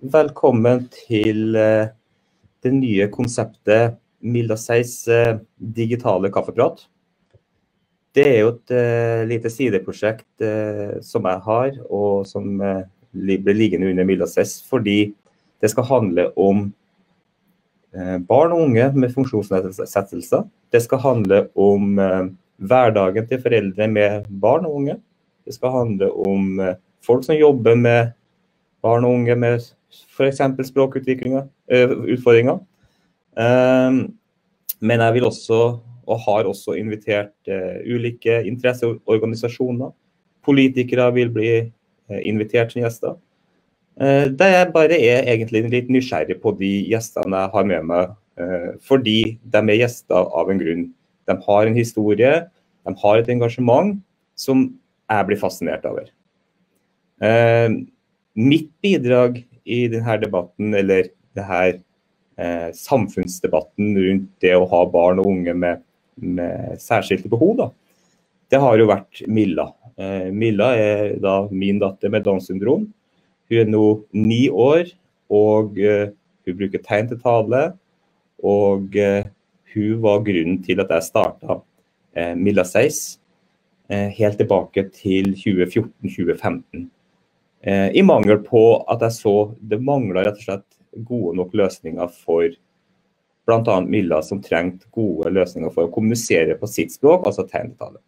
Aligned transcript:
velkommen 0.00 0.86
til 0.92 1.56
eh, 1.56 1.88
det 2.64 2.72
nye 2.74 3.06
konseptet 3.12 3.96
Milda 4.26 4.56
Seis 4.58 5.06
eh, 5.08 5.38
digitale 5.56 6.30
kaffeprat. 6.32 6.82
Det 8.16 8.24
er 8.24 8.38
jo 8.40 8.52
et 8.54 8.72
uh, 8.72 9.22
lite 9.28 9.50
sideprosjekt 9.52 10.40
som 11.04 11.26
jeg 11.28 11.40
har, 11.44 11.74
og 11.92 12.22
som 12.24 12.46
blir 12.56 13.58
liggende 13.58 13.90
under 13.90 14.06
Milda 14.08 14.24
Seis, 14.24 14.54
fordi 14.64 15.10
det 15.60 15.68
skal 15.68 15.84
handle 15.84 16.24
om 16.40 16.62
barn 18.24 18.54
og 18.56 18.62
unge 18.70 18.86
med 18.96 19.12
funksjonsnedsettelser. 19.12 20.48
Det 20.72 20.80
skal 20.86 21.02
handle 21.04 21.42
om 21.60 22.00
hverdagen 22.56 23.28
til 23.28 23.44
foreldre 23.44 23.90
med 23.92 24.32
barn 24.32 24.64
og 24.64 24.80
unge. 24.80 24.96
Det 25.44 25.52
skal 25.58 25.76
handle 25.76 26.08
om 26.16 26.56
folk 27.04 27.28
som 27.28 27.36
jobber 27.36 27.76
med 27.76 28.16
barn 28.80 29.04
og 29.04 29.18
unge 29.20 29.36
med 29.44 29.60
f.eks. 30.12 30.40
språkutfordringer. 30.68 32.58
Men 34.80 35.02
jeg 35.06 35.14
vil 35.16 35.28
også 35.28 35.60
og 36.06 36.20
har 36.22 36.46
også 36.46 36.76
invitert 36.78 37.34
uh, 37.50 37.78
ulike 37.82 38.42
interesseorganisasjoner. 38.46 39.90
Politikere 40.46 41.08
vil 41.14 41.32
bli 41.34 41.48
uh, 41.66 42.20
invitert 42.22 42.72
som 42.72 42.84
gjester. 42.84 43.16
Der 43.96 44.50
jeg 44.52 44.72
bare 44.74 44.96
er 45.00 45.24
egentlig 45.24 45.62
litt 45.72 45.86
nysgjerrig 45.88 46.34
på 46.42 46.50
de 46.58 46.68
gjestene 46.90 47.38
jeg 47.40 47.52
har 47.54 47.64
med 47.64 47.86
meg, 47.88 48.10
fordi 48.84 49.38
de 49.40 49.62
er 49.62 49.78
gjester 49.80 50.28
av 50.36 50.50
en 50.52 50.60
grunn. 50.60 50.82
De 51.24 51.36
har 51.46 51.64
en 51.64 51.78
historie, 51.78 52.32
de 52.84 52.94
har 53.00 53.22
et 53.22 53.30
engasjement 53.32 53.94
som 54.36 54.66
jeg 55.08 55.28
blir 55.30 55.40
fascinert 55.40 55.88
over. 55.88 56.12
mitt 58.36 58.68
bidrag 58.84 59.40
i 59.66 59.86
denne 59.92 60.16
debatten, 60.22 60.74
eller 60.78 61.10
denne 61.36 61.60
eh, 62.38 62.70
samfunnsdebatten 62.76 63.96
rundt 63.98 64.30
det 64.44 64.54
å 64.56 64.68
ha 64.70 64.84
barn 64.90 65.20
og 65.22 65.32
unge 65.34 65.54
med 65.56 65.82
med 66.16 66.80
særskilte 66.80 67.28
behov, 67.28 67.56
da, 67.58 67.70
det 68.50 68.60
har 68.62 68.78
jo 68.78 68.88
vært 68.88 69.22
Milla. 69.28 69.70
Eh, 69.98 70.28
Milla 70.32 70.70
er 70.78 71.16
da 71.22 71.38
min 71.50 71.80
datter 71.82 72.12
med 72.12 72.24
Downs 72.26 72.48
syndrom. 72.50 72.86
Hun 73.50 73.60
er 73.62 73.70
nå 73.70 73.84
ni 74.16 74.46
år, 74.50 74.90
og 75.32 75.78
eh, 75.78 76.12
hun 76.46 76.58
bruker 76.58 76.82
tegn 76.84 77.10
til 77.10 77.20
tale. 77.22 77.68
Og 78.46 78.96
eh, 79.00 79.26
hun 79.74 80.02
var 80.04 80.24
grunnen 80.26 80.60
til 80.64 80.80
at 80.82 80.92
jeg 80.94 81.08
starta 81.08 81.60
eh, 82.16 82.34
Milla 82.38 82.64
Seis 82.68 83.18
eh, 83.90 84.12
helt 84.16 84.38
tilbake 84.40 84.88
til 84.94 85.34
2014-2015. 85.34 86.86
Eh, 87.66 87.88
I 87.98 88.02
mangel 88.06 88.38
på 88.46 88.60
at 88.86 89.00
jeg 89.02 89.14
så 89.16 89.34
det 89.58 89.80
mangla 89.82 90.22
rett 90.22 90.36
og 90.38 90.44
slett 90.44 90.66
gode 91.06 91.36
nok 91.36 91.54
løsninger 91.58 92.08
for 92.14 92.46
bl.a. 93.46 93.80
Milla 93.82 94.20
som 94.22 94.42
trengte 94.42 94.86
gode 94.94 95.30
løsninger 95.34 95.70
for 95.74 95.82
å 95.86 95.92
kommunisere 95.92 96.54
på 96.60 96.66
sitt 96.70 96.92
språk, 96.94 97.26
altså 97.26 97.42
tegn 97.46 97.70
til 97.72 97.78
tale. 97.80 97.98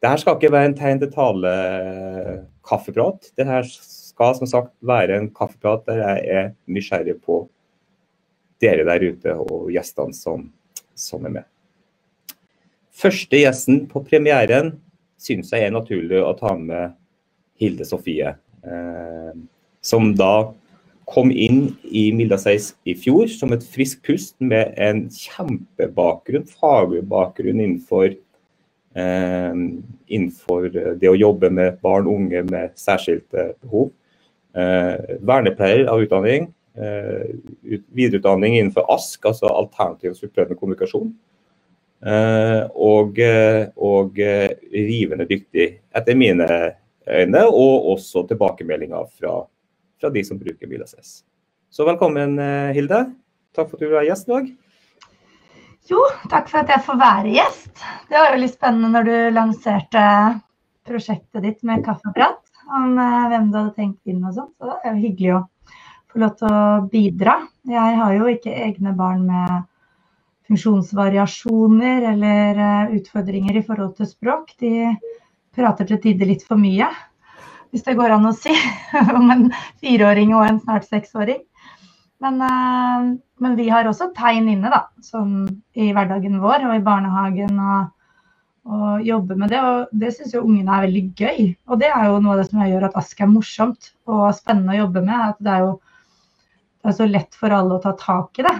Dette 0.00 0.18
skal 0.22 0.36
ikke 0.36 0.54
være 0.54 0.66
en 0.70 0.78
tegn 0.78 1.00
til 1.02 1.10
tale-kaffeprat. 1.14 3.18
Dette 3.38 3.56
skal 3.70 4.34
som 4.38 4.46
sagt 4.50 4.72
være 4.82 5.16
en 5.20 5.30
kaffeprat 5.38 5.86
der 5.86 5.98
jeg 6.02 6.16
er 6.40 6.46
nysgjerrig 6.66 7.16
på 7.22 7.34
dere 8.60 8.84
der 8.88 9.00
ute 9.06 9.30
og 9.38 9.70
gjestene 9.72 10.14
som, 10.16 10.52
som 10.98 11.24
er 11.28 11.32
med. 11.38 11.46
Første 12.90 13.36
gjesten 13.38 13.86
på 13.88 14.02
premieren 14.04 14.80
syns 15.20 15.52
jeg 15.54 15.62
er 15.68 15.78
naturlig 15.78 16.20
å 16.24 16.36
ta 16.36 16.56
med 16.58 16.96
Hilde 17.60 17.84
Sofie. 17.86 18.34
Eh, 18.64 19.32
som 19.80 20.10
da 20.16 20.52
kom 21.10 21.30
inn 21.32 21.72
i 21.90 22.10
Mildaseis 22.14 22.74
i 22.86 22.94
fjor 22.94 23.30
som 23.32 23.54
et 23.54 23.64
friskt 23.66 24.04
pust 24.06 24.36
med 24.38 24.74
en 24.78 25.06
kjempebakgrunn, 25.10 26.46
faglig 26.60 27.02
bakgrunn 27.10 27.58
innenfor, 27.58 28.14
eh, 28.94 29.54
innenfor 30.06 30.68
det 31.00 31.10
å 31.10 31.18
jobbe 31.18 31.50
med 31.50 31.80
barn 31.82 32.06
og 32.06 32.20
unge 32.20 32.44
med 32.50 32.76
særskilte 32.78 33.54
behov. 33.62 33.90
Eh, 34.54 35.18
vernepleier 35.22 35.88
av 35.88 36.02
utdanning. 36.02 36.52
Eh, 36.74 37.34
videreutdanning 37.94 38.58
innenfor 38.58 38.86
ASK, 38.90 39.26
altså 39.32 39.50
alternativ 39.50 40.14
supplerende 40.14 40.58
kommunikasjon. 40.58 41.12
Eh, 42.00 42.62
og, 42.74 43.18
og 43.76 44.20
rivende 44.72 45.26
dyktig, 45.28 45.80
etter 45.94 46.16
mine 46.16 46.46
øyne, 47.10 47.46
og 47.46 47.90
også 47.94 48.26
tilbakemeldinger 48.30 49.08
fra 49.18 49.40
fra 50.00 50.10
de 50.10 50.24
som 50.24 50.38
bruker 50.38 50.66
BilSS. 50.66 51.22
Så 51.70 51.84
velkommen, 51.84 52.38
eh, 52.38 52.72
Hilde. 52.74 53.04
Takk 53.54 53.70
for 53.70 53.76
at 53.76 53.84
du 53.84 53.96
er 53.96 54.08
gjest 54.08 54.28
i 54.28 54.32
dag. 54.32 54.50
Jo, 55.90 56.00
takk 56.30 56.48
for 56.48 56.62
at 56.62 56.70
jeg 56.72 56.84
får 56.86 57.00
være 57.00 57.34
gjest. 57.34 57.72
Det 58.08 58.16
var 58.18 58.38
litt 58.38 58.54
spennende 58.54 58.90
når 58.94 59.08
du 59.08 59.16
lanserte 59.34 60.04
prosjektet 60.86 61.44
ditt 61.44 61.62
med 61.66 61.84
kaffeprat. 61.84 62.40
Om 62.70 62.98
eh, 62.98 63.28
hvem 63.32 63.50
du 63.50 63.58
hadde 63.58 63.76
tenkt 63.76 64.10
inn 64.10 64.24
og 64.24 64.36
sånn. 64.36 64.52
Så 64.56 64.70
det 64.70 64.78
er 64.78 64.94
jo 64.94 65.04
hyggelig 65.04 65.32
å 65.36 65.42
få 66.10 66.22
lov 66.24 66.36
til 66.38 66.48
å 66.48 66.62
bidra. 66.90 67.36
Jeg 67.68 67.98
har 68.00 68.16
jo 68.16 68.30
ikke 68.30 68.56
egne 68.66 68.94
barn 68.96 69.26
med 69.28 69.66
funksjonsvariasjoner 70.50 72.06
eller 72.14 72.64
eh, 72.66 72.94
utfordringer 72.98 73.60
i 73.60 73.66
forhold 73.66 73.98
til 73.98 74.08
språk. 74.08 74.54
De 74.62 74.94
prater 75.56 75.88
til 75.88 76.00
tider 76.02 76.30
litt 76.30 76.44
for 76.46 76.60
mye 76.60 76.88
hvis 77.70 77.84
det 77.86 77.94
går 77.98 78.10
an 78.16 78.26
å 78.26 78.32
si, 78.34 78.50
om 79.18 79.30
en 79.30 79.44
fireåring 79.78 80.32
og 80.34 80.42
en 80.42 80.58
snart 80.58 80.88
seksåring. 80.88 81.38
Men, 82.20 82.40
uh, 82.42 83.12
men, 83.40 83.54
vi 83.56 83.68
har 83.70 83.86
også 83.86 84.10
tegn 84.16 84.48
inne, 84.50 84.72
da, 84.72 84.80
som 85.06 85.44
i 85.78 85.92
hverdagen 85.94 86.40
vår 86.42 86.66
og 86.66 86.74
i 86.74 86.82
barnehagen. 86.84 87.60
og, 87.62 87.92
og 88.70 89.06
jobbe 89.06 89.36
med 89.38 89.54
det. 89.54 89.60
Og 89.64 89.94
det 90.02 90.10
syns 90.16 90.34
jo 90.34 90.42
ungene 90.44 90.74
er 90.74 90.88
veldig 90.88 91.04
gøy. 91.16 91.46
Og 91.70 91.80
det 91.80 91.88
er 91.94 92.10
jo 92.10 92.18
noe 92.20 92.34
av 92.34 92.42
det 92.42 92.48
som 92.50 92.60
gjør 92.66 92.88
at 92.90 92.98
Ask 93.00 93.22
er 93.22 93.30
morsomt 93.30 93.92
og 94.10 94.26
spennende 94.36 94.74
å 94.74 94.82
jobbe 94.82 95.04
med. 95.06 95.30
at 95.30 95.40
det 95.40 95.54
er 95.54 95.64
jo 95.68 95.72
det 96.80 96.88
er 96.88 96.96
så 96.96 97.06
lett 97.08 97.36
for 97.36 97.52
alle 97.52 97.76
å 97.76 97.82
ta 97.82 97.92
tak 97.98 98.38
i 98.40 98.44
det. 98.46 98.54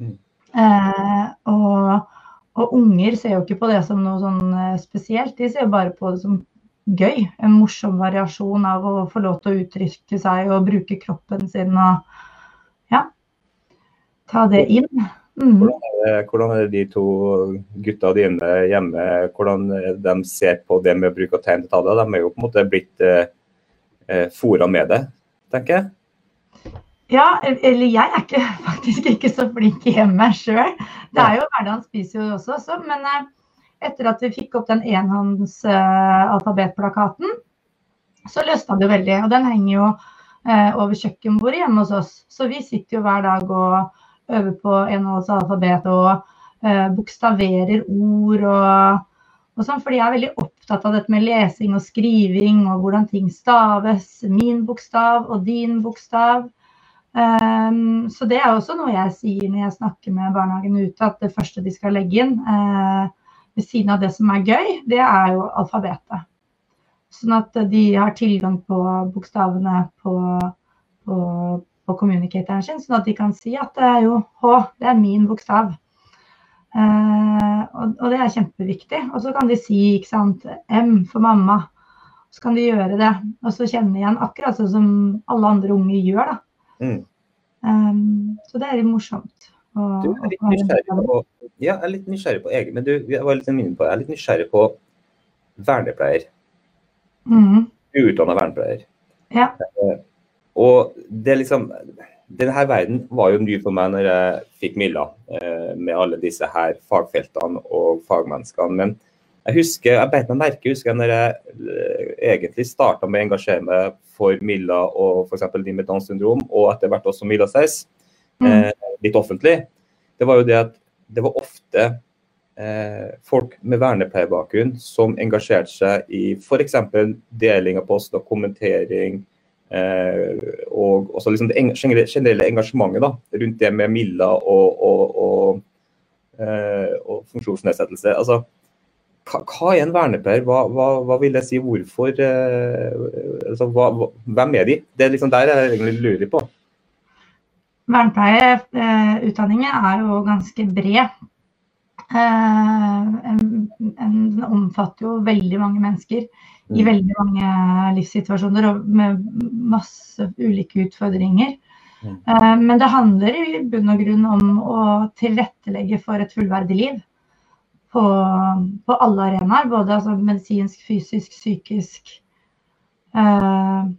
Mm. 0.00 0.16
Eh, 0.62 1.28
og, 1.48 2.11
og, 2.58 2.72
unger 2.76 3.16
ser 3.16 3.36
jo 3.36 3.42
ikke 3.44 3.60
på 3.62 3.70
det 3.70 3.80
som 3.86 4.02
noe 4.04 4.20
sånn 4.20 4.52
eh, 4.52 4.80
spesielt, 4.80 5.36
de 5.38 5.48
ser 5.52 5.70
bare 5.72 5.94
på 5.96 6.12
det 6.12 6.22
som 6.24 6.42
gøy. 6.84 7.24
En 7.40 7.54
morsom 7.56 7.96
variasjon 8.00 8.66
av 8.68 8.84
å 8.84 8.94
få 9.12 9.22
lov 9.24 9.40
til 9.40 9.52
å 9.52 9.62
uttrykke 9.62 10.20
seg 10.20 10.52
og 10.52 10.66
bruke 10.68 10.98
kroppen 11.00 11.46
sin 11.48 11.72
og 11.72 12.02
ja, 12.92 13.06
ta 14.30 14.46
det 14.52 14.66
inn. 14.66 14.90
Mm. 15.40 15.62
Hvordan, 15.62 15.78
er 15.88 15.94
det, 16.02 16.16
hvordan, 16.28 16.50
er 16.58 16.66
de 16.68 16.82
to 16.92 17.04
gutta 17.86 18.10
dine 18.18 18.50
hjemme 18.68 19.04
hvordan 19.32 19.64
de 20.04 20.16
ser 20.28 20.58
på 20.68 20.76
det 20.84 20.92
med 20.98 21.14
bruk 21.16 21.38
av 21.38 21.44
tegn 21.46 21.64
til 21.64 21.72
tale? 21.72 21.96
De 22.02 22.18
er 22.18 22.26
jo 22.26 22.34
på 22.34 22.42
en 22.42 22.48
måte 22.50 22.68
blitt 22.68 23.06
eh, 23.06 23.24
eh 24.12 24.26
fora 24.34 24.68
med 24.68 24.92
det, 24.92 25.00
tenker 25.54 25.78
jeg? 25.78 25.90
Ja, 27.12 27.26
eller 27.44 27.84
jeg 27.86 28.08
er 28.08 28.22
ikke, 28.22 28.40
faktisk 28.68 29.06
ikke 29.10 29.28
så 29.32 29.52
flink 29.52 29.84
hjemme 29.84 30.32
sjøl. 30.36 30.76
Det 31.12 31.20
er 31.20 31.34
jo 31.40 31.46
hverdagen 31.50 31.82
spiser 31.84 32.20
jo 32.20 32.26
også, 32.38 32.52
så, 32.62 32.72
men 32.86 33.00
eh, 33.04 33.22
etter 33.88 34.04
at 34.08 34.22
vi 34.24 34.30
fikk 34.32 34.54
opp 34.56 34.66
den 34.70 34.82
enhåndsalfabetplakaten, 34.86 37.28
uh, 37.28 37.36
så 38.30 38.40
løsna 38.46 38.76
det 38.80 38.88
veldig. 38.92 39.24
Og 39.26 39.30
den 39.32 39.44
henger 39.50 39.72
jo 39.74 39.86
uh, 39.92 40.70
over 40.78 40.94
kjøkkenbordet 40.96 41.58
hjemme 41.64 41.80
hos 41.82 41.92
oss. 41.98 42.12
Så 42.32 42.42
vi 42.48 42.58
sitter 42.64 42.96
jo 42.98 43.04
hver 43.04 43.20
dag 43.26 43.42
og 43.50 43.74
øver 44.32 44.54
på 44.62 44.72
enhåndsalfabet 44.94 45.84
og 45.90 46.10
uh, 46.62 46.88
bokstaverer 46.94 47.80
ord 47.90 48.42
og, 48.54 48.98
og 49.58 49.62
sånn. 49.66 49.82
Fordi 49.82 49.96
jeg 49.98 50.06
er 50.06 50.16
veldig 50.16 50.34
opptatt 50.46 50.82
av 50.86 50.92
dette 50.96 51.10
med 51.12 51.26
lesing 51.26 51.74
og 51.76 51.84
skriving 51.84 52.58
og 52.70 52.76
hvordan 52.86 53.06
ting 53.10 53.26
staves. 53.34 54.06
Min 54.30 54.58
bokstav 54.70 55.18
og 55.26 55.38
din 55.50 55.82
bokstav. 55.84 56.40
Um, 57.12 58.08
så 58.08 58.24
det 58.24 58.38
er 58.40 58.54
også 58.54 58.72
noe 58.78 58.92
jeg 58.94 59.12
sier 59.18 59.48
når 59.50 59.66
jeg 59.66 59.74
snakker 59.74 60.14
med 60.16 60.32
barnehagen 60.32 60.78
ute, 60.80 61.04
at 61.04 61.18
det 61.20 61.34
første 61.34 61.60
de 61.60 61.72
skal 61.74 61.92
legge 61.92 62.22
inn, 62.22 62.38
uh, 62.46 63.10
ved 63.52 63.66
siden 63.66 63.92
av 63.92 64.00
det 64.00 64.14
som 64.14 64.30
er 64.32 64.46
gøy, 64.46 64.70
det 64.88 65.00
er 65.04 65.34
jo 65.34 65.44
alfabetet. 65.60 66.24
Sånn 67.12 67.34
at 67.36 67.58
de 67.68 67.82
har 67.92 68.14
tilgang 68.16 68.56
på 68.64 68.78
bokstavene 69.12 69.82
på, 70.00 70.14
på, 71.04 71.16
på 71.84 71.96
communicatoren 72.00 72.64
sin, 72.64 72.80
sånn 72.80 72.96
at 73.02 73.10
de 73.10 73.14
kan 73.18 73.34
si 73.36 73.58
at 73.60 73.74
det 73.76 73.84
er 73.90 74.06
jo 74.06 74.22
H, 74.40 74.54
det 74.80 74.88
er 74.88 74.96
min 74.96 75.26
bokstav. 75.28 75.74
Uh, 76.72 77.60
og, 77.76 77.92
og, 77.98 78.06
det 78.08 78.22
er 78.22 78.32
kjempeviktig. 78.32 79.02
Og 79.12 79.20
så 79.20 79.34
kan 79.36 79.52
de 79.52 79.58
si 79.60 79.82
ikke 79.98 80.08
sant, 80.14 80.48
M 80.72 81.02
for 81.04 81.20
mamma. 81.20 81.58
Så 82.32 82.40
kan 82.40 82.56
de 82.56 82.64
gjøre 82.70 82.96
det, 82.96 83.12
og 83.44 83.52
så 83.52 83.68
kjenne 83.68 84.00
igjen 84.00 84.16
akkurat 84.24 84.56
sånn 84.56 84.72
som 84.72 84.88
alle 85.28 85.52
andre 85.58 85.76
unge 85.76 86.00
gjør. 86.00 86.32
da. 86.32 86.38
Mm. 86.82 87.00
Um, 87.62 88.38
så 88.50 88.60
det 88.60 88.68
er 88.68 88.82
morsomt. 88.86 89.50
Du 89.72 90.10
er 90.12 90.28
litt 90.28 90.42
nysgjerrig 90.44 90.96
på, 90.98 91.18
ja, 91.62 91.78
jeg 91.78 91.78
er 91.78 91.92
litt 91.94 92.08
nysgjerrig 92.10 92.42
på 92.44 92.50
egen, 92.52 92.74
men 92.76 92.84
du, 92.84 92.90
jeg 93.08 93.24
var 93.24 93.38
litt 93.38 93.46
på, 93.48 93.86
jeg 93.86 93.92
er 93.92 94.00
litt 94.02 94.10
nysgjerrig 94.12 94.48
på 94.52 94.64
vernepleier. 95.68 96.26
Mm. 97.30 97.70
Uutdanna 97.96 98.36
vernepleier. 98.36 98.82
Ja. 99.32 99.52
Eh, 99.80 100.00
Og 100.60 100.92
det 101.08 101.38
liksom 101.40 101.70
denne 102.32 102.64
verden 102.68 103.06
var 103.10 103.32
jo 103.32 103.40
ny 103.44 103.58
for 103.62 103.74
meg 103.76 103.92
når 103.92 104.08
jeg 104.08 104.42
fikk 104.62 104.76
Milla, 104.80 105.06
eh, 105.28 105.72
med 105.76 105.96
alle 105.96 106.20
disse 106.20 106.48
her 106.48 106.74
fagfeltene 106.88 107.60
og 107.64 108.02
fagmenneskene. 108.08 108.76
Men 108.76 108.94
jeg 109.42 109.56
husker, 109.58 109.96
jeg 109.96 110.10
beit 110.12 110.30
meg 110.30 110.40
merke 110.40 110.68
jeg 110.68 110.76
husker 110.76 110.94
når 110.96 111.12
jeg 111.12 111.56
eh, 111.72 112.12
egentlig 112.34 112.66
starta 112.68 113.08
med 113.08 113.22
å 113.22 113.26
engasjere 113.26 113.64
meg 113.66 113.96
for 114.12 114.38
Milla 114.44 114.84
og 114.86 115.26
f.eks. 115.26 115.48
de 115.56 115.74
med 115.74 115.88
Downs 115.88 116.06
syndrom, 116.10 116.44
og 116.50 116.70
etter 116.74 116.92
hvert 116.92 117.08
også 117.10 117.26
Milla 117.28 117.48
Seis, 117.50 117.82
mm. 118.42 118.48
eh, 118.48 118.70
litt 119.02 119.18
offentlig, 119.18 119.58
det 120.18 120.28
var 120.28 120.40
jo 120.40 120.46
det 120.46 120.58
at 120.60 120.78
det 121.12 121.24
var 121.24 121.40
ofte 121.40 121.88
eh, 122.56 123.10
folk 123.26 123.58
med 123.62 123.82
vernepleierbakgrunn 123.82 124.76
som 124.80 125.18
engasjerte 125.20 125.72
seg 125.72 126.14
i 126.14 126.24
f.eks. 126.38 126.78
deling 127.42 127.82
av 127.82 127.88
post 127.90 128.14
og 128.18 128.26
kommentering 128.28 129.22
Eh, 129.72 130.36
og 130.68 131.14
også 131.16 131.32
liksom 131.32 131.48
det 131.48 131.56
generelle 131.80 132.44
engasjementet 132.44 133.00
da, 133.00 133.14
rundt 133.40 133.60
det 133.60 133.70
med 133.72 133.88
Milla 133.88 134.26
og, 134.28 134.82
og, 134.84 135.14
og, 135.22 135.62
eh, 136.36 136.92
og 137.06 137.22
funksjonsnedsettelse. 137.32 138.12
Altså, 138.12 138.42
hva, 139.28 139.42
hva, 139.46 139.74
er 139.74 139.84
en 139.84 139.94
vernepleier? 139.94 140.42
Hva, 140.46 140.64
hva, 140.72 140.86
hva, 141.06 141.18
vil 141.22 141.36
jeg 141.38 141.48
si? 141.48 141.60
Hvorfor? 141.62 142.12
Eh, 142.16 142.92
altså, 143.50 143.68
hvem 143.70 144.56
er 144.58 144.68
de? 144.68 144.78
Det 144.96 145.06
er 145.06 145.12
liksom 145.14 145.32
der 145.32 145.50
jeg 145.52 145.74
egentlig 145.76 145.94
lurer 146.04 146.30
på. 146.32 146.42
Vernepleierutdanningen 147.92 149.72
er 149.72 150.02
jo 150.06 150.22
ganske 150.26 150.66
bred. 150.74 151.10
Den 153.82 154.42
omfatter 154.44 155.06
jo 155.06 155.18
veldig 155.24 155.58
mange 155.60 155.80
mennesker 155.80 156.22
i 156.72 156.80
mm. 156.80 156.86
veldig 156.86 157.14
mange 157.18 157.52
livssituasjoner 157.98 158.68
og 158.68 158.86
med 158.88 159.22
masse 159.72 160.28
ulike 160.40 160.86
utfordringer. 160.86 161.56
Mm. 162.02 162.18
Eh, 162.26 162.52
men 162.62 162.80
det 162.80 162.90
handler 162.92 163.38
i 163.38 163.62
bunn 163.70 163.92
og 163.92 164.02
grunn 164.02 164.28
om 164.36 164.60
å 164.62 164.82
tilrettelegge 165.18 166.00
for 166.02 166.22
et 166.22 166.34
fullverdig 166.34 166.78
liv. 166.78 167.00
På, 167.92 168.02
på 168.86 168.96
alle 169.04 169.22
arenaer, 169.22 169.68
både 169.68 169.94
altså 169.94 170.14
medisinsk, 170.16 170.86
fysisk, 170.86 171.34
psykisk. 171.34 172.14
Uh, 173.12 173.90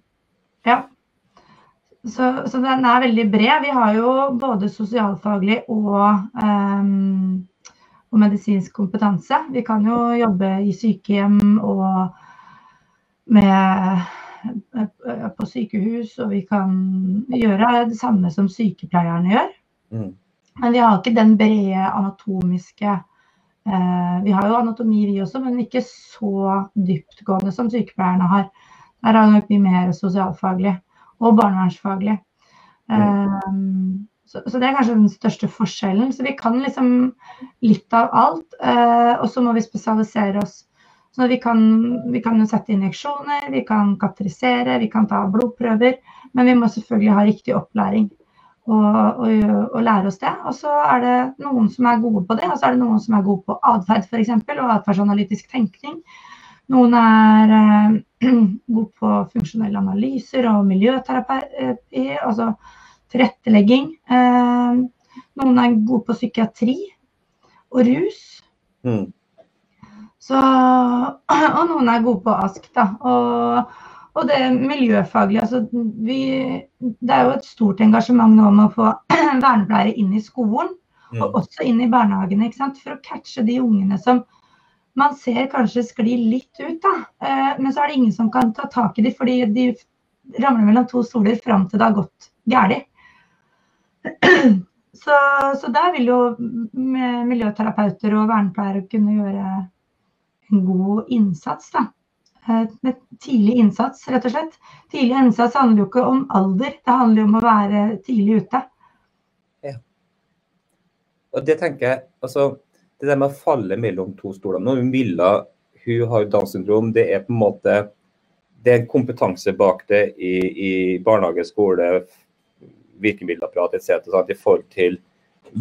ja. 0.65 0.79
Så, 2.03 2.31
så, 2.47 2.57
den 2.57 2.85
er 2.85 3.03
veldig 3.05 3.25
bred. 3.31 3.61
Vi 3.63 3.69
har 3.71 3.93
jo 3.95 4.15
både 4.39 4.69
sosialfaglig 4.69 5.61
og, 5.69 6.25
um, 6.43 7.47
og 8.11 8.19
medisinsk 8.19 8.73
kompetanse. 8.73 9.39
Vi 9.53 9.61
kan 9.61 9.85
jo 9.87 9.99
jobbe 10.17 10.49
i 10.65 10.73
sykehjem 10.73 11.59
og 11.61 12.09
med, 13.25 14.01
på 15.37 15.45
sykehus, 15.47 16.17
og 16.19 16.33
vi 16.33 16.41
kan 16.49 16.75
gjøre 17.31 17.85
det 17.89 17.99
samme 17.99 18.31
som 18.31 18.49
sykepleierne 18.51 19.31
gjør. 19.31 19.55
Mm. 19.93 20.11
Men 20.61 20.73
vi 20.73 20.81
har 20.83 20.99
ikke 20.99 21.15
den 21.15 21.37
brede 21.37 21.87
anatomiske 21.87 22.97
Vi 23.63 24.31
har 24.35 24.47
jo 24.47 24.57
anatomi, 24.57 25.05
vi 25.07 25.21
også, 25.23 25.39
men 25.39 25.61
ikke 25.63 25.79
så 25.87 26.63
dyptgående 26.75 27.51
som 27.55 27.69
sykepleierne 27.71 28.27
har. 28.27 28.49
Der 29.03 29.15
har 29.15 29.27
vi 29.27 29.37
nok 29.37 29.51
mye 29.51 29.63
mer 29.63 29.93
sosialfaglig 29.95 30.73
og 31.23 31.37
barnevernsfaglig. 31.39 32.17
Mm. 32.91 34.03
Så, 34.27 34.41
så, 34.47 34.59
det 34.59 34.67
er 34.67 34.75
kanskje 34.75 34.97
den 34.97 35.09
største 35.11 35.47
forskjellen. 35.47 36.11
Så 36.15 36.25
vi 36.27 36.35
kan 36.39 36.59
liksom 36.59 36.91
litt 37.63 37.95
av 37.95 38.11
alt. 38.11 38.59
Uh, 38.59 39.15
og 39.21 39.27
så 39.31 39.43
må 39.45 39.55
vi 39.55 39.63
spesialisere 39.63 40.43
oss 40.43 40.63
så 41.15 41.27
vi 41.29 41.37
kan, 41.37 41.59
vi 42.11 42.21
kan 42.25 42.41
sette 42.49 42.73
injeksjoner, 42.73 43.51
vi 43.53 43.61
kan 43.67 43.91
katerisere, 44.01 44.79
vi 44.81 44.87
kan 44.89 45.05
ta 45.07 45.19
blodprøver. 45.29 45.99
Men 46.33 46.47
vi 46.49 46.55
må 46.57 46.69
selvfølgelig 46.73 47.13
ha 47.13 47.25
riktig 47.27 47.53
opplæring 47.53 48.07
og, 48.63 49.19
og, 49.19 49.45
og, 49.73 49.79
lære 49.83 50.07
oss 50.07 50.19
det. 50.21 50.33
Og 50.47 50.55
så 50.55 50.71
er 50.71 51.01
det 51.03 51.15
noen 51.43 51.69
som 51.71 51.87
er 51.89 52.03
gode 52.03 52.23
på 52.27 52.37
det, 52.39 52.47
og 52.49 52.59
så 52.59 52.69
er 52.69 52.75
det 52.75 52.83
noen 52.83 53.01
som 53.03 53.17
er 53.17 53.25
gode 53.25 53.43
på 53.47 53.57
atferd 53.73 54.07
f.eks. 54.07 54.31
og 54.55 54.71
atferdsanalytisk 54.77 55.49
tenkning. 55.51 55.97
Noen 56.71 56.95
er 56.95 57.55
eh, 57.57 57.97
gode 58.75 58.89
på 58.99 59.15
funksjonelle 59.33 59.81
analyser 59.81 60.47
og 60.53 60.63
miljøterapi, 60.69 62.05
altså 62.23 62.53
tilrettelegging. 63.11 63.89
Eh, 64.07 64.79
noen 65.41 65.59
er 65.59 65.75
gode 65.83 66.07
på 66.07 66.15
psykiatri 66.15 66.77
og 67.73 67.83
rus. 67.89 68.23
Mm. 68.87 69.09
Så, 70.23 70.39
og 71.59 71.63
noen 71.67 71.91
er 71.91 72.05
gode 72.05 72.23
på 72.23 72.37
ASK, 72.47 72.71
da. 72.77 72.93
Og, 73.03 73.81
og 74.13 74.27
det 74.29 74.39
miljøfaglige. 74.53 75.41
Altså, 75.41 75.63
vi, 76.05 76.19
det 76.79 77.15
er 77.15 77.27
jo 77.27 77.33
et 77.37 77.47
stort 77.47 77.81
engasjement 77.81 78.35
nå 78.37 78.45
om 78.51 78.61
å 78.65 78.69
få 78.75 78.91
vernepleiere 79.45 79.95
inn 79.97 80.13
i 80.13 80.21
skolen. 80.21 80.73
Mm. 81.13 81.21
Og 81.21 81.39
også 81.41 81.65
inn 81.65 81.81
i 81.81 81.89
barnehagene, 81.89 82.49
ikke 82.49 82.61
sant? 82.61 82.81
for 82.81 82.95
å 82.95 83.01
catche 83.05 83.45
de 83.45 83.59
ungene 83.61 83.97
som 84.01 84.23
man 84.97 85.15
ser 85.17 85.47
kanskje 85.49 85.85
sklir 85.87 86.21
litt 86.29 86.61
ut. 86.61 86.79
da. 86.83 86.93
Eh, 87.25 87.51
men 87.59 87.73
så 87.73 87.83
er 87.83 87.89
det 87.89 87.97
ingen 87.97 88.13
som 88.13 88.29
kan 88.33 88.53
ta 88.53 88.67
tak 88.69 88.99
i 88.99 89.05
dem, 89.07 89.15
fordi 89.17 89.39
de 89.53 89.65
ramler 90.41 90.69
mellom 90.69 90.85
to 90.89 91.01
stoler 91.05 91.39
fram 91.41 91.65
til 91.69 91.81
det 91.81 91.89
har 91.89 91.97
gått 91.97 92.29
galt. 92.49 92.85
Så, 94.93 95.15
så 95.57 95.67
der 95.73 95.89
vil 95.95 96.05
jo 96.05 96.17
miljøterapeuter 96.77 98.13
og 98.13 98.27
vernepleiere 98.29 98.83
kunne 98.87 99.15
gjøre 99.17 99.47
en 100.53 100.61
god 100.67 101.09
innsats. 101.11 101.71
da. 101.73 101.87
Eh, 102.49 102.63
med 102.81 102.95
tidlig 103.19 103.53
innsats, 103.53 104.07
rett 104.07 104.25
og 104.27 104.31
slett. 104.35 104.59
Tidlig 104.91 105.15
innsats 105.15 105.55
handler 105.55 105.83
jo 105.83 105.87
ikke 105.87 106.03
om 106.03 106.25
alder, 106.35 106.75
det 106.83 106.97
handler 106.99 107.21
jo 107.21 107.27
om 107.29 107.39
å 107.39 107.43
være 107.45 107.83
tidlig 108.03 108.43
ute. 108.43 108.61
Ja. 109.63 109.73
Og 111.31 111.45
det 111.47 111.57
tenker 111.61 111.89
jeg, 111.89 112.05
altså 112.21 112.53
Det 112.99 113.09
der 113.09 113.17
med 113.19 113.33
å 113.33 113.35
falle 113.35 113.75
mellom 113.75 114.13
to 114.15 114.29
stoler 114.31 114.61
Nå 114.63 114.77
ville, 114.93 115.29
hun 115.83 116.03
har 116.07 116.27
Downs 116.31 116.53
syndrom, 116.55 116.93
det 116.95 117.09
er 117.11 117.25
på 117.25 117.33
en 117.33 117.39
måte 117.41 117.73
det 118.63 118.71
er 118.71 118.77
en 118.79 118.87
kompetanse 118.87 119.51
bak 119.59 119.81
det 119.91 120.13
i, 120.15 120.35
i 120.67 120.71
barnehage, 121.03 121.43
skole, 121.49 122.05
virkemiddelapparat 123.03 123.75
etc. 123.75 124.07
i 124.29 124.37
forhold 124.39 124.63
til 124.71 124.95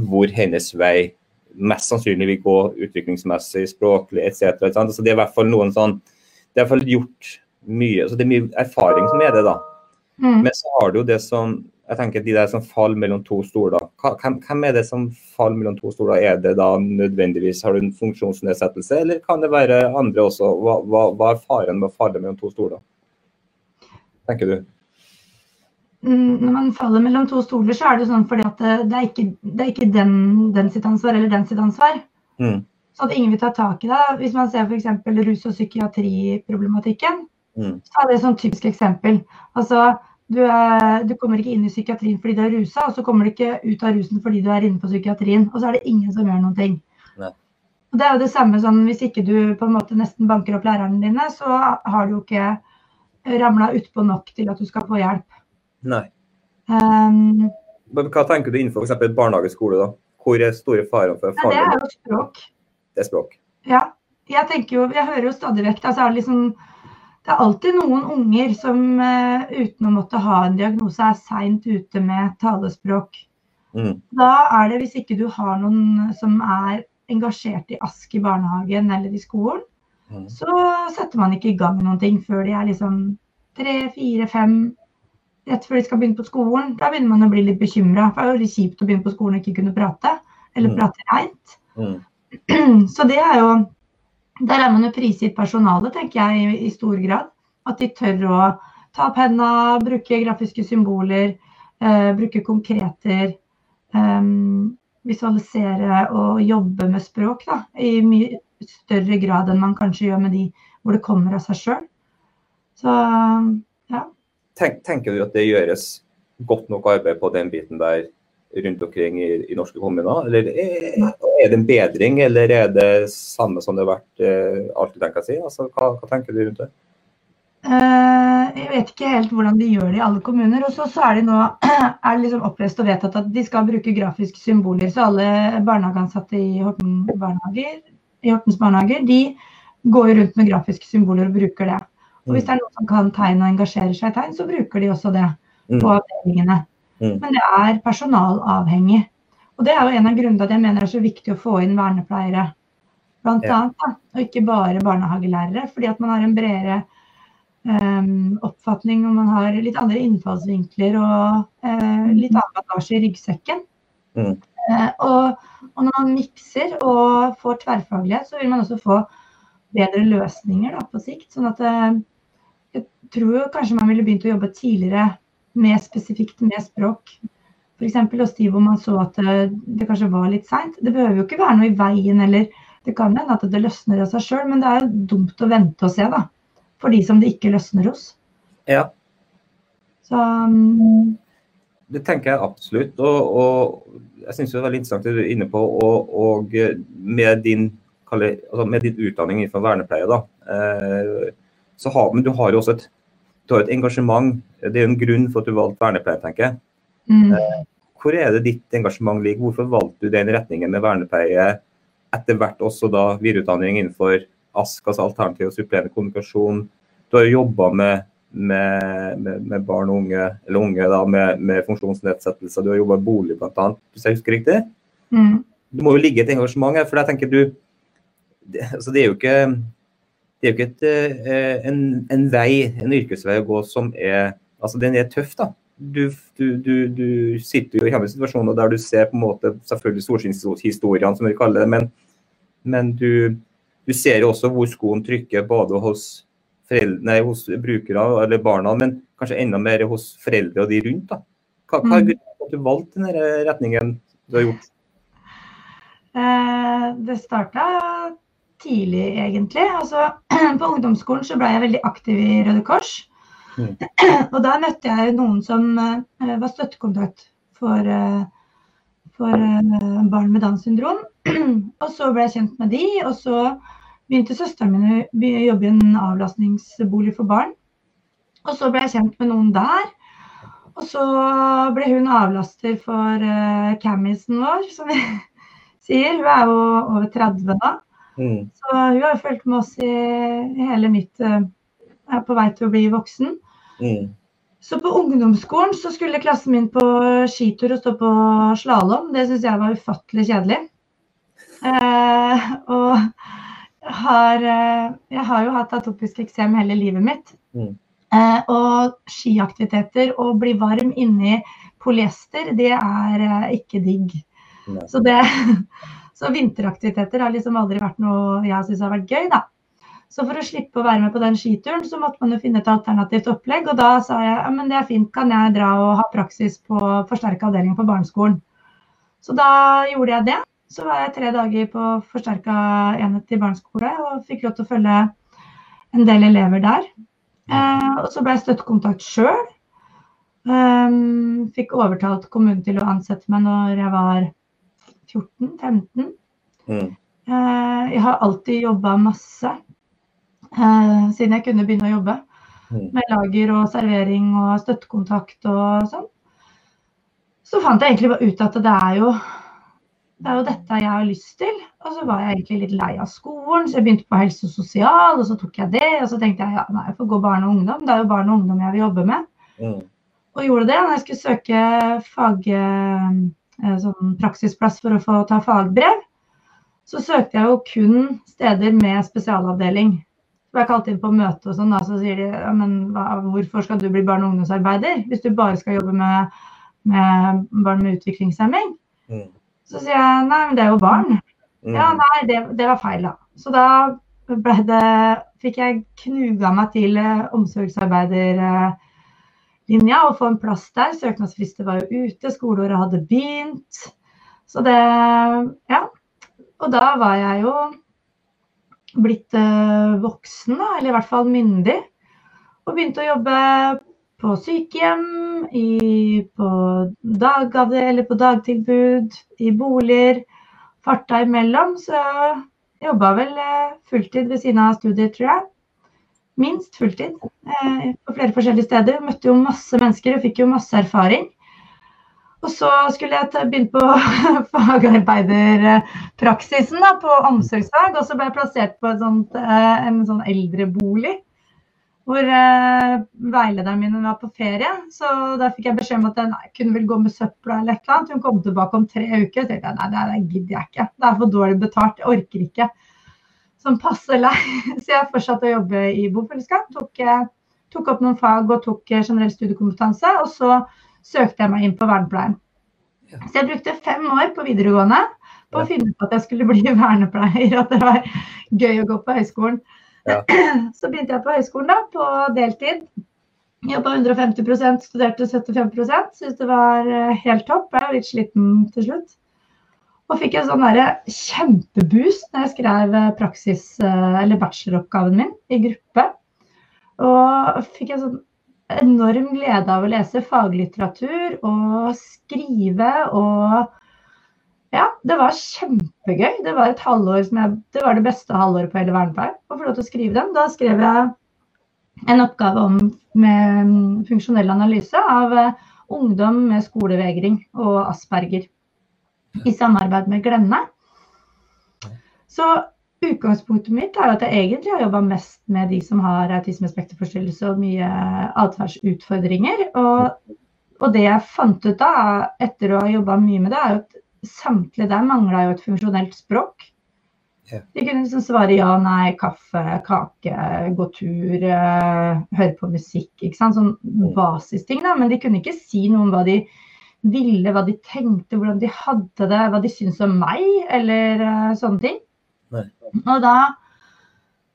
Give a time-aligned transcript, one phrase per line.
[0.06, 1.12] hvor hennes vei
[1.52, 4.70] mest sannsynlig vil gå utviklingsmessig, språklig etc.
[4.70, 5.98] Så det er i hvert fall noen sånn
[6.52, 9.44] Det er i hvert fall gjort mye altså Det er mye erfaring som er det,
[9.46, 9.58] da.
[10.22, 10.40] Mm.
[10.44, 11.60] Men så har du jo det som
[11.92, 13.82] jeg tenker De der som faller mellom to stoler.
[14.00, 16.22] Hvem, hvem er det som faller mellom to stoler?
[16.22, 20.48] Er det da nødvendigvis Har du en funksjonsnedsettelse, eller kan det være andre også?
[20.62, 22.80] Hva, hva, hva er faren med å falle mellom to stoler?
[24.30, 24.56] Tenker du?
[26.02, 28.96] Mm, når man faller mellom to stoler, så er det jo sånn fordi at det
[28.98, 30.14] er ikke, det er ikke den,
[30.54, 32.00] den, sitt ansvar eller den sitt ansvar.
[32.42, 32.62] Mm.
[32.92, 34.00] Så at ingen vil ta tak i det.
[34.20, 34.86] Hvis man ser f.eks.
[35.26, 37.76] rus- og psykiatriproblematikken, mm.
[37.88, 39.22] så er det et sånn typisk eksempel.
[39.56, 39.94] Altså,
[40.32, 43.24] du, er, du, kommer ikke inn i psykiatrien fordi du er rusa, og så kommer
[43.24, 45.48] du ikke ut av rusen fordi du er inne på psykiatrien.
[45.52, 46.80] Og så er det ingen som gjør noen ting.
[47.92, 50.56] Og det er jo det samme sånn hvis ikke du på en måte nesten banker
[50.56, 52.54] opp lærerne dine, så har du jo ikke
[53.42, 55.26] ramla utpå nok til at du skal få hjelp.
[55.92, 56.06] Nei.
[56.72, 57.50] Um,
[57.92, 59.12] hva tenker du innenfor f.eks.
[59.18, 59.76] barnehageskole?
[59.82, 59.90] da?
[60.24, 61.58] Hvor er store farer for faren?
[61.58, 62.40] Ja, det er jo språk.
[62.96, 63.38] Det språk.
[63.68, 63.90] Ja.
[64.30, 66.52] Jeg tenker jo, jeg hører jo stadig vekk altså, liksom,
[67.26, 71.66] det er alltid noen unger som uh, uten å måtte ha en diagnose, er seint
[71.66, 73.18] ute med talespråk.
[73.74, 73.98] Mm.
[74.18, 74.30] Da
[74.60, 79.10] er det, hvis ikke du har noen som er engasjert i ASK i barnehagen eller
[79.12, 79.64] i skolen,
[80.12, 80.28] mm.
[80.30, 80.54] så
[80.94, 83.02] setter man ikke i gang noen ting før de er liksom
[83.58, 84.56] tre, fire, fem
[85.50, 88.12] rett før de skal begynne på skolen, da begynner man å bli litt bekymra.
[88.14, 90.16] Det er jo kjipt å begynne på skolen og ikke kunne prate,
[90.54, 90.76] eller mm.
[90.78, 91.56] prate reint.
[91.78, 91.96] Mm.
[92.94, 93.48] Så det er jo
[94.42, 97.28] Der er man jo prisgitt personalet, tenker jeg, i, i, stor grad.
[97.68, 98.38] At de tør å
[98.96, 101.36] ta penna, bruke grafiske symboler,
[101.78, 103.36] eh, bruke konkreter.
[103.94, 104.22] Eh,
[105.06, 110.34] visualisere og jobbe med språk da, i mye større grad enn man kanskje gjør med
[110.36, 110.46] de
[110.82, 111.84] hvor det kommer av seg sjøl.
[112.78, 112.92] Så
[113.92, 114.02] ja.
[114.58, 115.86] Tenk, tenker du at det gjøres
[116.48, 118.08] godt nok arbeid på den biten der
[118.64, 120.26] rundt omkring i, i norske kommuner?
[120.26, 121.12] Eller er,
[121.42, 125.22] er, det en bedring, eller er det samme som det har vært eh, alltid, tenker
[125.22, 125.36] jeg si?
[125.42, 126.70] Altså, hva, hva tenker du rundt det?
[127.62, 130.64] Uh, jeg vet ikke helt hvordan de gjør det i alle kommuner.
[130.66, 133.68] Og så, så er det nå er det liksom opplest og vedtatt at de skal
[133.68, 134.90] bruke grafiske symboler.
[134.90, 135.28] Så alle
[135.66, 137.78] barnehageansatte i, Horten barnehager,
[138.26, 139.22] i Hortens barnehager de
[139.94, 141.78] går rundt med grafiske symboler og bruker det.
[142.26, 144.82] Og hvis det er noen som kan tegne og engasjerer seg i tegn, så bruker
[144.82, 145.80] de også det mm.
[145.82, 146.58] på avdelingene.
[147.02, 147.16] Mm.
[147.18, 149.00] Men det er personalavhengig.
[149.58, 151.34] Og det er jo en av grunnene til at jeg mener det er så viktig
[151.34, 152.48] å få inn vernepleiere.
[153.22, 155.68] Blant annet, og ikke bare barnehagelærere.
[155.70, 156.78] Fordi at man har en bredere
[157.68, 163.62] um, oppfatning og man har litt andre innfallsvinkler og uh, litt annen bagasje i ryggsekken.
[164.18, 164.38] Mm.
[164.62, 169.00] Uh, og, og, når man mikser og får tverrfaglighet, så vil man også få
[169.72, 171.30] bedre løsninger da, på sikt.
[171.34, 171.92] Sånn at uh,
[172.74, 175.12] jeg tror kanskje man ville begynt å jobbe tidligere
[175.58, 177.14] med spesifikt med språk.
[177.82, 178.20] F.eks.
[178.20, 180.78] hos de hvor man så at det, det kanskje var litt seint.
[180.78, 182.46] Det behøver jo ikke være noe i veien eller
[182.86, 185.86] det kan hende at det løsner av seg sjøl, men det er dumt å vente
[185.86, 186.24] og se, da
[186.82, 188.12] for de som det ikke løsner hos.
[188.70, 188.88] Ja.
[190.02, 191.14] Så um...
[191.92, 192.98] Det tenker jeg absolutt.
[193.04, 195.60] Og, og jeg syns det er veldig interessant det du er inne på.
[195.84, 196.56] Og, og
[196.96, 197.68] med, din,
[198.10, 200.22] altså med, din, utdanning innenfor vernepleie, da,
[200.56, 201.30] eh,
[201.76, 202.86] så har, men du har jo også et,
[203.46, 204.34] du har et engasjement.
[204.64, 206.58] Det er en grunn for at du valgte vernepleie, tenker jeg.
[207.10, 207.32] Mm.
[207.36, 207.58] Eh,
[208.02, 209.48] hvor er det ditt engasjement ligger?
[209.48, 211.48] Hvorfor valgte du den retningen med vernepleie?
[212.12, 214.24] Etter hvert også da videreutdanning innenfor
[214.58, 216.64] ASK, altså alternativ og supplerende kommunikasjon.
[217.10, 221.64] Du har jobba med, med, med, med, barn og unge, eller unge da, med, med
[221.68, 222.64] funksjonsnedsettelser.
[222.64, 224.58] Du har jobba i bolig bl.a., hvis jeg husker riktig.
[225.14, 225.40] Mm.
[225.72, 227.40] Det må jo ligge et engasjement her, for jeg tenker du
[228.42, 229.36] det, altså det er jo ikke
[230.42, 230.84] det er jo ikke et,
[231.30, 235.48] eh, en, en, vei, en yrkesvei å gå som er altså Den er tøff, da.
[235.82, 236.02] Du,
[236.38, 241.16] du, du, du sitter jo i situasjoner der du ser på en måte selvfølgelig solskinnshistoriene,
[241.18, 241.88] som vi kaller det, men,
[242.62, 243.34] men du,
[243.88, 246.04] du ser jo også hvor skoen trykker både hos,
[246.70, 251.08] nei, hos brukere eller barna, men kanskje enda mer hos foreldre og de rundt.
[251.10, 251.22] da.
[251.72, 252.12] Hva, hva mm.
[252.46, 253.96] at du valgte denne retningen
[254.30, 254.72] du har gjort?
[256.12, 257.64] Eh, det starta
[258.62, 259.64] tidlig, egentlig.
[259.80, 260.10] Altså,
[260.60, 262.92] på ungdomsskolen så ble jeg veldig aktiv i Røde Kors.
[263.58, 263.74] Mm.
[264.32, 267.26] Og da møtte jeg noen som uh, var støttekontakt
[267.58, 268.22] for, uh,
[269.16, 271.02] for uh, barn med Downs syndrom.
[271.82, 273.42] Og så ble jeg kjent med de, og så
[274.10, 277.52] begynte søsteren min å jobbe i en avlastningsbolig for barn.
[278.48, 279.90] Og så ble jeg kjent med noen der.
[280.72, 281.04] Og så
[281.76, 284.98] ble hun avlaster for uh, cammisen vår, som vi
[285.86, 286.18] sier.
[286.18, 287.72] Hun er jo over 30 da.
[288.16, 288.38] Mm.
[288.56, 289.92] Så hun har fulgt med oss i,
[290.72, 291.42] hele mitt uh,
[292.10, 293.36] Er på vei til å bli voksen.
[293.82, 294.10] Mm.
[294.62, 296.82] Så på ungdomsskolen så skulle klassen min på
[297.30, 298.10] skitur og stå på
[298.62, 299.10] slalåm.
[299.14, 300.58] Det syns jeg var ufattelig kjedelig.
[301.66, 307.34] Eh, og har, eh, jeg har jo hatt atopisk eksem hele livet mitt.
[307.54, 307.72] Mm.
[308.12, 311.38] Eh, og skiaktiviteter og bli varm inni
[311.82, 314.12] polyester, det er eh, ikke digg.
[314.86, 315.18] Så, det,
[316.18, 319.46] så vinteraktiviteter har liksom aldri vært noe jeg syns har vært gøy, da.
[320.12, 322.60] Så for å slippe å være med på den skituren, så måtte man jo finne
[322.60, 323.70] et alternativt opplegg.
[323.72, 326.58] Og da sa jeg ja, men det er fint, kan jeg dra og ha praksis
[326.68, 328.36] på forsterka avdeling på barneskolen.
[329.24, 329.48] Så da
[329.88, 330.38] gjorde jeg det.
[330.72, 332.58] Så var jeg tre dager på forsterka
[333.00, 335.00] enhet i barneskole og fikk lov til å følge
[335.96, 336.86] en del elever der.
[337.52, 339.42] Eh, og så ble jeg støttekontakt sjøl.
[340.48, 344.22] Ehm, fikk overtalt kommunen til å ansette meg når jeg var
[345.12, 346.08] 14-15.
[346.66, 346.88] Mm.
[347.30, 349.60] Uh, jeg har alltid jobba masse eh,
[350.56, 352.16] siden jeg kunne begynne å jobbe.
[352.72, 352.88] Mm.
[352.96, 356.08] Med lager og servering og støttekontakt og sånn.
[357.44, 359.12] Så fant jeg egentlig ut at det er jo
[360.22, 361.56] det er jo dette jeg har lyst til.
[361.82, 364.52] Og så var jeg egentlig litt lei av skolen, så jeg begynte på helse og
[364.54, 365.88] sosial, og så tok jeg det.
[365.98, 367.82] Og så tenkte jeg ja, nei, jeg får gå barn og ungdom.
[367.82, 369.26] Det er jo barn og ungdom jeg vil jobbe med.
[369.58, 369.80] Mm.
[370.32, 371.64] Og gjorde det når jeg skulle søke
[372.14, 376.06] fag, eh, sånn praksisplass for å få ta fagbrev.
[376.88, 377.98] Så søkte jeg jo kun
[378.30, 379.96] steder med spesialavdeling
[380.52, 383.64] ble kalt inn på møte og sånn, da, så sier de ja, men hva, hvorfor
[383.64, 386.42] skal du bli barne- og ungdomsarbeider hvis du bare skal jobbe med,
[386.92, 388.74] med barn med utviklingshemming?
[389.12, 389.28] Mm.
[389.68, 391.08] Så sier jeg nei, men det er jo barn.
[391.62, 391.76] Mm.
[391.78, 393.14] Ja, nei, det, det, var feil, da.
[393.38, 393.66] Så da
[394.28, 394.82] det,
[395.42, 400.90] fikk jeg knuga meg til eh, omsorgsarbeiderlinja og få en plass der.
[400.98, 403.74] Søknadsfrister var jo ute, skoleåret hadde begynt.
[404.46, 404.80] Så det
[405.70, 405.82] Ja.
[406.62, 407.52] Og da var jeg jo
[408.98, 411.78] blitt uh, voksen, da, eller i hvert fall myndig.
[412.66, 413.38] Og begynte å jobbe
[414.22, 415.06] på sykehjem,
[415.50, 416.48] i, på,
[417.02, 420.22] på dagtilbud, i boliger.
[420.82, 421.74] Farta imellom.
[421.80, 421.98] Så
[422.82, 425.44] jobba vel uh, fulltid ved siden av studier, tror jeg.
[426.42, 427.18] Minst fulltid.
[427.18, 429.02] Uh, på flere forskjellige steder.
[429.04, 431.30] Møtte jo masse mennesker og fikk jo masse erfaring.
[432.42, 433.78] Og så skulle jeg begynne på
[434.54, 437.90] fagarbeiderpraksisen da, på omsorgsfag.
[437.94, 441.16] Og så ble jeg plassert på sånt, eh, en sånn eldrebolig.
[442.02, 444.90] Hvor eh, veilederen min var på ferie.
[444.90, 445.06] Så
[445.38, 447.84] da fikk jeg beskjed om at jeg nei, kunne vel gå med søpla eller et
[447.86, 448.12] eller annet.
[448.16, 449.42] Hun kom tilbake om tre uker.
[449.46, 450.02] Så jeg nei, det
[450.34, 450.90] gidder jeg ikke.
[450.98, 451.96] Det er for dårlig betalt.
[452.02, 452.66] Jeg orker ikke.
[453.62, 454.42] Sånn passe lei.
[454.82, 456.66] Så jeg fortsatte å jobbe i bofellesskap.
[456.74, 457.22] Tok, eh,
[457.70, 460.10] tok opp noen fag og tok generell studiekompetanse.
[460.24, 460.50] Og så
[461.06, 462.38] søkte jeg meg inn på vernepleien.
[463.12, 465.00] Så jeg brukte fem år på videregående
[465.52, 468.02] på å finne ut at jeg skulle bli vernepleier, at det var
[468.50, 469.62] gøy å gå på høyskolen.
[470.08, 470.22] Ja.
[470.78, 472.06] Så begynte jeg på høyskolen da, på
[472.38, 472.86] deltid.
[473.70, 477.68] Jobba 150% studerte 75% Syntes det var eh, helt topp.
[477.70, 479.12] Jeg var litt sliten til slutt.
[480.10, 480.64] Og fikk en sånn
[481.06, 486.08] kjempeboost når jeg skrev eh, praksis, eh, eller bacheloroppgaven min i gruppe.
[487.06, 488.18] Og fikk en sånn
[488.80, 493.78] enorm glede av å lese faglitteratur og skrive og
[494.72, 496.38] Ja, det var kjempegøy.
[496.46, 499.58] Det var et halvår som jeg, det var det beste halvåret på hele vernepleien å
[499.58, 500.30] få lov til å skrive den.
[500.32, 501.10] Da skrev jeg
[502.08, 502.78] en oppgave om
[503.20, 503.74] med
[504.08, 505.52] funksjonell analyse av eh,
[505.92, 508.48] ungdom med skolevegring og asperger
[509.44, 510.62] i samarbeid med Glenne.
[512.32, 512.48] Så
[513.02, 517.58] Utgangspunktet mitt er at jeg egentlig har jobba mest med de som har autismespekterforstyrrelse og
[517.58, 517.88] mye
[518.38, 519.64] atferdsutfordringer.
[519.72, 520.36] Og,
[520.78, 521.94] og, det jeg fant ut da,
[522.42, 526.14] etter å ha jobba mye med det, er at samtlige der mangla jo et funksjonelt
[526.14, 526.68] språk.
[527.52, 530.36] De kunne liksom svare ja, nei, kaffe, kake,
[530.78, 533.10] gå tur, uh, høre på musikk.
[533.18, 533.58] ikke sant?
[533.58, 534.94] Sånn basisting, da.
[534.96, 536.38] Men de kunne ikke si noe om hva de
[537.02, 541.52] ville, hva de tenkte, hvordan de hadde det, hva de syntes om meg, eller uh,
[541.58, 542.00] sånne ting.
[542.52, 542.64] Nei.
[543.02, 543.36] Og da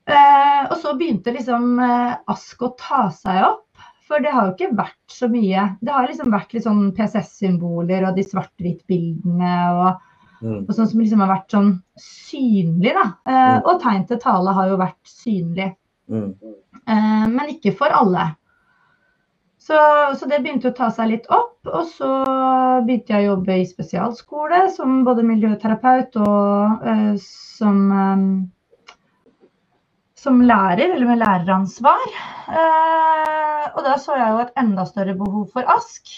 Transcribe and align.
eh, 0.05 0.63
Og 0.69 0.75
så 0.81 0.93
begynte 0.97 1.33
liksom 1.33 1.79
eh, 1.81 2.13
Ask 2.29 2.61
å 2.61 2.73
ta 2.79 3.07
seg 3.13 3.41
opp. 3.47 3.63
For 4.07 4.23
det 4.23 4.31
har 4.31 4.47
jo 4.47 4.53
ikke 4.55 4.77
vært 4.77 5.11
så 5.11 5.27
mye. 5.31 5.65
Det 5.83 5.91
har 5.91 6.07
liksom 6.07 6.31
vært 6.31 6.53
litt 6.55 6.63
sånn 6.63 6.93
PCS-symboler 6.95 8.05
og 8.07 8.15
de 8.15 8.23
svart-hvitt-bildene 8.23 9.55
og, 9.75 10.05
mm. 10.39 10.61
og, 10.61 10.71
sånn 10.71 10.87
som 10.87 11.01
liksom 11.01 11.23
har 11.25 11.33
vært 11.33 11.55
sånn 11.57 11.73
synlig, 11.99 12.93
da. 12.95 13.03
Eh, 13.27 13.41
mm. 13.57 13.67
Og 13.67 13.81
tegn 13.83 14.05
til 14.07 14.21
tale 14.23 14.53
har 14.55 14.71
jo 14.71 14.79
vært 14.79 15.11
synlig. 15.11 15.73
Mm. 16.07 16.29
Eh, 16.87 17.25
men 17.33 17.51
ikke 17.51 17.75
for 17.75 17.91
alle. 17.91 18.29
Så, 19.67 19.77
så, 20.15 20.27
det 20.31 20.37
begynte 20.45 20.69
å 20.71 20.75
ta 20.75 20.87
seg 20.95 21.09
litt 21.11 21.25
opp. 21.33 21.57
Og 21.67 21.89
så 21.91 22.09
begynte 22.87 23.11
jeg 23.11 23.25
å 23.25 23.33
jobbe 23.33 23.57
i 23.59 23.65
spesialskole 23.67 24.61
som 24.71 25.01
både 25.03 25.25
miljøterapeut 25.27 26.15
og 26.23 26.85
uh, 26.87 27.17
som, 27.19 27.81
um, 27.91 28.23
som 30.15 30.39
lærer, 30.39 30.85
eller 30.87 31.11
med 31.11 31.19
læreransvar. 31.19 32.07
Uh, 32.47 33.67
og 33.73 33.83
da 33.89 33.99
så 33.99 34.15
jeg 34.15 34.31
jo 34.31 34.41
et 34.45 34.63
enda 34.63 34.87
større 34.87 35.19
behov 35.19 35.51
for 35.51 35.75
ASK. 35.75 36.15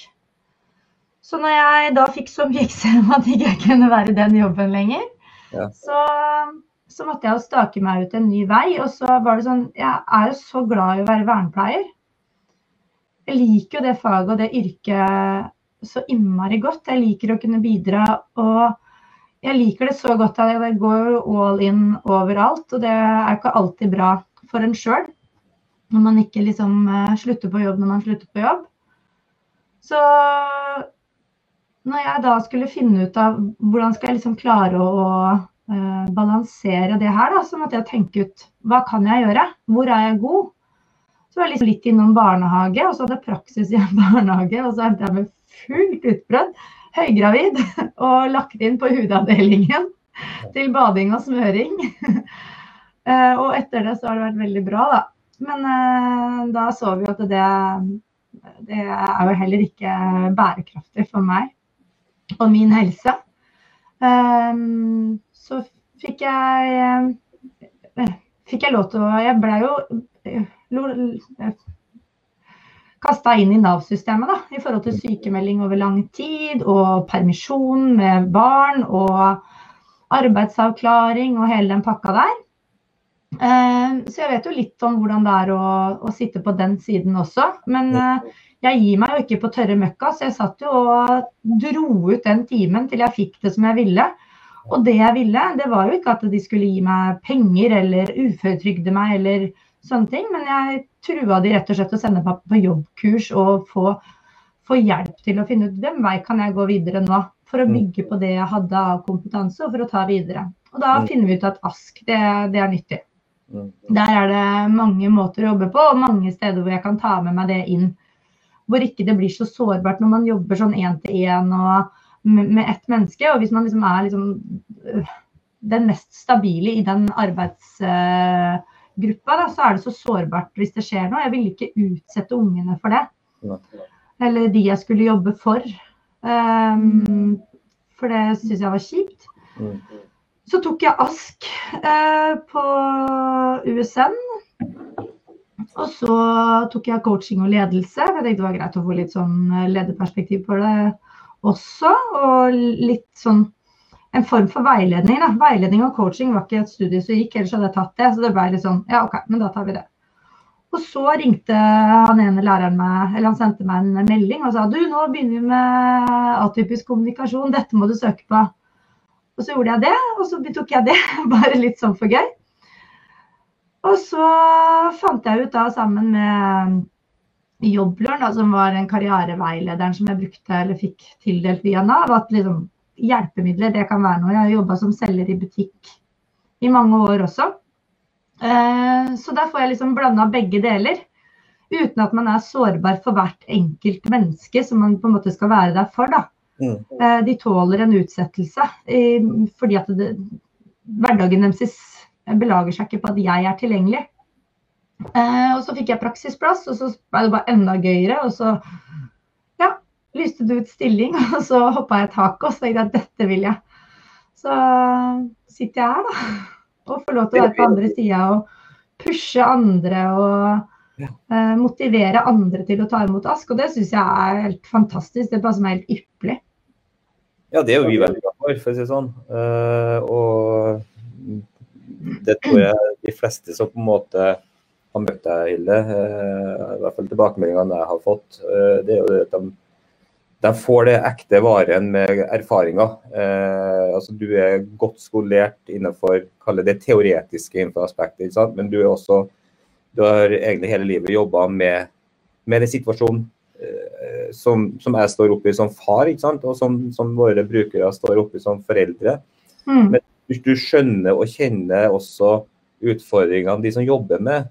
Så 1.25 1.41
når 1.41 1.57
jeg 1.57 1.93
da 1.97 2.07
fikk 2.13 2.29
så 2.29 2.45
mye 2.49 2.67
eksem 2.67 3.09
at 3.17 3.25
jeg 3.29 3.41
ikke 3.41 3.59
kunne 3.65 3.89
være 3.89 4.13
i 4.13 4.19
den 4.21 4.37
jobben 4.43 4.77
lenger, 4.77 5.05
ja. 5.55 5.71
så, 5.73 6.05
så, 6.85 7.05
måtte 7.07 7.25
jeg 7.25 7.33
jo 7.33 7.47
stake 7.49 7.81
meg 7.81 8.05
ut 8.05 8.13
en 8.17 8.29
ny 8.29 8.45
vei. 8.49 8.67
Og 8.77 8.93
så 8.93 9.09
var 9.25 9.37
det 9.39 9.49
sånn 9.49 9.71
Jeg 9.73 10.03
er 10.05 10.29
jo 10.29 10.37
så 10.37 10.69
glad 10.69 10.99
i 10.99 11.07
å 11.07 11.09
være 11.09 11.25
vernepleier. 11.25 11.89
Jeg 13.29 13.37
liker 13.37 13.77
jo 13.77 13.85
det 13.85 13.97
faget 14.01 14.31
og 14.33 14.39
det 14.41 14.53
yrket 14.57 15.49
så 15.85 16.01
innmari 16.09 16.57
godt. 16.61 16.87
Jeg 16.89 17.01
liker 17.03 17.35
å 17.35 17.41
kunne 17.41 17.61
bidra 17.61 18.05
og 18.41 18.79
jeg 19.45 19.55
liker 19.55 19.87
det 19.87 19.95
så 19.95 20.15
godt 20.19 20.39
at 20.43 20.51
jeg 20.51 20.79
går 20.81 21.13
all 21.21 21.61
in 21.63 21.83
overalt. 22.03 22.65
Og 22.73 22.81
det 22.83 22.91
er 22.91 23.37
ikke 23.37 23.53
alltid 23.55 23.93
bra 23.93 24.15
for 24.49 24.65
en 24.65 24.75
sjøl. 24.75 25.07
Når 25.93 26.05
man 26.05 26.19
ikke 26.21 26.43
liksom 26.45 26.83
uh, 26.89 27.13
slutter 27.17 27.51
på 27.53 27.61
jobb 27.63 27.79
når 27.81 27.91
man 27.93 28.03
slutter 28.03 28.27
på 28.33 28.43
jobb. 28.43 28.65
Så 29.85 30.01
når 31.89 32.03
jeg 32.03 32.25
da 32.25 32.33
skulle 32.45 32.69
finne 32.69 33.07
ut 33.07 33.17
av 33.17 33.39
hvordan 33.63 33.95
skal 33.95 34.11
jeg 34.11 34.19
liksom 34.19 34.35
klare 34.41 34.81
å 34.83 35.05
uh, 35.37 36.05
balansere 36.13 36.99
det 37.01 37.09
her, 37.09 37.33
da, 37.33 37.45
så 37.47 37.61
måtte 37.61 37.79
jeg 37.79 37.89
tenke 37.89 38.27
ut 38.27 38.49
hva 38.67 38.83
kan 38.89 39.07
jeg 39.07 39.23
gjøre? 39.23 39.47
Hvor 39.71 39.89
er 39.89 40.09
jeg 40.09 40.21
god? 40.25 40.51
Så 41.39 41.43
var 41.45 41.53
jeg 41.53 41.55
liksom 41.55 41.67
litt 41.69 41.85
innom 41.87 42.09
barnehage, 42.11 42.83
og 42.83 42.95
så 42.97 43.05
hadde 43.05 43.15
jeg 43.15 43.23
praksis 43.29 43.69
i 43.71 43.77
en 43.79 43.91
barnehage. 44.01 44.57
Og 44.59 44.73
så 44.75 44.89
endte 44.89 45.05
jeg 45.05 45.13
med 45.15 45.29
fullt 45.61 46.07
utbrudd 46.11 46.57
høygravid 46.97 47.61
og 48.09 48.33
lagt 48.33 48.59
inn 48.59 48.75
på 48.81 48.89
hudavdelingen 48.91 49.85
til 50.51 50.73
bading 50.75 51.15
og 51.15 51.23
smøring. 51.29 51.77
Eh, 53.09 53.39
og 53.39 53.55
etter 53.55 53.87
det 53.87 53.93
så 53.97 54.09
har 54.09 54.17
det 54.19 54.25
vært 54.25 54.41
veldig 54.41 54.61
bra, 54.67 54.81
da. 54.91 54.97
Men 55.47 55.63
eh, 55.65 56.41
da 56.53 56.65
så 56.75 56.91
vi 56.99 57.07
at 57.09 57.21
det, 57.31 57.45
det 58.67 58.81
er 58.83 59.23
jo 59.31 59.37
heller 59.39 59.63
ikke 59.63 59.93
bærekraftig 60.37 61.07
for 61.07 61.25
meg 61.25 62.35
og 62.35 62.51
min 62.51 62.75
helse. 62.75 63.15
Eh, 64.03 64.61
så 65.47 65.63
fikk 66.03 66.21
jeg 66.27 67.07
fikk 68.51 68.67
jeg 68.67 68.75
lov 68.75 68.91
til 68.91 69.07
å 69.07 69.23
Jeg 69.23 69.39
blei 69.41 69.57
jo 69.63 69.73
kasta 72.99 73.35
inn 73.39 73.53
i 73.55 73.61
Nav-systemet 73.61 74.51
i 74.55 74.59
forhold 74.61 74.83
til 74.85 74.97
sykemelding 74.99 75.63
over 75.63 75.79
lang 75.79 76.01
tid 76.15 76.65
og 76.65 77.07
permisjon 77.09 77.95
med 77.97 78.27
barn 78.35 78.83
og 78.83 79.39
arbeidsavklaring 80.13 81.37
og 81.39 81.49
hele 81.51 81.73
den 81.73 81.85
pakka 81.85 82.15
der. 82.17 82.37
Eh, 83.39 83.97
så 84.09 84.23
jeg 84.23 84.31
vet 84.31 84.47
jo 84.49 84.55
litt 84.55 84.85
om 84.85 84.97
hvordan 84.99 85.25
det 85.27 85.35
er 85.43 85.51
å, 85.53 85.65
å 86.01 86.13
sitte 86.15 86.41
på 86.43 86.55
den 86.57 86.79
siden 86.81 87.17
også. 87.19 87.45
Men 87.71 87.93
eh, 87.93 88.31
jeg 88.65 88.81
gir 88.83 89.03
meg 89.03 89.13
jo 89.13 89.21
ikke 89.23 89.41
på 89.43 89.51
tørre 89.55 89.77
møkka, 89.79 90.11
så 90.11 90.27
jeg 90.27 90.35
satt 90.35 90.65
jo 90.65 90.73
og 90.73 91.29
dro 91.61 91.85
ut 92.09 92.25
den 92.25 92.43
timen 92.49 92.89
til 92.89 93.05
jeg 93.05 93.15
fikk 93.15 93.37
det 93.45 93.53
som 93.55 93.69
jeg 93.69 93.79
ville. 93.83 94.09
Og 94.69 94.83
det 94.85 94.97
jeg 94.97 95.15
ville, 95.15 95.45
det 95.57 95.69
var 95.71 95.87
jo 95.87 95.97
ikke 95.97 96.17
at 96.17 96.25
de 96.29 96.41
skulle 96.41 96.67
gi 96.67 96.81
meg 96.85 97.21
penger 97.25 97.77
eller 97.79 98.11
uføretrygde 98.11 98.93
meg 98.93 99.15
eller 99.15 99.47
sånne 99.89 100.11
ting. 100.11 100.29
Men 100.33 100.47
jeg 100.47 100.79
trua 101.05 101.41
de 101.43 101.53
rett 101.55 101.69
og 101.69 101.79
slett 101.79 101.95
å 101.95 101.99
sende 102.01 102.23
meg 102.25 102.39
på 102.45 102.61
jobbkurs 102.61 103.31
og 103.37 103.67
få, 103.71 103.93
få, 104.67 104.79
hjelp 104.79 105.19
til 105.25 105.41
å 105.41 105.47
finne 105.49 105.69
ut 105.69 105.81
hvem 105.81 106.01
vei 106.05 106.15
kan 106.25 106.41
jeg 106.43 106.55
gå 106.57 106.69
videre 106.69 107.03
nå. 107.05 107.23
For 107.49 107.63
å 107.63 107.65
mm. 107.65 107.75
bygge 107.75 108.05
på 108.05 108.17
det 108.21 108.35
jeg 108.35 108.49
hadde 108.51 108.81
av 108.93 108.99
kompetanse, 109.07 109.63
og 109.65 109.73
for 109.73 109.81
å 109.81 109.89
ta 109.89 110.03
videre. 110.05 110.45
Og 110.75 110.83
da 110.83 110.99
mm. 110.99 111.07
finner 111.09 111.29
vi 111.29 111.37
ut 111.39 111.47
at 111.49 111.63
ASK, 111.65 112.03
det, 112.05 112.19
det 112.53 112.61
er 112.61 112.69
nyttig. 112.69 112.99
Mm. 113.49 113.71
Der 113.97 114.11
er 114.13 114.27
det 114.29 114.73
mange 114.75 115.09
måter 115.09 115.45
å 115.45 115.53
jobbe 115.53 115.71
på, 115.73 115.85
og 115.91 116.03
mange 116.03 116.33
steder 116.35 116.61
hvor 116.61 116.75
jeg 116.75 116.83
kan 116.83 116.99
ta 117.01 117.15
med 117.25 117.33
meg 117.39 117.49
det 117.49 117.63
inn. 117.73 117.87
Hvor 118.69 118.85
ikke 118.85 119.07
det 119.07 119.17
blir 119.17 119.33
så 119.33 119.47
sårbart 119.49 120.03
når 120.03 120.11
man 120.11 120.27
jobber 120.29 120.59
sånn 120.59 120.77
én 120.77 120.99
til 121.01 121.25
én 121.25 121.49
og 121.57 121.89
med 122.29 122.65
ett 122.67 122.85
menneske. 122.91 123.25
Og 123.31 123.41
hvis 123.41 123.53
man 123.55 123.65
liksom 123.65 123.85
er 123.87 124.05
liksom 124.05 124.27
øh, 124.93 125.13
den 125.73 125.87
mest 125.89 126.13
stabile 126.13 126.75
i 126.77 126.85
den 126.85 127.07
arbeidsgruppa, 128.99 129.37
da, 129.37 129.47
så 129.49 129.61
er 129.61 129.75
det 129.75 129.83
så 129.83 129.91
sårbart 129.91 130.51
hvis 130.57 130.73
det 130.73 130.83
skjer 130.83 131.09
noe. 131.09 131.23
Jeg 131.23 131.31
ville 131.31 131.53
ikke 131.53 131.73
utsette 131.75 132.35
ungene 132.35 132.77
for 132.81 132.89
det. 132.89 133.05
Eller 134.21 134.49
de 134.51 134.65
jeg 134.65 134.77
skulle 134.79 135.07
jobbe 135.07 135.33
for. 135.39 135.63
Um, 136.21 137.39
for 137.97 138.09
det 138.09 138.39
syns 138.39 138.61
jeg 138.61 138.71
var 138.71 138.83
kjipt. 138.83 139.27
Mm. 139.59 139.79
Så 140.49 140.59
tok 140.63 140.81
jeg 140.81 140.97
ASK 140.97 141.45
eh, 141.77 142.35
på 142.49 142.63
USN. 143.69 144.15
Og 145.77 145.91
så 145.93 146.15
tok 146.73 146.87
jeg 146.89 147.03
coaching 147.05 147.43
og 147.43 147.51
ledelse. 147.53 148.01
Jeg 148.01 148.23
tenkte 148.23 148.39
det 148.41 148.47
var 148.47 148.57
greit 148.57 148.79
å 148.79 148.83
få 148.83 148.97
litt 148.97 149.13
sånn 149.13 149.51
eh, 149.53 149.69
lederperspektiv 149.69 150.47
på 150.47 150.57
det 150.59 150.73
også. 151.45 151.93
Og 152.17 152.57
litt 152.57 153.07
sånn 153.19 153.45
en 154.11 154.25
form 154.25 154.47
for 154.49 154.65
veiledning. 154.65 155.21
Da. 155.21 155.29
Veiledning 155.39 155.85
og 155.85 155.95
coaching 155.97 156.33
var 156.33 156.45
ikke 156.45 156.63
et 156.63 156.73
studie 156.73 157.01
som 157.03 157.17
gikk, 157.17 157.37
ellers 157.37 157.53
hadde 157.55 157.69
jeg 157.69 157.77
tatt 157.77 157.95
det. 158.01 158.11
Så 158.15 158.25
det 158.25 158.33
ble 158.35 158.49
litt 158.55 158.65
sånn 158.65 158.83
ja 158.89 159.05
OK, 159.05 159.17
men 159.29 159.43
da 159.43 159.51
tar 159.53 159.67
vi 159.69 159.77
det. 159.77 159.85
Og 160.69 160.81
så 160.85 161.03
ringte 161.17 161.57
han 161.57 162.19
ene 162.21 162.43
læreren 162.45 162.77
meg, 162.77 163.15
eller 163.15 163.31
han 163.31 163.37
sendte 163.39 163.65
meg 163.65 163.87
en 163.87 164.05
melding 164.05 164.43
og 164.45 164.53
sa 164.53 164.67
du, 164.69 164.77
nå 164.85 165.07
begynner 165.09 165.39
vi 165.39 165.47
med 165.49 166.11
atypisk 166.45 166.91
kommunikasjon, 166.91 167.55
dette 167.55 167.77
må 167.77 167.89
du 167.89 167.95
søke 167.97 168.21
på. 168.29 168.43
Og 169.39 169.45
så 169.45 169.55
gjorde 169.55 169.73
jeg 169.73 169.85
det, 169.87 169.95
og 170.19 170.27
så 170.29 170.41
tok 170.43 170.75
jeg 170.75 170.85
det, 170.91 170.99
bare 171.33 171.57
litt 171.57 171.81
sånn 171.81 171.97
for 171.97 172.11
gøy. 172.11 172.27
Og 173.89 173.95
så 174.03 174.29
fant 174.99 175.25
jeg 175.25 175.47
ut 175.47 175.53
da 175.55 175.69
sammen 175.73 176.11
med 176.13 176.79
Jobbløren, 177.65 178.21
da, 178.21 178.29
som 178.35 178.51
var 178.55 178.75
den 178.75 178.87
karriereveilederen 178.87 179.95
som 179.95 180.07
jeg 180.07 180.19
brukte 180.19 180.59
eller 180.61 180.77
fikk 180.79 181.07
tildelt 181.23 181.63
via 181.65 181.81
Nav, 181.83 182.11
at 182.15 182.29
liksom, 182.31 182.67
hjelpemidler 182.99 183.73
det 183.75 183.87
kan 183.89 184.03
være 184.03 184.21
noe. 184.23 184.33
Jeg 184.33 184.41
har 184.41 184.55
jobba 184.57 184.77
som 184.79 184.93
selger 184.95 185.29
i 185.29 185.37
butikk 185.39 185.93
i 186.59 186.71
mange 186.71 186.99
år 187.07 187.23
også. 187.27 187.47
Eh, 188.41 189.13
så 189.19 189.35
der 189.35 189.51
får 189.51 189.63
jeg 189.63 189.73
liksom 189.73 189.95
blanda 189.97 190.27
begge 190.31 190.61
deler. 190.63 190.99
Uten 191.69 192.01
at 192.01 192.13
man 192.17 192.27
er 192.31 192.41
sårbar 192.41 192.99
for 193.03 193.17
hvert 193.17 193.45
enkelt 193.47 194.07
menneske 194.09 194.63
som 194.65 194.81
man 194.83 194.97
på 194.99 195.09
en 195.09 195.17
måte 195.19 195.33
skal 195.33 195.51
være 195.51 195.75
der 195.77 195.89
for. 195.95 196.11
da. 196.11 196.25
Mm. 196.59 196.77
Eh, 196.99 197.19
De 197.27 197.37
tåler 197.39 197.85
en 197.85 197.97
utsettelse 198.01 198.69
fordi 199.59 199.77
at 199.79 199.91
det, 199.95 200.13
hverdagen 200.99 201.45
deres 201.45 201.75
belager 202.39 202.75
seg 202.75 202.89
ikke 202.89 203.03
på 203.05 203.13
at 203.13 203.21
jeg 203.21 203.45
er 203.47 203.59
tilgjengelig. 203.59 204.05
Eh, 205.15 205.51
og 205.55 205.63
så 205.63 205.73
fikk 205.77 205.93
jeg 205.93 206.01
praksisplass, 206.01 206.65
og 206.67 206.75
så 206.75 206.89
ble 207.11 207.25
det 207.25 207.33
bare 207.33 207.53
enda 207.53 207.77
gøyere. 207.79 208.19
Og 208.25 208.33
så 208.35 208.57
lyste 210.17 210.45
det 210.47 210.61
ut 210.61 210.71
stilling, 210.71 211.17
og 211.35 211.41
så 211.45 211.65
hoppa 211.75 212.03
jeg 212.03 212.13
taket 212.15 212.47
og 212.47 212.55
så 212.55 212.65
tenkte 212.65 212.79
jeg 212.79 212.87
at 212.87 212.95
dette 212.95 213.29
vil 213.29 213.45
jeg. 213.49 213.57
Så 214.39 214.55
sitter 215.51 215.83
jeg 215.83 215.97
her, 215.97 216.07
da. 216.07 216.29
Og 216.89 217.03
får 217.05 217.13
lov 217.13 217.25
til 217.29 217.37
å 217.37 217.43
være 217.43 217.53
på 217.53 217.65
andre 217.67 217.89
sida 217.93 218.19
og 218.33 218.47
pushe 218.97 219.43
andre 219.45 219.99
og 220.17 221.05
eh, 221.05 221.55
motivere 221.59 222.23
andre 222.25 222.63
til 222.65 222.81
å 222.81 222.87
ta 222.89 223.03
imot 223.05 223.27
ask. 223.29 223.51
Og 223.53 223.59
det 223.59 223.67
syns 223.75 223.91
jeg 223.93 224.01
er 224.23 224.39
helt 224.47 224.65
fantastisk. 224.71 225.29
Det 225.29 225.41
passer 225.43 225.61
meg 225.61 225.75
helt 225.75 225.99
ypperlig. 225.99 226.39
Ja, 227.53 227.61
det 227.61 227.75
er 227.75 227.83
jo 227.83 227.89
vi 227.89 228.01
veldig 228.01 228.23
glad 228.23 228.35
for, 228.41 228.57
for 228.63 228.71
å 228.71 228.75
si 228.75 228.81
det 228.81 228.89
sånn. 228.89 229.09
Uh, 229.29 229.99
og 230.09 230.81
det 232.25 232.35
tror 232.43 232.59
jeg 232.61 232.91
de 233.05 233.15
fleste 233.15 233.55
som 233.57 233.69
på 233.71 233.81
en 233.81 233.89
måte 233.89 234.27
har 234.33 235.05
møtt 235.05 235.23
deg, 235.25 235.53
Hilde, 235.53 235.79
uh, 235.93 236.75
i 236.75 236.81
hvert 236.83 236.97
fall 236.97 237.09
tilbakemeldingene 237.09 237.79
jeg 237.81 237.89
har 237.93 238.05
fått, 238.05 238.41
uh, 238.45 238.77
det 238.85 238.95
er 238.95 239.01
jo 239.01 239.09
det 239.09 239.23
at 239.27 239.33
de, 239.37 239.51
de 240.39 240.53
får 240.55 240.85
det 240.87 240.99
ekte 241.03 241.41
varen 241.43 241.89
med 241.91 242.21
erfaringer. 242.29 242.95
Eh, 243.11 243.95
altså 243.95 244.13
Du 244.15 244.29
er 244.39 244.63
godt 244.79 245.01
skolert 245.03 245.59
innenfor 245.67 246.23
det 246.55 246.65
det 246.65 246.79
teoretiske 246.85 247.67
aspektet, 247.75 248.37
men 248.55 248.69
du 248.69 248.79
også 248.85 249.27
du 249.91 250.03
har 250.05 250.31
egentlig 250.31 250.69
hele 250.69 250.87
livet 250.87 251.13
jobba 251.13 251.47
med, 251.47 251.89
med 252.45 252.61
den 252.61 252.71
situasjonen 252.71 253.23
eh, 253.59 254.29
som, 254.35 254.69
som 254.79 254.95
jeg 254.95 255.11
står 255.11 255.33
oppe 255.33 255.49
i 255.49 255.55
som 255.55 255.71
far, 255.73 256.07
ikke 256.07 256.23
sant? 256.23 256.45
og 256.45 256.55
som, 256.57 256.77
som 256.95 257.15
våre 257.17 257.43
brukere 257.43 257.89
står 257.93 258.21
oppe 258.21 258.39
i 258.39 258.43
som 258.43 258.61
foreldre. 258.63 259.17
Mm. 259.65 259.89
Men 259.95 260.05
hvis 260.29 260.43
du 260.45 260.53
skjønner 260.55 261.17
og 261.17 261.27
kjenner 261.27 261.89
også 261.91 262.43
utfordringene 262.79 263.65
de 263.65 263.73
som 263.75 263.83
jobber 263.83 264.21
med 264.23 264.47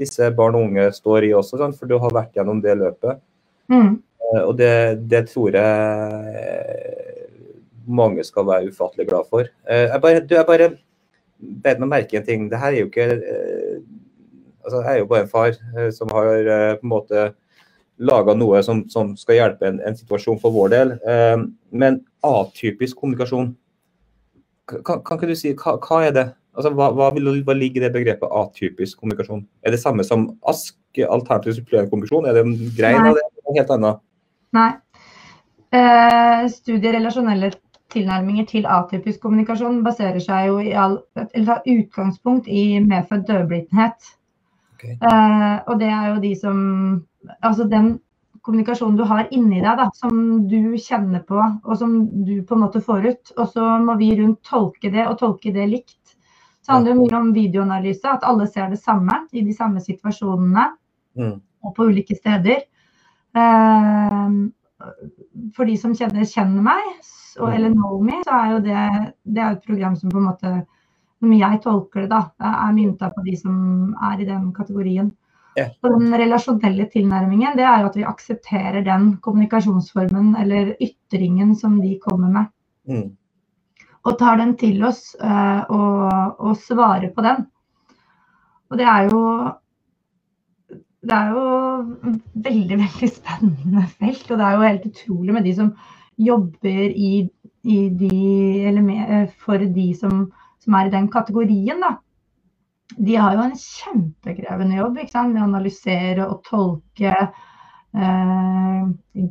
disse 0.00 0.28
barn 0.36 0.56
og 0.58 0.68
unge 0.68 0.86
står 0.94 1.28
i 1.28 1.34
også, 1.36 1.58
sant? 1.58 1.78
for 1.78 1.90
du 1.90 1.98
har 1.98 2.14
vært 2.14 2.36
gjennom 2.36 2.60
det 2.62 2.76
løpet. 2.78 3.22
Mm. 3.72 3.96
Eh, 4.32 4.42
Og 4.42 4.56
det, 4.58 5.08
det 5.10 5.26
tror 5.30 5.50
jeg 5.56 5.66
mange 7.86 8.24
skal 8.24 8.46
være 8.46 8.70
ufattelig 8.70 9.08
glad 9.08 9.28
for. 9.30 9.48
Eh, 9.68 9.88
Jeg 9.90 10.00
bare, 10.00 10.20
du, 10.20 10.34
jeg 10.34 10.46
bare 10.46 10.70
bet 11.62 11.80
meg 11.82 11.88
merke 11.90 12.14
i 12.16 12.20
en 12.20 12.26
ting. 12.26 12.50
Det 12.50 12.58
her 12.58 12.72
er 12.72 12.80
jo 12.80 12.90
ikke 12.90 13.08
eh, 13.18 13.78
altså 14.64 14.82
Jeg 14.82 14.92
er 14.94 14.98
jo 15.00 15.06
bare 15.10 15.22
en 15.22 15.28
far 15.32 15.56
som 15.90 16.08
har 16.14 16.36
på 16.78 16.86
en 16.86 16.88
måte 16.92 17.32
laga 17.98 18.34
noe 18.34 18.60
som, 18.62 18.84
som 18.88 19.16
skal 19.18 19.34
hjelpe 19.40 19.66
en, 19.66 19.80
en 19.82 19.96
situasjon 19.98 20.38
for 20.38 20.54
vår 20.54 20.68
del. 20.70 20.92
Men 21.74 21.98
atypisk 22.22 22.96
kommunikasjon, 23.00 23.56
kan, 24.70 25.02
kan 25.02 25.18
ikke 25.18 25.32
du 25.32 25.34
si 25.34 25.50
hva, 25.58 25.74
hva 25.82 25.98
er 26.06 26.14
det? 26.14 26.24
Altså, 26.54 26.70
hva, 26.78 26.92
hva, 26.94 27.08
vil, 27.16 27.42
hva 27.42 27.56
ligger 27.58 27.82
i 27.82 27.84
det 27.88 27.90
begrepet 27.96 28.30
atypisk 28.38 29.00
kommunikasjon? 29.02 29.42
Er 29.66 29.74
det 29.74 29.82
samme 29.82 30.06
som 30.06 30.28
ASK, 30.46 30.78
alternativ 31.08 31.58
supplerende 31.58 31.90
kommunikasjon? 31.90 32.30
Er 32.30 32.38
det 32.38 32.46
en 32.46 32.54
grein 32.78 33.02
av 33.02 33.18
det? 33.18 33.26
Helt 33.58 33.74
annet? 33.74 34.02
Nei. 34.52 34.70
Eh, 35.72 36.46
studier 36.52 36.92
relasjonelle 36.98 37.52
tilnærminger 37.92 38.46
til 38.48 38.66
atypisk 38.68 39.20
kommunikasjon 39.24 39.82
baserer 39.84 40.20
seg 40.20 40.48
jo 40.48 40.58
i 40.60 40.72
all, 40.76 40.98
eller 41.22 41.46
tar 41.48 41.68
utgangspunkt 41.68 42.48
i 42.48 42.80
medfødt 42.84 43.26
døvblitenhet. 43.28 44.12
Okay. 44.76 44.96
Eh, 44.96 45.58
og 45.66 45.78
det 45.80 45.88
er 45.88 46.08
jo 46.12 46.20
de 46.20 46.34
som 46.36 46.58
Altså 47.46 47.64
den 47.70 48.00
kommunikasjonen 48.42 48.96
du 48.98 49.04
har 49.06 49.28
inni 49.30 49.60
deg, 49.62 49.78
da, 49.78 49.84
som 49.94 50.48
du 50.50 50.74
kjenner 50.74 51.22
på, 51.22 51.38
og 51.38 51.76
som 51.78 51.92
du 52.26 52.40
på 52.42 52.56
en 52.56 52.64
måte 52.64 52.80
får 52.82 53.06
ut. 53.06 53.32
Og 53.36 53.52
så 53.52 53.68
må 53.78 53.94
vi 54.00 54.08
rundt 54.18 54.40
tolke 54.42 54.90
det, 54.90 55.04
og 55.06 55.20
tolke 55.20 55.52
det 55.54 55.68
likt. 55.70 56.16
Så 56.62 56.66
det 56.66 56.74
handler 56.74 56.92
jo 56.92 56.98
mye 56.98 57.20
om 57.20 57.30
videoanalyse, 57.36 58.10
at 58.10 58.26
alle 58.26 58.48
ser 58.50 58.68
det 58.74 58.80
samme 58.82 59.20
i 59.32 59.44
de 59.46 59.54
samme 59.54 59.80
situasjonene 59.80 60.72
Mm. 61.14 61.40
og 61.62 61.74
på 61.76 61.84
ulike 61.84 62.16
steder. 62.16 62.62
Eh, 63.36 64.36
for 65.56 65.68
de 65.68 65.76
som 65.78 65.94
kjenner, 65.96 66.26
kjenner 66.28 66.64
meg, 66.66 66.92
eller 67.40 67.72
know 67.72 68.02
me, 68.04 68.18
så 68.26 68.36
er 68.36 68.52
jo 68.52 68.62
det, 68.66 68.84
det 69.24 69.42
er 69.42 69.56
et 69.56 69.66
program 69.66 69.96
som 69.96 70.12
på 70.12 70.20
en 70.20 70.28
måte 70.28 70.54
Som 71.22 71.32
jeg 71.38 71.60
tolker 71.62 72.02
det, 72.02 72.08
da, 72.10 72.24
er 72.42 72.72
mynta 72.74 73.12
på 73.14 73.22
de 73.22 73.36
som 73.38 73.92
er 74.10 74.20
i 74.20 74.26
den 74.26 74.48
kategorien. 74.56 75.12
Yeah. 75.54 75.68
Og 75.84 76.00
den 76.00 76.16
relasjonelle 76.18 76.88
tilnærmingen, 76.90 77.54
det 77.54 77.62
er 77.62 77.84
jo 77.84 77.90
at 77.92 77.98
vi 78.00 78.06
aksepterer 78.08 78.82
den 78.82 79.12
kommunikasjonsformen 79.22 80.32
eller 80.40 80.72
ytringen 80.82 81.54
som 81.54 81.76
de 81.78 81.94
kommer 82.02 82.32
med 82.32 82.50
Mm. 82.82 83.12
og 84.02 84.16
tar 84.18 84.40
den 84.40 84.56
til 84.58 84.80
oss 84.82 85.14
eh, 85.14 85.60
og, 85.70 86.40
og 86.42 86.56
svarer 86.58 87.12
på 87.14 87.22
den. 87.22 87.44
Og 88.72 88.78
det 88.80 88.88
er 88.90 89.06
jo 89.06 89.20
det 91.02 91.16
er 91.16 91.32
jo 91.34 91.42
veldig 92.44 92.78
veldig 92.78 93.10
spennende 93.10 93.86
felt. 93.98 94.28
Og 94.30 94.38
det 94.38 94.46
er 94.46 94.54
jo 94.54 94.68
helt 94.68 94.88
utrolig 94.92 95.36
med 95.36 95.46
de 95.48 95.54
som 95.58 95.72
jobber 96.22 96.94
i, 96.94 97.12
i 97.66 97.78
de, 97.98 98.14
eller 98.68 98.86
med, 98.86 99.02
eh, 99.08 99.28
for 99.44 99.62
de 99.62 99.88
som, 99.98 100.26
som 100.62 100.78
er 100.78 100.88
i 100.88 100.94
den 100.94 101.08
kategorien. 101.10 101.82
da. 101.82 101.96
De 102.98 103.16
har 103.16 103.34
jo 103.34 103.46
en 103.46 103.58
kjempekrevende 103.58 104.78
jobb 104.78 105.00
ikke 105.00 105.16
sant? 105.16 105.34
med 105.34 105.42
å 105.42 105.48
analysere 105.48 106.28
og 106.28 106.44
tolke 106.46 107.14
eh, 107.16 108.82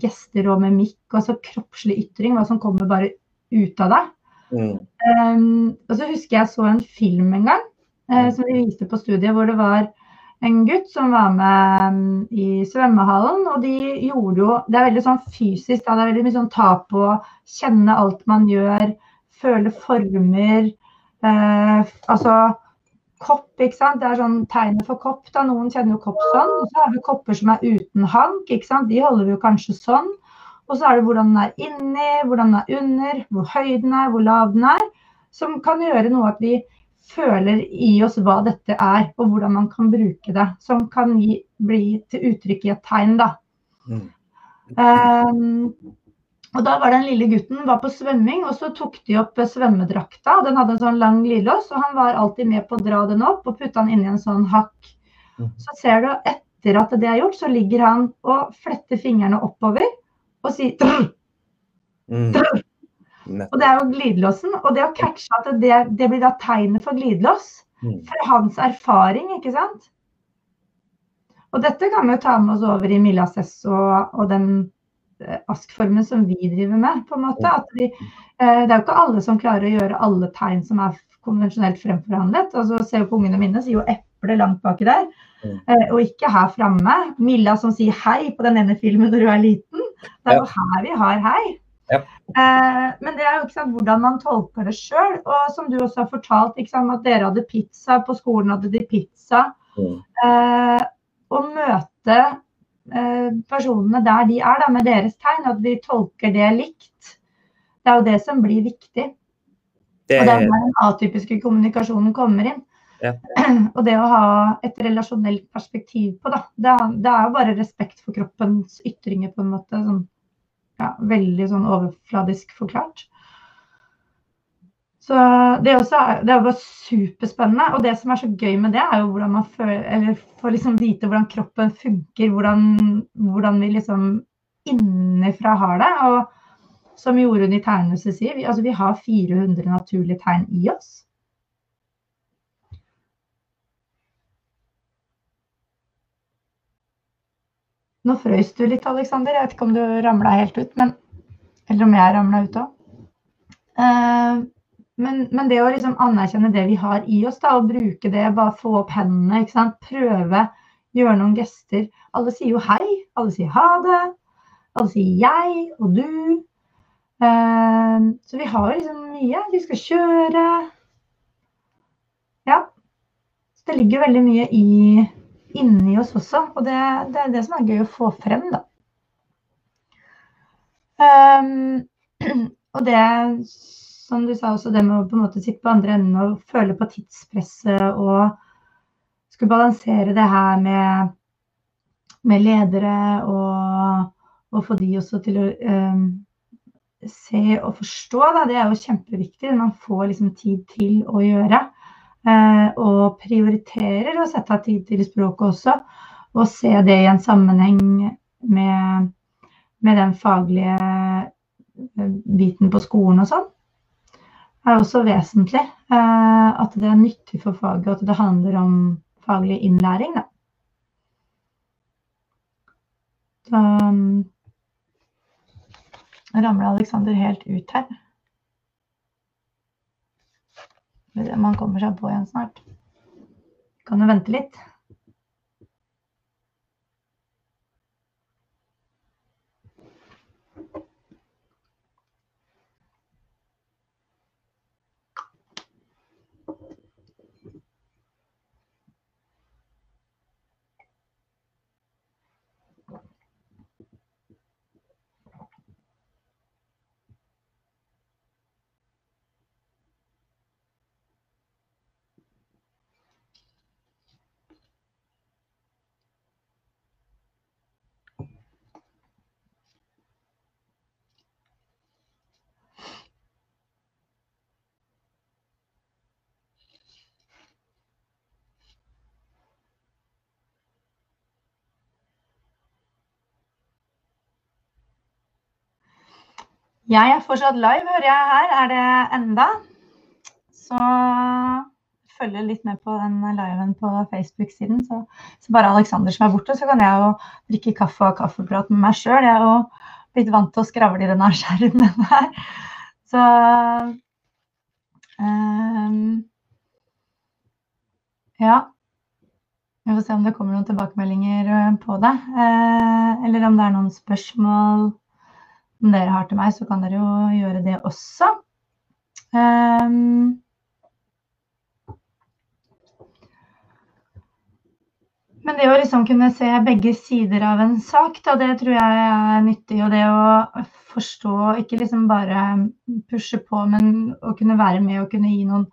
gester 0.02 0.52
og 0.52 0.64
mimikk, 0.66 1.00
altså 1.14 1.38
kroppslig 1.44 2.02
ytring, 2.08 2.36
hva 2.36 2.46
som 2.50 2.60
kommer 2.60 2.90
bare 2.90 3.14
ut 3.52 3.84
av 3.84 3.96
deg. 3.96 4.12
Mm. 4.52 4.72
Um, 5.08 5.68
og 5.88 5.96
så 5.96 6.10
husker 6.10 6.42
jeg 6.42 6.52
så 6.52 6.66
en 6.68 6.82
film 6.84 7.30
en 7.38 7.46
gang 7.48 7.62
eh, 8.12 8.28
som 8.36 8.44
de 8.44 8.58
viste 8.58 8.88
på 8.90 9.00
studiet, 9.00 9.32
hvor 9.36 9.48
det 9.48 9.56
var 9.56 9.86
en 10.41 10.65
gutt 10.65 10.89
som 10.89 11.12
var 11.13 11.34
med 11.36 11.82
um, 11.86 12.27
i 12.34 12.63
svømmehallen. 12.65 13.45
Og 13.54 13.62
de 13.62 13.75
gjorde 14.08 14.41
jo 14.41 14.58
Det 14.67 14.80
er 14.80 14.88
veldig 14.89 15.04
sånn 15.06 15.21
fysisk, 15.30 15.86
da, 15.86 15.95
det 15.95 16.04
er 16.04 16.12
veldig 16.12 16.25
mye 16.27 16.38
sånn 16.39 16.51
ta 16.54 16.71
på, 16.89 17.12
kjenne 17.60 17.97
alt 18.04 18.25
man 18.30 18.47
gjør, 18.49 18.95
føle 19.41 19.73
former. 19.84 20.71
Eh, 21.21 21.91
altså 22.10 22.36
kopp, 23.21 23.49
ikke 23.62 23.77
sant. 23.77 24.01
Det 24.01 24.10
er 24.10 24.19
sånn 24.21 24.41
tegnet 24.51 24.88
for 24.88 25.01
kopp, 25.01 25.30
da. 25.34 25.45
Noen 25.45 25.69
kjenner 25.73 25.95
jo 25.95 26.01
kopp 26.08 26.21
sånn. 26.32 26.56
Og 26.58 26.65
så 26.71 26.82
har 26.82 26.91
vi 26.95 27.06
kopper 27.06 27.38
som 27.38 27.54
er 27.54 27.65
uten 27.65 28.10
hank, 28.15 28.49
ikke 28.49 28.69
sant. 28.69 28.89
De 28.89 29.01
holder 29.04 29.30
vi 29.30 29.36
jo 29.36 29.43
kanskje 29.45 29.77
sånn. 29.77 30.10
Og 30.69 30.77
så 30.80 30.88
er 30.88 30.97
det 30.97 31.06
hvordan 31.06 31.34
den 31.34 31.41
er 31.43 31.54
inni, 31.67 32.12
hvordan 32.25 32.54
den 32.54 32.62
er 32.62 32.82
under, 32.82 33.23
hvor 33.30 33.49
høy 33.54 33.71
den 33.84 33.93
er, 33.93 34.12
hvor 34.13 34.25
lav 34.25 34.54
den 34.56 34.69
er. 34.71 34.86
Som 35.36 35.60
kan 35.63 35.84
gjøre 35.84 36.10
noe 36.12 36.32
at 36.32 36.41
vi 36.43 36.58
føler 37.12 37.64
i 37.72 37.94
oss 38.06 38.18
hva 38.22 38.40
dette 38.46 38.76
er, 38.76 39.08
og 39.18 39.32
hvordan 39.32 39.56
man 39.58 39.70
kan 39.72 39.90
bruke 39.94 40.36
det. 40.36 40.48
Som 40.64 40.88
kan 40.94 41.16
gi, 41.22 41.42
bli 41.62 42.02
til 42.12 42.32
uttrykk 42.32 42.68
i 42.68 42.74
et 42.76 42.84
tegn, 42.88 43.18
da. 43.20 43.34
Mm. 43.90 44.06
Um, 44.78 45.96
og 46.52 46.66
da 46.68 46.76
var 46.82 46.92
den 46.92 47.06
lille 47.08 47.30
gutten 47.32 47.64
var 47.68 47.80
på 47.84 47.92
svømming, 47.94 48.44
og 48.48 48.58
så 48.60 48.72
tok 48.76 48.98
de 49.08 49.18
opp 49.22 49.40
svømmedrakta. 49.40 50.42
Den 50.46 50.60
hadde 50.60 50.76
en 50.76 50.82
sånn 50.82 51.00
lang 51.02 51.22
glidelås, 51.24 51.70
og 51.72 51.84
han 51.86 51.96
var 51.96 52.20
alltid 52.20 52.50
med 52.52 52.68
på 52.68 52.78
å 52.78 52.84
dra 52.84 53.06
den 53.10 53.24
opp 53.24 53.48
og 53.48 53.58
putte 53.60 53.78
den 53.80 53.94
inn 53.96 54.04
i 54.04 54.12
en 54.12 54.20
sånn 54.22 54.48
hakk. 54.52 54.92
Mm. 55.40 55.54
Så 55.64 55.78
ser 55.80 56.04
du 56.04 56.10
etter 56.12 56.80
at 56.82 56.92
det 57.00 57.08
er 57.08 57.22
gjort, 57.22 57.40
så 57.40 57.50
ligger 57.52 57.86
han 57.86 58.10
og 58.28 58.52
fletter 58.60 59.00
fingrene 59.00 59.40
oppover 59.42 59.88
og 60.42 60.52
sier 60.54 60.76
drr, 60.80 61.08
drr. 62.36 62.62
Mm. 63.32 63.48
Og 63.48 63.58
det 63.60 63.67
er 63.67 63.80
jo 63.80 63.89
glidelåsen. 63.94 64.58
Og 64.62 64.76
det 64.76 64.86
å 64.86 64.94
catche 64.98 65.39
at 65.39 65.50
det, 65.62 65.80
det 66.00 66.12
blir 66.12 66.22
da 66.24 66.34
tegnet 66.41 66.86
for 66.86 66.98
glidelås. 66.98 67.50
Mm. 67.82 68.02
Fra 68.10 68.28
hans 68.30 68.60
erfaring, 68.62 69.32
ikke 69.39 69.56
sant. 69.56 69.89
Og 71.52 71.63
dette 71.63 71.89
kan 71.91 72.08
vi 72.08 72.15
jo 72.15 72.24
ta 72.24 72.38
med 72.39 72.56
oss 72.56 72.67
over 72.67 72.91
i 72.91 73.00
Milasess 73.02 73.58
og, 73.67 74.13
og 74.15 74.30
den 74.32 74.46
eh, 75.24 75.41
askformen 75.52 76.06
som 76.08 76.24
vi 76.30 76.38
driver 76.54 76.80
med. 76.80 77.02
på 77.10 77.17
en 77.17 77.26
måte. 77.28 77.56
Vi, 77.76 77.89
eh, 77.91 78.62
det 78.63 78.70
er 78.70 78.78
jo 78.78 78.84
ikke 78.86 79.00
alle 79.04 79.24
som 79.26 79.39
klarer 79.41 79.67
å 79.67 79.74
gjøre 79.74 80.04
alle 80.08 80.32
tegn 80.38 80.62
som 80.67 80.80
er 80.84 80.96
konvensjonelt 81.26 81.82
fremforhandlet. 81.82 82.56
Altså, 82.56 82.80
jo 82.98 83.10
på 83.10 83.20
ungene 83.20 83.41
mine, 83.41 83.62
sier 83.62 83.82
jo 83.82 83.88
eple 83.89 84.38
langt 84.39 84.62
baki 84.63 84.88
der. 84.88 85.10
Mm. 85.41 85.58
Eh, 85.58 85.86
og 85.89 86.00
ikke 86.06 86.32
her 86.32 86.54
framme. 86.56 86.98
Milla 87.20 87.58
som 87.60 87.74
sier 87.76 87.98
hei 88.06 88.32
på 88.38 88.48
den 88.48 88.62
ene 88.62 88.78
filmen 88.80 89.12
når 89.12 89.26
du 89.26 89.34
er 89.34 89.44
liten. 89.44 89.89
Det 90.02 90.34
er 90.34 90.39
jo 90.39 90.48
her 90.56 90.88
vi 90.88 90.96
har 91.04 91.22
hei. 91.28 91.44
Ja. 91.91 91.99
Eh, 92.32 92.88
men 93.04 93.17
det 93.17 93.25
er 93.25 93.38
jo 93.38 93.45
ikke 93.45 93.58
sant, 93.58 93.75
hvordan 93.75 94.04
man 94.04 94.19
tolker 94.21 94.67
det 94.67 94.75
sjøl. 94.77 95.17
Og 95.25 95.51
som 95.56 95.67
du 95.71 95.77
også 95.80 96.06
har 96.06 96.12
fortalt, 96.12 96.62
sant, 96.71 96.93
at 96.95 97.04
dere 97.08 97.27
hadde 97.30 97.45
pizza, 97.49 97.99
på 98.08 98.15
skolen 98.17 98.54
hadde 98.56 98.71
de 98.73 98.84
pizza. 98.89 99.49
Mm. 99.77 99.99
Eh, 100.25 100.88
møte 101.51 102.17
eh, 102.91 103.30
personene 103.49 104.01
der 104.06 104.27
de 104.30 104.39
er, 104.41 104.63
da, 104.63 104.71
med 104.73 104.88
deres 104.88 105.15
tegn, 105.19 105.47
at 105.51 105.62
vi 105.63 105.77
tolker 105.84 106.34
det 106.36 106.51
likt. 106.58 107.17
Det 107.82 107.91
er 107.91 107.99
jo 107.99 108.08
det 108.08 108.19
som 108.23 108.41
blir 108.43 108.63
viktig. 108.65 109.08
Det... 110.12 110.19
Og 110.19 110.27
det 110.27 110.34
er 110.34 110.43
der 110.43 110.51
den 110.51 110.75
atypiske 110.84 111.39
kommunikasjonen 111.43 112.13
kommer 112.13 112.54
inn. 112.54 112.62
Ja. 113.01 113.15
Og 113.75 113.82
det 113.86 113.95
å 113.97 114.08
ha 114.12 114.25
et 114.65 114.77
relasjonelt 114.82 115.47
perspektiv 115.54 116.19
på 116.21 116.32
da. 116.34 116.43
det 116.54 116.73
er, 116.75 116.91
det 117.01 117.12
er 117.12 117.27
jo 117.27 117.36
bare 117.38 117.56
respekt 117.58 118.04
for 118.04 118.13
kroppens 118.15 118.82
ytringer, 118.86 119.32
på 119.34 119.45
en 119.45 119.54
måte. 119.56 119.80
Sånn, 119.80 120.04
ja, 120.82 120.91
veldig 121.13 121.48
sånn 121.52 121.70
overfladisk 121.70 122.54
forklart. 122.58 123.06
Så 125.02 125.17
det, 125.65 125.74
også 125.76 125.98
er, 125.98 126.20
det 126.26 126.34
er 126.34 126.44
bare 126.46 126.58
superspennende. 126.62 127.70
Og 127.76 127.86
det 127.86 127.96
som 128.00 128.13
er 128.13 128.20
så 128.22 128.30
gøy 128.30 128.58
med 128.62 128.76
det, 128.78 128.84
er 128.84 129.02
jo 129.02 129.10
hvordan 129.13 129.34
man 129.34 129.48
føler, 129.56 130.12
får 130.41 130.54
liksom 130.56 130.78
vite 130.80 131.10
hvordan 131.10 131.30
kroppen 131.32 131.72
funker. 131.82 132.30
Hvordan, 132.36 132.67
hvordan 133.34 133.58
vi 133.63 133.72
liksom 133.74 134.06
innenfra 134.70 135.56
har 135.58 135.82
det. 135.82 135.91
Og 136.06 137.02
som 137.02 137.17
Jorunn 137.17 137.58
i 137.58 137.62
Tegnhuset 137.65 138.17
sier, 138.17 138.38
vi, 138.38 138.46
altså 138.46 138.63
vi 138.65 138.76
har 138.78 139.00
400 139.02 139.65
naturlige 139.72 140.22
tegn 140.22 140.46
i 140.54 140.70
oss. 140.70 141.02
Nå 148.08 148.16
frøys 148.22 148.50
du 148.58 148.64
litt, 148.66 148.86
Aleksander. 148.90 149.36
Jeg 149.36 149.46
vet 149.46 149.54
ikke 149.56 149.68
om 149.68 149.76
du 149.76 149.84
ramla 150.06 150.38
helt 150.40 150.58
ut, 150.58 150.72
men, 150.80 150.96
eller 151.70 151.86
om 151.86 151.94
jeg 151.98 152.16
ramla 152.16 152.42
ut 152.46 152.58
òg. 152.62 152.72
Uh, 153.82 154.42
men, 155.02 155.22
men, 155.32 155.50
det 155.50 155.62
å 155.62 155.70
liksom 155.72 155.94
anerkjenne 156.02 156.52
det 156.54 156.66
vi 156.70 156.78
har 156.82 157.06
i 157.10 157.22
oss, 157.30 157.40
da, 157.42 157.56
og 157.58 157.70
bruke 157.70 158.10
det, 158.14 158.26
bare 158.38 158.58
få 158.58 158.74
opp 158.82 158.92
hendene, 158.94 159.44
ikke 159.44 159.56
sant? 159.56 159.78
prøve, 159.86 160.48
gjøre 160.98 161.16
noen 161.20 161.38
gester. 161.38 161.86
Alle 162.18 162.34
sier 162.36 162.56
jo 162.56 162.64
hei, 162.66 162.90
alle 163.18 163.34
sier 163.36 163.54
ha 163.54 163.70
det. 163.86 164.02
Alle 164.80 164.92
sier 164.92 165.22
jeg 165.22 165.56
og 165.80 165.96
du. 165.96 166.42
Uh, 167.22 168.12
så 168.26 168.42
vi 168.42 168.50
har 168.50 168.74
liksom 168.74 169.02
mye. 169.14 169.46
Vi 169.54 169.64
skal 169.64 169.82
kjøre. 169.86 170.46
Ja. 172.50 172.64
Så 173.56 173.70
det 173.70 173.78
ligger 173.78 174.08
veldig 174.08 174.24
mye 174.26 174.48
i 174.58 174.68
inni 175.58 175.98
oss 176.00 176.14
også. 176.18 176.46
Og 176.56 176.66
det, 176.66 176.78
det, 177.14 177.24
er 177.24 177.34
det 177.34 177.44
som 177.46 177.58
er 177.58 177.68
gøy 177.68 177.84
å 177.84 177.90
få 177.90 178.12
frem, 178.22 178.48
da. 178.54 178.64
Um, 181.02 181.82
og 182.76 182.86
det, 182.86 183.04
som 183.50 184.28
du 184.28 184.36
sa 184.38 184.54
også, 184.54 184.74
det 184.74 184.84
med 184.86 185.00
å 185.00 185.08
på 185.10 185.18
en 185.18 185.26
måte 185.26 185.42
sitte 185.42 185.64
på 185.64 185.74
andre 185.74 185.98
enden 185.98 186.20
og 186.22 186.40
føle 186.52 186.76
på 186.78 186.88
tidspresset 186.92 187.88
og 187.96 188.36
skulle 189.32 189.52
balansere 189.52 190.14
det 190.14 190.28
her 190.30 190.60
med, 190.62 191.14
med 192.30 192.44
ledere 192.46 192.98
og, 193.26 194.12
og, 194.52 194.66
få 194.68 194.78
de 194.78 194.92
også 195.00 195.22
til 195.26 195.40
å 195.42 195.48
um, 195.66 196.04
se 197.10 197.58
og 197.58 197.74
forstå, 197.80 198.22
da, 198.36 198.46
det 198.50 198.60
er 198.60 198.70
jo 198.70 198.82
kjempeviktig. 198.84 199.56
Man 199.58 199.74
får 199.74 200.12
liksom 200.12 200.36
tid 200.38 200.66
til 200.76 201.02
å 201.10 201.24
gjøre. 201.24 201.64
Eh, 202.22 202.68
og 202.78 203.18
prioriterer 203.24 204.20
å 204.22 204.28
sette 204.30 204.54
av 204.54 204.62
tid 204.66 204.84
til 204.90 205.02
språket 205.06 205.48
også. 205.48 205.78
Og 206.38 206.48
se 206.48 206.74
det 206.86 207.00
i 207.02 207.08
en 207.10 207.22
sammenheng 207.22 207.80
med, 208.42 209.08
med 209.82 209.98
den 209.98 210.14
faglige 210.18 210.76
eh, 210.78 212.12
biten 212.38 212.70
på 212.74 212.84
skolen 212.84 213.24
og 213.24 213.32
sånn. 213.32 213.48
Det 214.62 214.70
er 214.70 214.84
også 214.84 215.02
vesentlig 215.08 215.64
eh, 215.64 216.50
at 216.62 216.78
det 216.78 216.92
er 216.92 217.00
nyttig 217.00 217.42
for 217.42 217.58
faget, 217.58 217.88
og 217.88 217.96
at 217.96 218.06
det 218.06 218.20
handler 218.20 218.60
om 218.62 218.76
faglig 219.26 219.58
innlæring. 219.66 220.14
Da. 220.20 220.28
Så 223.50 223.58
um, 223.58 224.22
ramler 226.38 226.70
Aleksander 226.70 227.18
helt 227.18 227.42
ut 227.50 227.74
her. 227.74 227.90
Man 231.13 231.58
kommer 231.60 231.84
seg 231.84 231.97
på 232.00 232.10
igjen 232.10 232.28
snart. 232.30 232.62
Kan 233.88 234.00
du 234.00 234.08
vente 234.08 234.32
litt? 234.32 234.56
Jeg 286.91 287.12
er 287.15 287.21
fortsatt 287.23 287.56
live, 287.56 287.88
hører 287.88 288.04
jeg 288.04 288.23
her. 288.30 288.54
Er 288.62 288.71
det 288.71 288.88
enda? 289.15 289.45
Så 290.51 290.80
følger 292.17 292.43
litt 292.43 292.65
med 292.67 292.82
på 292.84 292.97
den 292.99 293.21
liven 293.38 293.71
på 293.80 293.91
Facebook-siden. 294.12 294.82
Så, 294.89 294.99
så, 295.39 295.54
bare 295.56 295.71
Aleksander 295.71 296.12
som 296.12 296.27
er 296.27 296.34
borte, 296.34 296.58
så 296.58 296.67
kan 296.67 296.84
jeg 296.84 296.99
jo 296.99 297.13
drikke 297.54 297.75
kaffe 297.80 298.10
og 298.10 298.19
kaffeprat 298.19 298.73
med 298.73 298.84
meg 298.84 298.99
sjøl. 298.99 299.23
Jeg 299.23 299.32
er 299.38 299.45
jo 299.47 299.56
blitt 300.12 300.34
vant 300.36 300.51
til 300.51 300.65
å 300.65 300.67
skravle 300.67 301.08
i 301.08 301.10
denne 301.13 301.32
skjermen 301.39 302.04
her. 302.12 302.30
Så 303.12 303.23
um, 305.15 305.97
Ja. 308.41 308.62
Vi 309.88 309.95
får 309.95 310.04
se 310.06 310.13
om 310.13 310.27
det 310.27 310.36
kommer 310.36 310.54
noen 310.54 310.67
tilbakemeldinger 310.67 311.47
eh, 311.49 311.75
på 311.82 311.95
det. 312.04 312.12
Eh, 312.36 313.23
eller 313.25 313.47
om 313.47 313.56
det 313.58 313.63
er 313.65 313.71
noen 313.73 313.93
spørsmål 313.95 314.91
om 315.82 315.91
dere 315.94 316.13
har 316.13 316.30
til 316.30 316.39
meg, 316.39 316.54
så 316.56 316.67
kan 316.70 316.84
dere 316.84 317.00
jo 317.00 317.41
gjøre 317.41 317.65
det 317.65 317.80
også. 317.88 318.30
Um, 319.32 320.41
men 325.41 325.58
det 325.58 325.70
å 325.72 325.78
liksom 325.80 326.06
kunne 326.08 326.30
se 326.36 326.50
begge 326.65 326.94
sider 326.98 327.46
av 327.48 327.63
en 327.63 327.78
sak, 327.82 328.20
da, 328.26 328.36
det 328.39 328.54
tror 328.62 328.76
jeg 328.78 329.04
er 329.08 329.46
nyttig. 329.46 329.82
Og 329.86 329.94
det 329.94 330.06
å 330.06 330.65
forstå, 330.91 331.36
ikke 331.63 331.80
liksom 331.82 332.08
bare 332.12 332.48
pushe 333.10 333.39
på, 333.41 333.63
men 333.72 334.12
å 334.22 334.36
kunne 334.38 334.60
være 334.60 334.84
med 334.84 335.02
og 335.02 335.13
kunne 335.13 335.32
gi 335.32 335.46
noen 335.48 335.65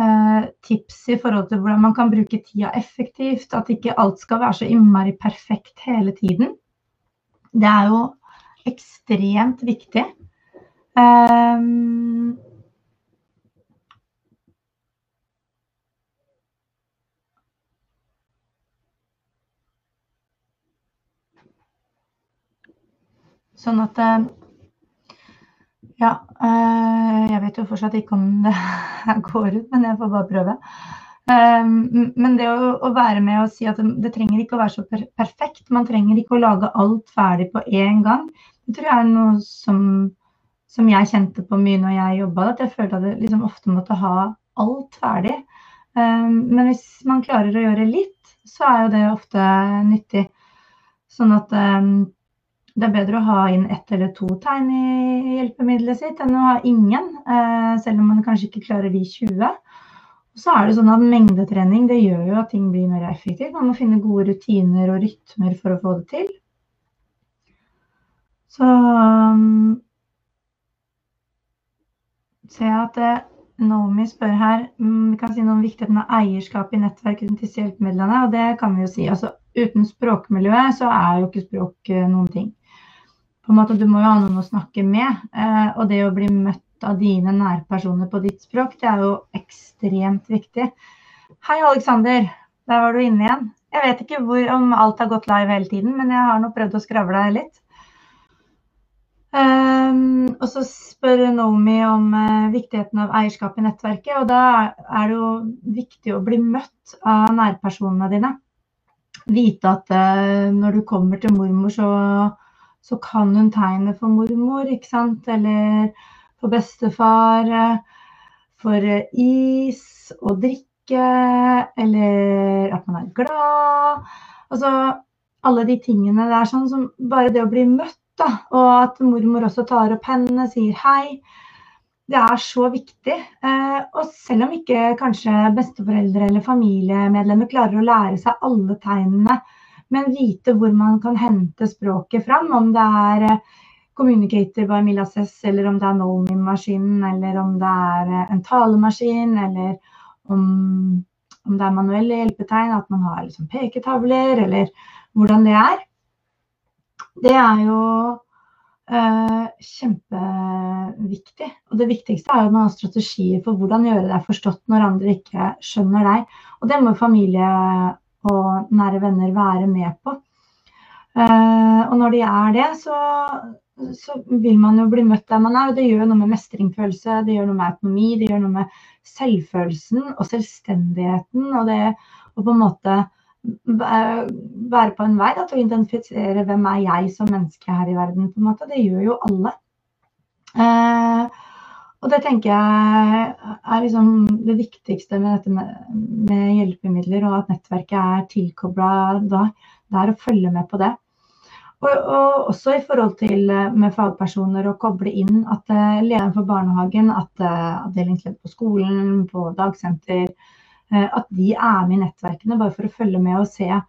eh, 0.00 0.48
tips 0.66 1.02
i 1.14 1.18
forhold 1.20 1.50
til 1.50 1.60
hvordan 1.60 1.84
man 1.84 1.94
kan 1.96 2.10
bruke 2.12 2.40
tida 2.42 2.72
effektivt. 2.80 3.52
At 3.54 3.70
ikke 3.72 3.94
alt 4.00 4.24
skal 4.24 4.42
være 4.42 4.62
så 4.62 4.70
innmari 4.72 5.14
perfekt 5.20 5.84
hele 5.86 6.16
tiden. 6.16 6.56
Det 7.50 7.66
er 7.68 7.90
jo 7.90 8.02
ekstremt 8.68 9.62
viktig. 9.66 10.04
Um, 10.98 12.36
sånn 23.60 23.80
at 23.84 23.98
eh, 24.00 24.24
ja, 26.00 26.10
eh, 26.40 27.18
jeg 27.30 27.42
vet 27.44 27.58
jo 27.60 27.66
fortsatt 27.68 27.96
ikke 27.98 28.16
om 28.16 28.26
det 28.46 28.54
går 29.30 29.58
ut, 29.60 29.66
men 29.74 29.86
jeg 29.88 29.98
får 30.00 30.12
bare 30.14 30.30
prøve. 30.30 30.56
Eh, 31.30 31.66
men 32.24 32.36
det 32.38 32.48
å, 32.50 32.92
være 32.96 33.22
med 33.24 33.42
og 33.44 33.52
si 33.54 33.68
at 33.70 33.78
det, 33.80 34.12
trenger 34.14 34.42
ikke 34.42 34.56
å 34.58 34.62
være 34.62 34.76
så 34.78 34.86
perfekt. 34.88 35.66
Man 35.70 35.86
trenger 35.88 36.18
ikke 36.18 36.36
å 36.36 36.42
lage 36.42 36.72
alt 36.74 37.12
ferdig 37.14 37.50
på 37.54 37.62
én 37.66 38.02
gang. 38.06 38.28
Det 38.66 38.78
tror 38.78 38.90
jeg 38.90 39.04
er 39.04 39.10
noe 39.10 39.36
som, 39.44 39.82
som 40.70 40.90
jeg 40.90 41.10
kjente 41.12 41.46
på 41.46 41.58
mye 41.60 41.80
når 41.82 41.96
jeg 41.98 42.20
jobba. 42.24 42.50
At 42.52 42.64
jeg 42.64 42.74
følte 42.76 43.00
at 43.00 43.08
jeg 43.08 43.20
liksom 43.24 43.46
ofte 43.46 43.74
måtte 43.74 43.98
ha 44.02 44.14
alt 44.64 45.02
ferdig. 45.02 45.36
Eh, 45.98 46.28
men 46.30 46.70
hvis 46.70 46.86
man 47.08 47.24
klarer 47.26 47.54
å 47.54 47.66
gjøre 47.68 47.90
litt, 47.90 48.16
så 48.48 48.66
er 48.66 48.80
jo 48.84 48.94
det 48.96 49.04
ofte 49.10 49.50
nyttig. 49.86 50.24
Sånn 51.10 51.34
at 51.34 51.50
det 51.50 52.86
er 52.86 52.94
bedre 52.94 53.18
å 53.18 53.26
ha 53.26 53.40
inn 53.52 53.66
ett 53.72 53.90
eller 53.92 54.12
to 54.16 54.28
tegn 54.42 54.68
i 54.72 55.36
hjelpemiddelet 55.36 55.98
sitt 56.00 56.20
enn 56.22 56.36
å 56.38 56.44
ha 56.46 56.54
ingen, 56.64 57.10
eh, 57.26 57.74
selv 57.82 58.00
om 58.00 58.12
man 58.12 58.22
kanskje 58.24 58.48
ikke 58.48 58.64
klarer 58.68 58.92
de 58.94 59.02
20. 59.04 59.50
Så 60.38 60.52
er 60.54 60.68
det 60.68 60.76
sånn 60.76 60.90
at 60.92 61.02
Mengdetrening 61.02 61.88
det 61.90 61.98
gjør 61.98 62.28
jo 62.30 62.36
at 62.40 62.52
ting 62.52 62.68
blir 62.72 62.86
mer 62.90 63.08
effektivt. 63.10 63.52
Man 63.54 63.70
må 63.70 63.74
finne 63.76 64.00
gode 64.02 64.28
rutiner 64.30 64.92
og 64.92 65.02
rytmer 65.02 65.56
for 65.58 65.74
å 65.74 65.80
få 65.82 65.96
det 65.98 66.06
til. 66.12 66.28
Så 68.50 68.66
um, 68.66 69.80
ser 72.50 72.70
jeg 72.70 72.78
at 72.84 72.96
det, 72.98 73.16
Naomi 73.60 74.06
spør 74.08 74.32
her 74.40 74.62
um, 74.80 75.10
vi 75.10 75.18
kan 75.20 75.34
si 75.34 75.42
noe 75.44 75.58
om 75.58 75.66
viktigheten 75.66 75.98
av 76.00 76.14
eierskap 76.22 76.70
i 76.72 76.80
nettverket 76.80 77.28
rundt 77.28 77.42
disse 77.44 77.60
hjelpemidlene. 77.60 78.22
og 78.24 78.32
Det 78.32 78.46
kan 78.62 78.78
vi 78.78 78.86
jo 78.86 78.94
si. 78.94 79.10
Altså, 79.12 79.34
uten 79.58 79.84
språkmiljøet 79.84 80.78
så 80.78 80.88
er 80.94 81.20
jo 81.20 81.28
ikke 81.28 81.46
språk 81.48 81.92
uh, 81.92 82.06
noen 82.06 82.30
ting 82.32 82.48
på 83.50 83.52
en 83.52 83.58
måte, 83.58 83.74
Du 83.74 83.86
må 83.90 83.98
jo 83.98 84.06
ha 84.06 84.18
noen 84.20 84.38
å 84.38 84.46
snakke 84.46 84.84
med. 84.86 85.24
Eh, 85.34 85.70
og 85.74 85.88
det 85.90 86.04
å 86.06 86.12
bli 86.14 86.28
møtt 86.30 86.62
av 86.86 86.98
dine 87.00 87.32
nærpersoner 87.36 88.08
på 88.10 88.20
ditt 88.24 88.42
språk, 88.44 88.76
det 88.80 88.88
er 88.90 89.02
jo 89.04 89.12
ekstremt 89.36 90.28
viktig. 90.30 90.70
Hei, 91.48 91.58
Aleksander. 91.60 92.28
Der 92.70 92.84
var 92.84 92.94
du 92.94 93.02
inne 93.02 93.26
igjen. 93.26 93.48
Jeg 93.74 93.86
vet 93.86 94.02
ikke 94.04 94.20
hvor, 94.26 94.42
om 94.54 94.74
alt 94.74 95.00
har 95.02 95.10
gått 95.10 95.28
live 95.30 95.54
hele 95.54 95.70
tiden, 95.70 95.96
men 95.98 96.10
jeg 96.10 96.28
har 96.28 96.40
nå 96.42 96.50
prøvd 96.54 96.76
å 96.76 96.82
skravle 96.82 97.24
litt. 97.36 97.62
Um, 99.30 100.26
og 100.40 100.46
så 100.50 100.64
spør 100.66 101.28
Nomi 101.34 101.78
om 101.86 102.08
uh, 102.14 102.50
viktigheten 102.50 103.04
av 103.04 103.14
eierskap 103.20 103.58
i 103.58 103.64
nettverket. 103.66 104.14
Og 104.18 104.26
da 104.30 104.42
er 104.82 105.10
det 105.10 105.18
jo 105.18 105.30
viktig 105.80 106.16
å 106.16 106.22
bli 106.26 106.40
møtt 106.42 106.98
av 107.06 107.30
nærpersonene 107.38 108.10
dine. 108.10 108.34
Vite 109.30 109.74
at 109.76 109.94
uh, 109.94 110.50
når 110.54 110.80
du 110.80 110.86
kommer 110.86 111.22
til 111.22 111.34
mormor, 111.36 111.74
så 111.74 111.90
så 112.80 112.96
kan 113.02 113.34
hun 113.36 113.50
tegnet 113.52 113.98
for 114.00 114.12
mormor, 114.12 114.68
ikke 114.68 114.88
sant? 114.88 115.28
Eller 115.28 115.90
for 116.40 116.52
bestefar, 116.52 117.50
for 118.60 118.86
is 119.12 120.12
og 120.20 120.40
drikke, 120.42 121.04
eller 121.78 122.74
at 122.74 122.88
man 122.88 123.04
er 123.04 123.12
glad. 123.16 124.08
Altså 124.50 124.72
alle 125.46 125.66
de 125.68 125.78
tingene 125.84 126.26
der 126.28 126.48
sånn 126.48 126.66
som 126.68 126.88
bare 127.12 127.32
det 127.32 127.44
å 127.44 127.50
bli 127.52 127.64
møtt, 127.68 127.96
da, 128.20 128.32
og 128.52 128.70
at 128.74 128.98
mormor 129.04 129.46
også 129.48 129.64
tar 129.68 129.94
opp 129.94 130.08
hendene, 130.10 130.48
sier 130.50 130.76
hei. 130.82 131.20
Det 132.10 132.18
er 132.18 132.40
så 132.42 132.66
viktig. 132.72 133.14
Eh, 133.16 133.78
og 133.94 134.10
selv 134.10 134.48
om 134.48 134.56
ikke 134.56 134.96
kanskje 134.98 135.52
besteforeldre 135.56 136.26
eller 136.26 136.42
familiemedlemmer 136.44 137.48
klarer 137.48 137.78
å 137.78 137.86
lære 137.86 138.18
seg 138.20 138.44
alle 138.48 138.76
tegnene 138.82 139.38
men 139.90 140.12
vite 140.14 140.54
hvor 140.54 140.72
man 140.74 141.00
kan 141.02 141.18
hente 141.18 141.66
språket 141.68 142.24
fram. 142.26 142.52
Om 142.54 142.72
det 142.74 142.86
er 143.04 143.26
Communicator 144.00 144.64
by 144.64 144.80
Milases, 144.86 145.34
eller 145.44 145.66
om 145.68 145.76
det 145.76 145.84
er 145.90 145.98
Nolmin-maskinen, 145.98 147.02
eller 147.04 147.36
om 147.42 147.58
det 147.60 147.72
er 147.90 148.14
eh, 148.14 148.32
en 148.32 148.40
talemaskin, 148.46 149.34
eller 149.44 149.74
om, 150.32 150.46
om 151.44 151.58
det 151.60 151.66
er 151.66 151.76
manuelle 151.76 152.22
hjelpetegn, 152.22 152.72
at 152.78 152.88
man 152.88 153.04
har 153.10 153.26
liksom 153.26 153.50
peketavler, 153.52 154.40
eller 154.46 154.72
hvordan 155.12 155.44
det 155.44 155.58
er. 155.60 155.84
Det 157.28 157.36
er 157.36 157.62
jo 157.66 157.84
eh, 158.88 159.44
kjempeviktig. 159.68 161.52
Og 161.68 161.78
det 161.82 161.92
viktigste 161.92 162.32
er 162.32 162.46
jo 162.46 162.56
man 162.56 162.70
har 162.70 162.74
strategier 162.78 163.44
for 163.44 163.60
hvordan 163.60 163.84
gjøre 163.90 164.08
deg 164.08 164.28
forstått 164.32 164.62
når 164.72 164.88
andre 164.88 165.16
ikke 165.18 165.52
skjønner 165.60 166.08
deg. 166.08 166.38
Og 166.62 166.72
det 166.72 166.80
må 166.86 166.96
familie 166.96 167.52
og 168.30 168.72
nære 168.72 169.04
venner 169.04 169.36
være 169.36 169.68
med 169.68 169.92
på. 170.04 170.16
Uh, 171.10 171.90
og 171.90 171.96
når 171.98 172.14
de 172.14 172.20
er 172.22 172.52
det, 172.54 172.66
så, 172.78 172.96
så, 173.96 174.18
vil 174.28 174.58
man 174.60 174.78
jo 174.80 174.88
bli 174.92 175.04
møtt 175.06 175.26
der 175.30 175.40
man 175.42 175.56
er. 175.56 175.70
og 175.70 175.78
Det 175.78 175.86
gjør 175.86 176.08
noe 176.10 176.20
med 176.22 176.34
mestringsfølelse, 176.34 177.22
det 177.26 177.36
gjør 177.36 177.48
noe 177.50 177.58
med 177.58 177.66
autonomi, 177.68 178.10
det 178.20 178.30
gjør 178.30 178.42
noe 178.44 178.56
med 178.58 178.76
selvfølelsen 179.14 180.12
og 180.16 180.28
selvstendigheten. 180.28 181.48
Og 181.60 181.70
det 181.70 181.80
å 181.90 182.44
på 182.44 182.54
en 182.54 182.62
måte 182.62 183.00
være 183.40 184.94
på 184.96 185.06
en 185.06 185.18
vei 185.20 185.30
da, 185.36 185.46
til 185.48 185.60
å 185.60 185.64
identifisere 185.64 186.44
hvem 186.48 186.66
er 186.70 186.82
jeg 186.84 187.12
som 187.14 187.30
menneske 187.30 187.72
her 187.72 187.88
i 187.88 187.96
verden. 187.96 188.32
på 188.32 188.40
en 188.40 188.48
måte, 188.50 188.68
Det 188.68 188.82
gjør 188.82 189.06
jo 189.08 189.20
alle. 189.28 189.54
Eh, 190.50 191.40
og 192.00 192.08
det 192.10 192.22
tenker 192.24 192.50
jeg 192.50 193.24
er 193.60 193.82
liksom 193.84 194.26
det 194.46 194.56
viktigste 194.56 195.18
med 195.20 195.36
dette 195.36 195.52
med, 195.52 195.74
med, 196.30 196.46
hjelpemidler, 196.56 197.26
og 197.28 197.36
at 197.42 197.52
nettverket 197.52 197.98
er 198.00 198.26
tilkobla 198.30 199.20
der 199.20 199.52
Det 199.90 200.00
er 200.00 200.12
å 200.12 200.20
følge 200.20 200.52
med 200.54 200.68
på 200.70 200.80
det. 200.80 200.94
Og, 201.80 201.92
og, 201.96 202.48
også 202.52 202.74
i 202.76 202.82
forhold 202.84 203.14
til 203.16 203.46
med 203.48 203.94
fagpersoner 203.96 204.66
å 204.68 204.76
koble 204.80 205.12
inn 205.22 205.46
at 205.48 205.64
uh, 205.72 206.02
lederen 206.04 206.34
for 206.34 206.44
barnehagen, 206.48 207.08
at 207.08 207.40
uh, 207.40 207.86
avdelingsleder 207.86 208.36
på 208.36 208.52
skolen, 208.52 209.22
på 209.30 209.46
dagsenter, 209.56 210.26
uh, 210.92 211.06
at 211.06 211.30
de 211.32 211.54
er 211.54 211.86
med 211.88 211.96
i 211.96 212.00
nettverkene 212.02 212.58
bare 212.60 212.74
for 212.76 212.88
å 212.88 212.92
følge 212.98 213.22
med 213.24 213.38
og 213.40 213.48
se 213.48 213.70
uh, 213.72 213.84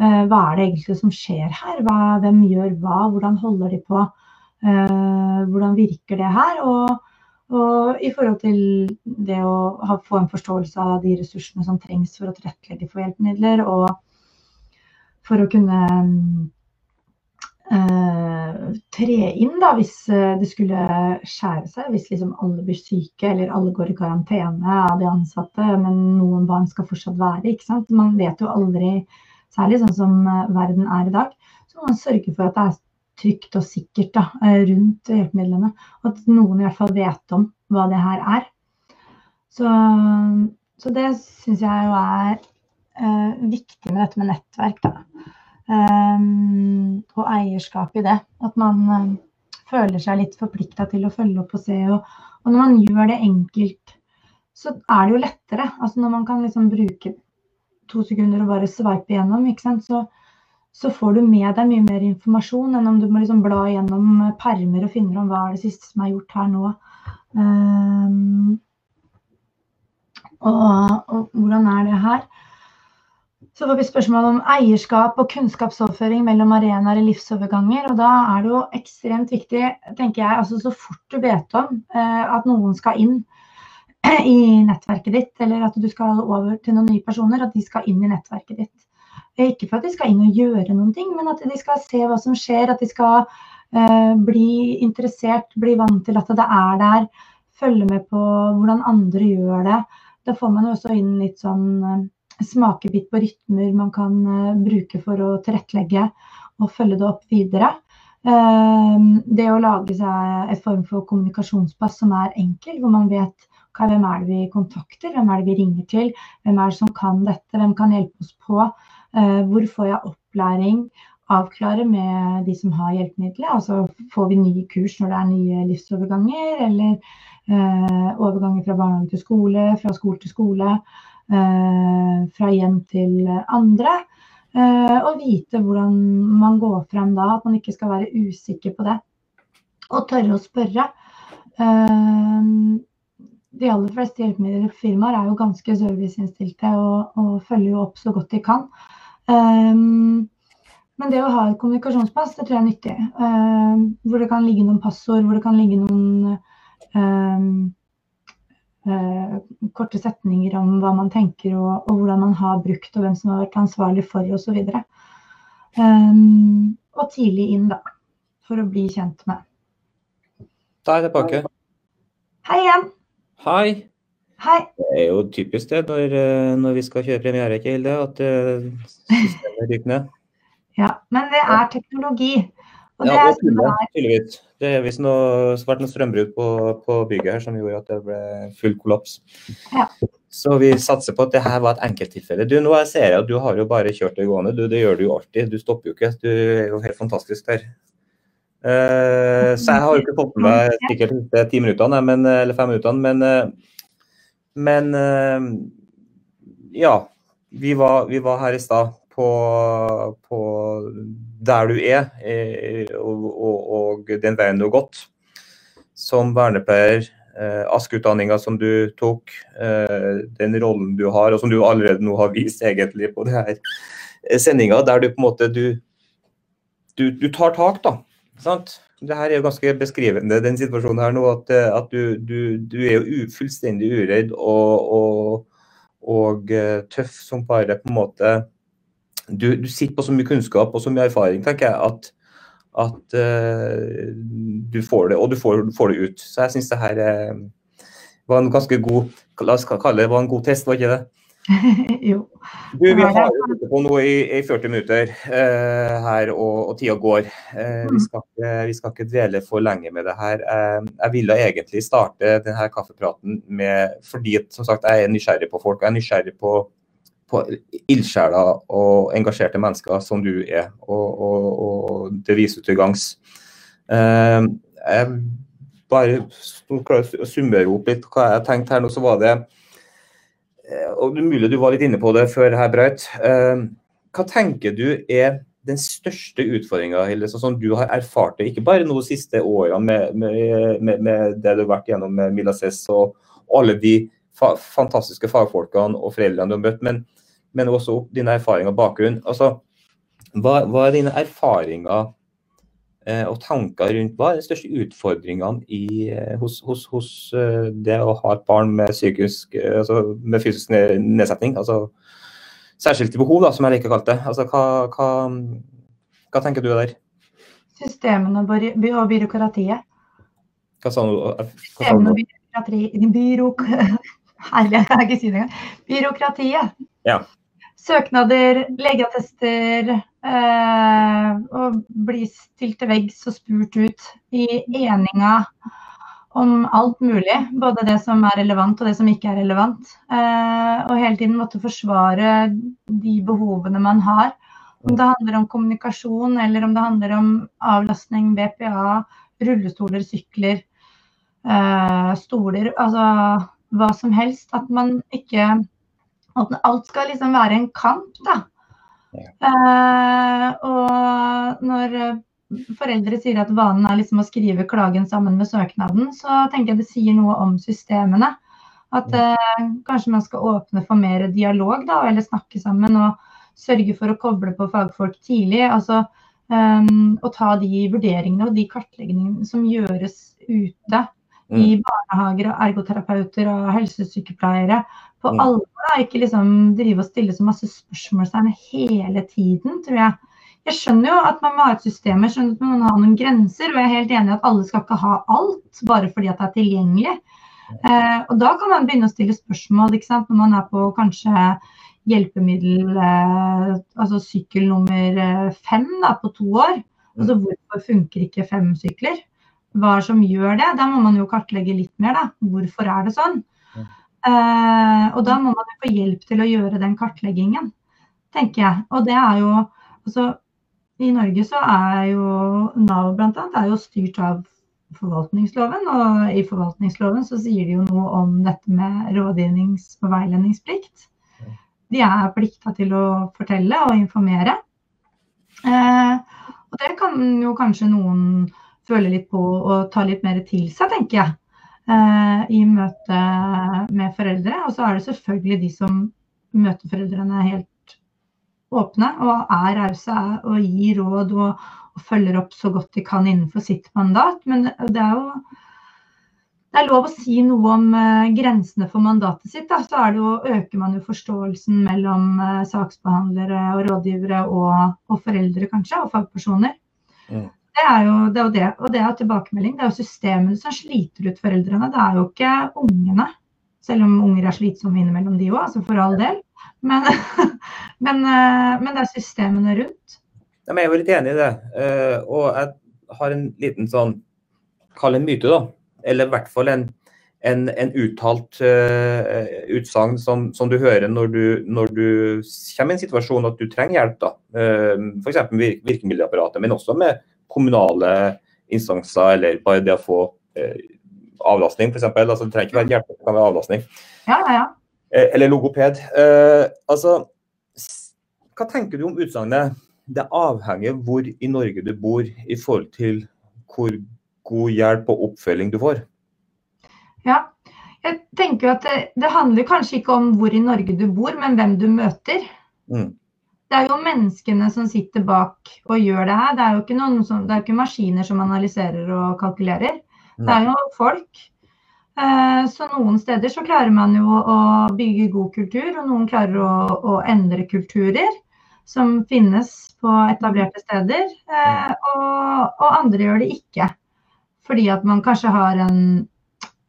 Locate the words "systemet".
179.04-179.68, 470.02-470.60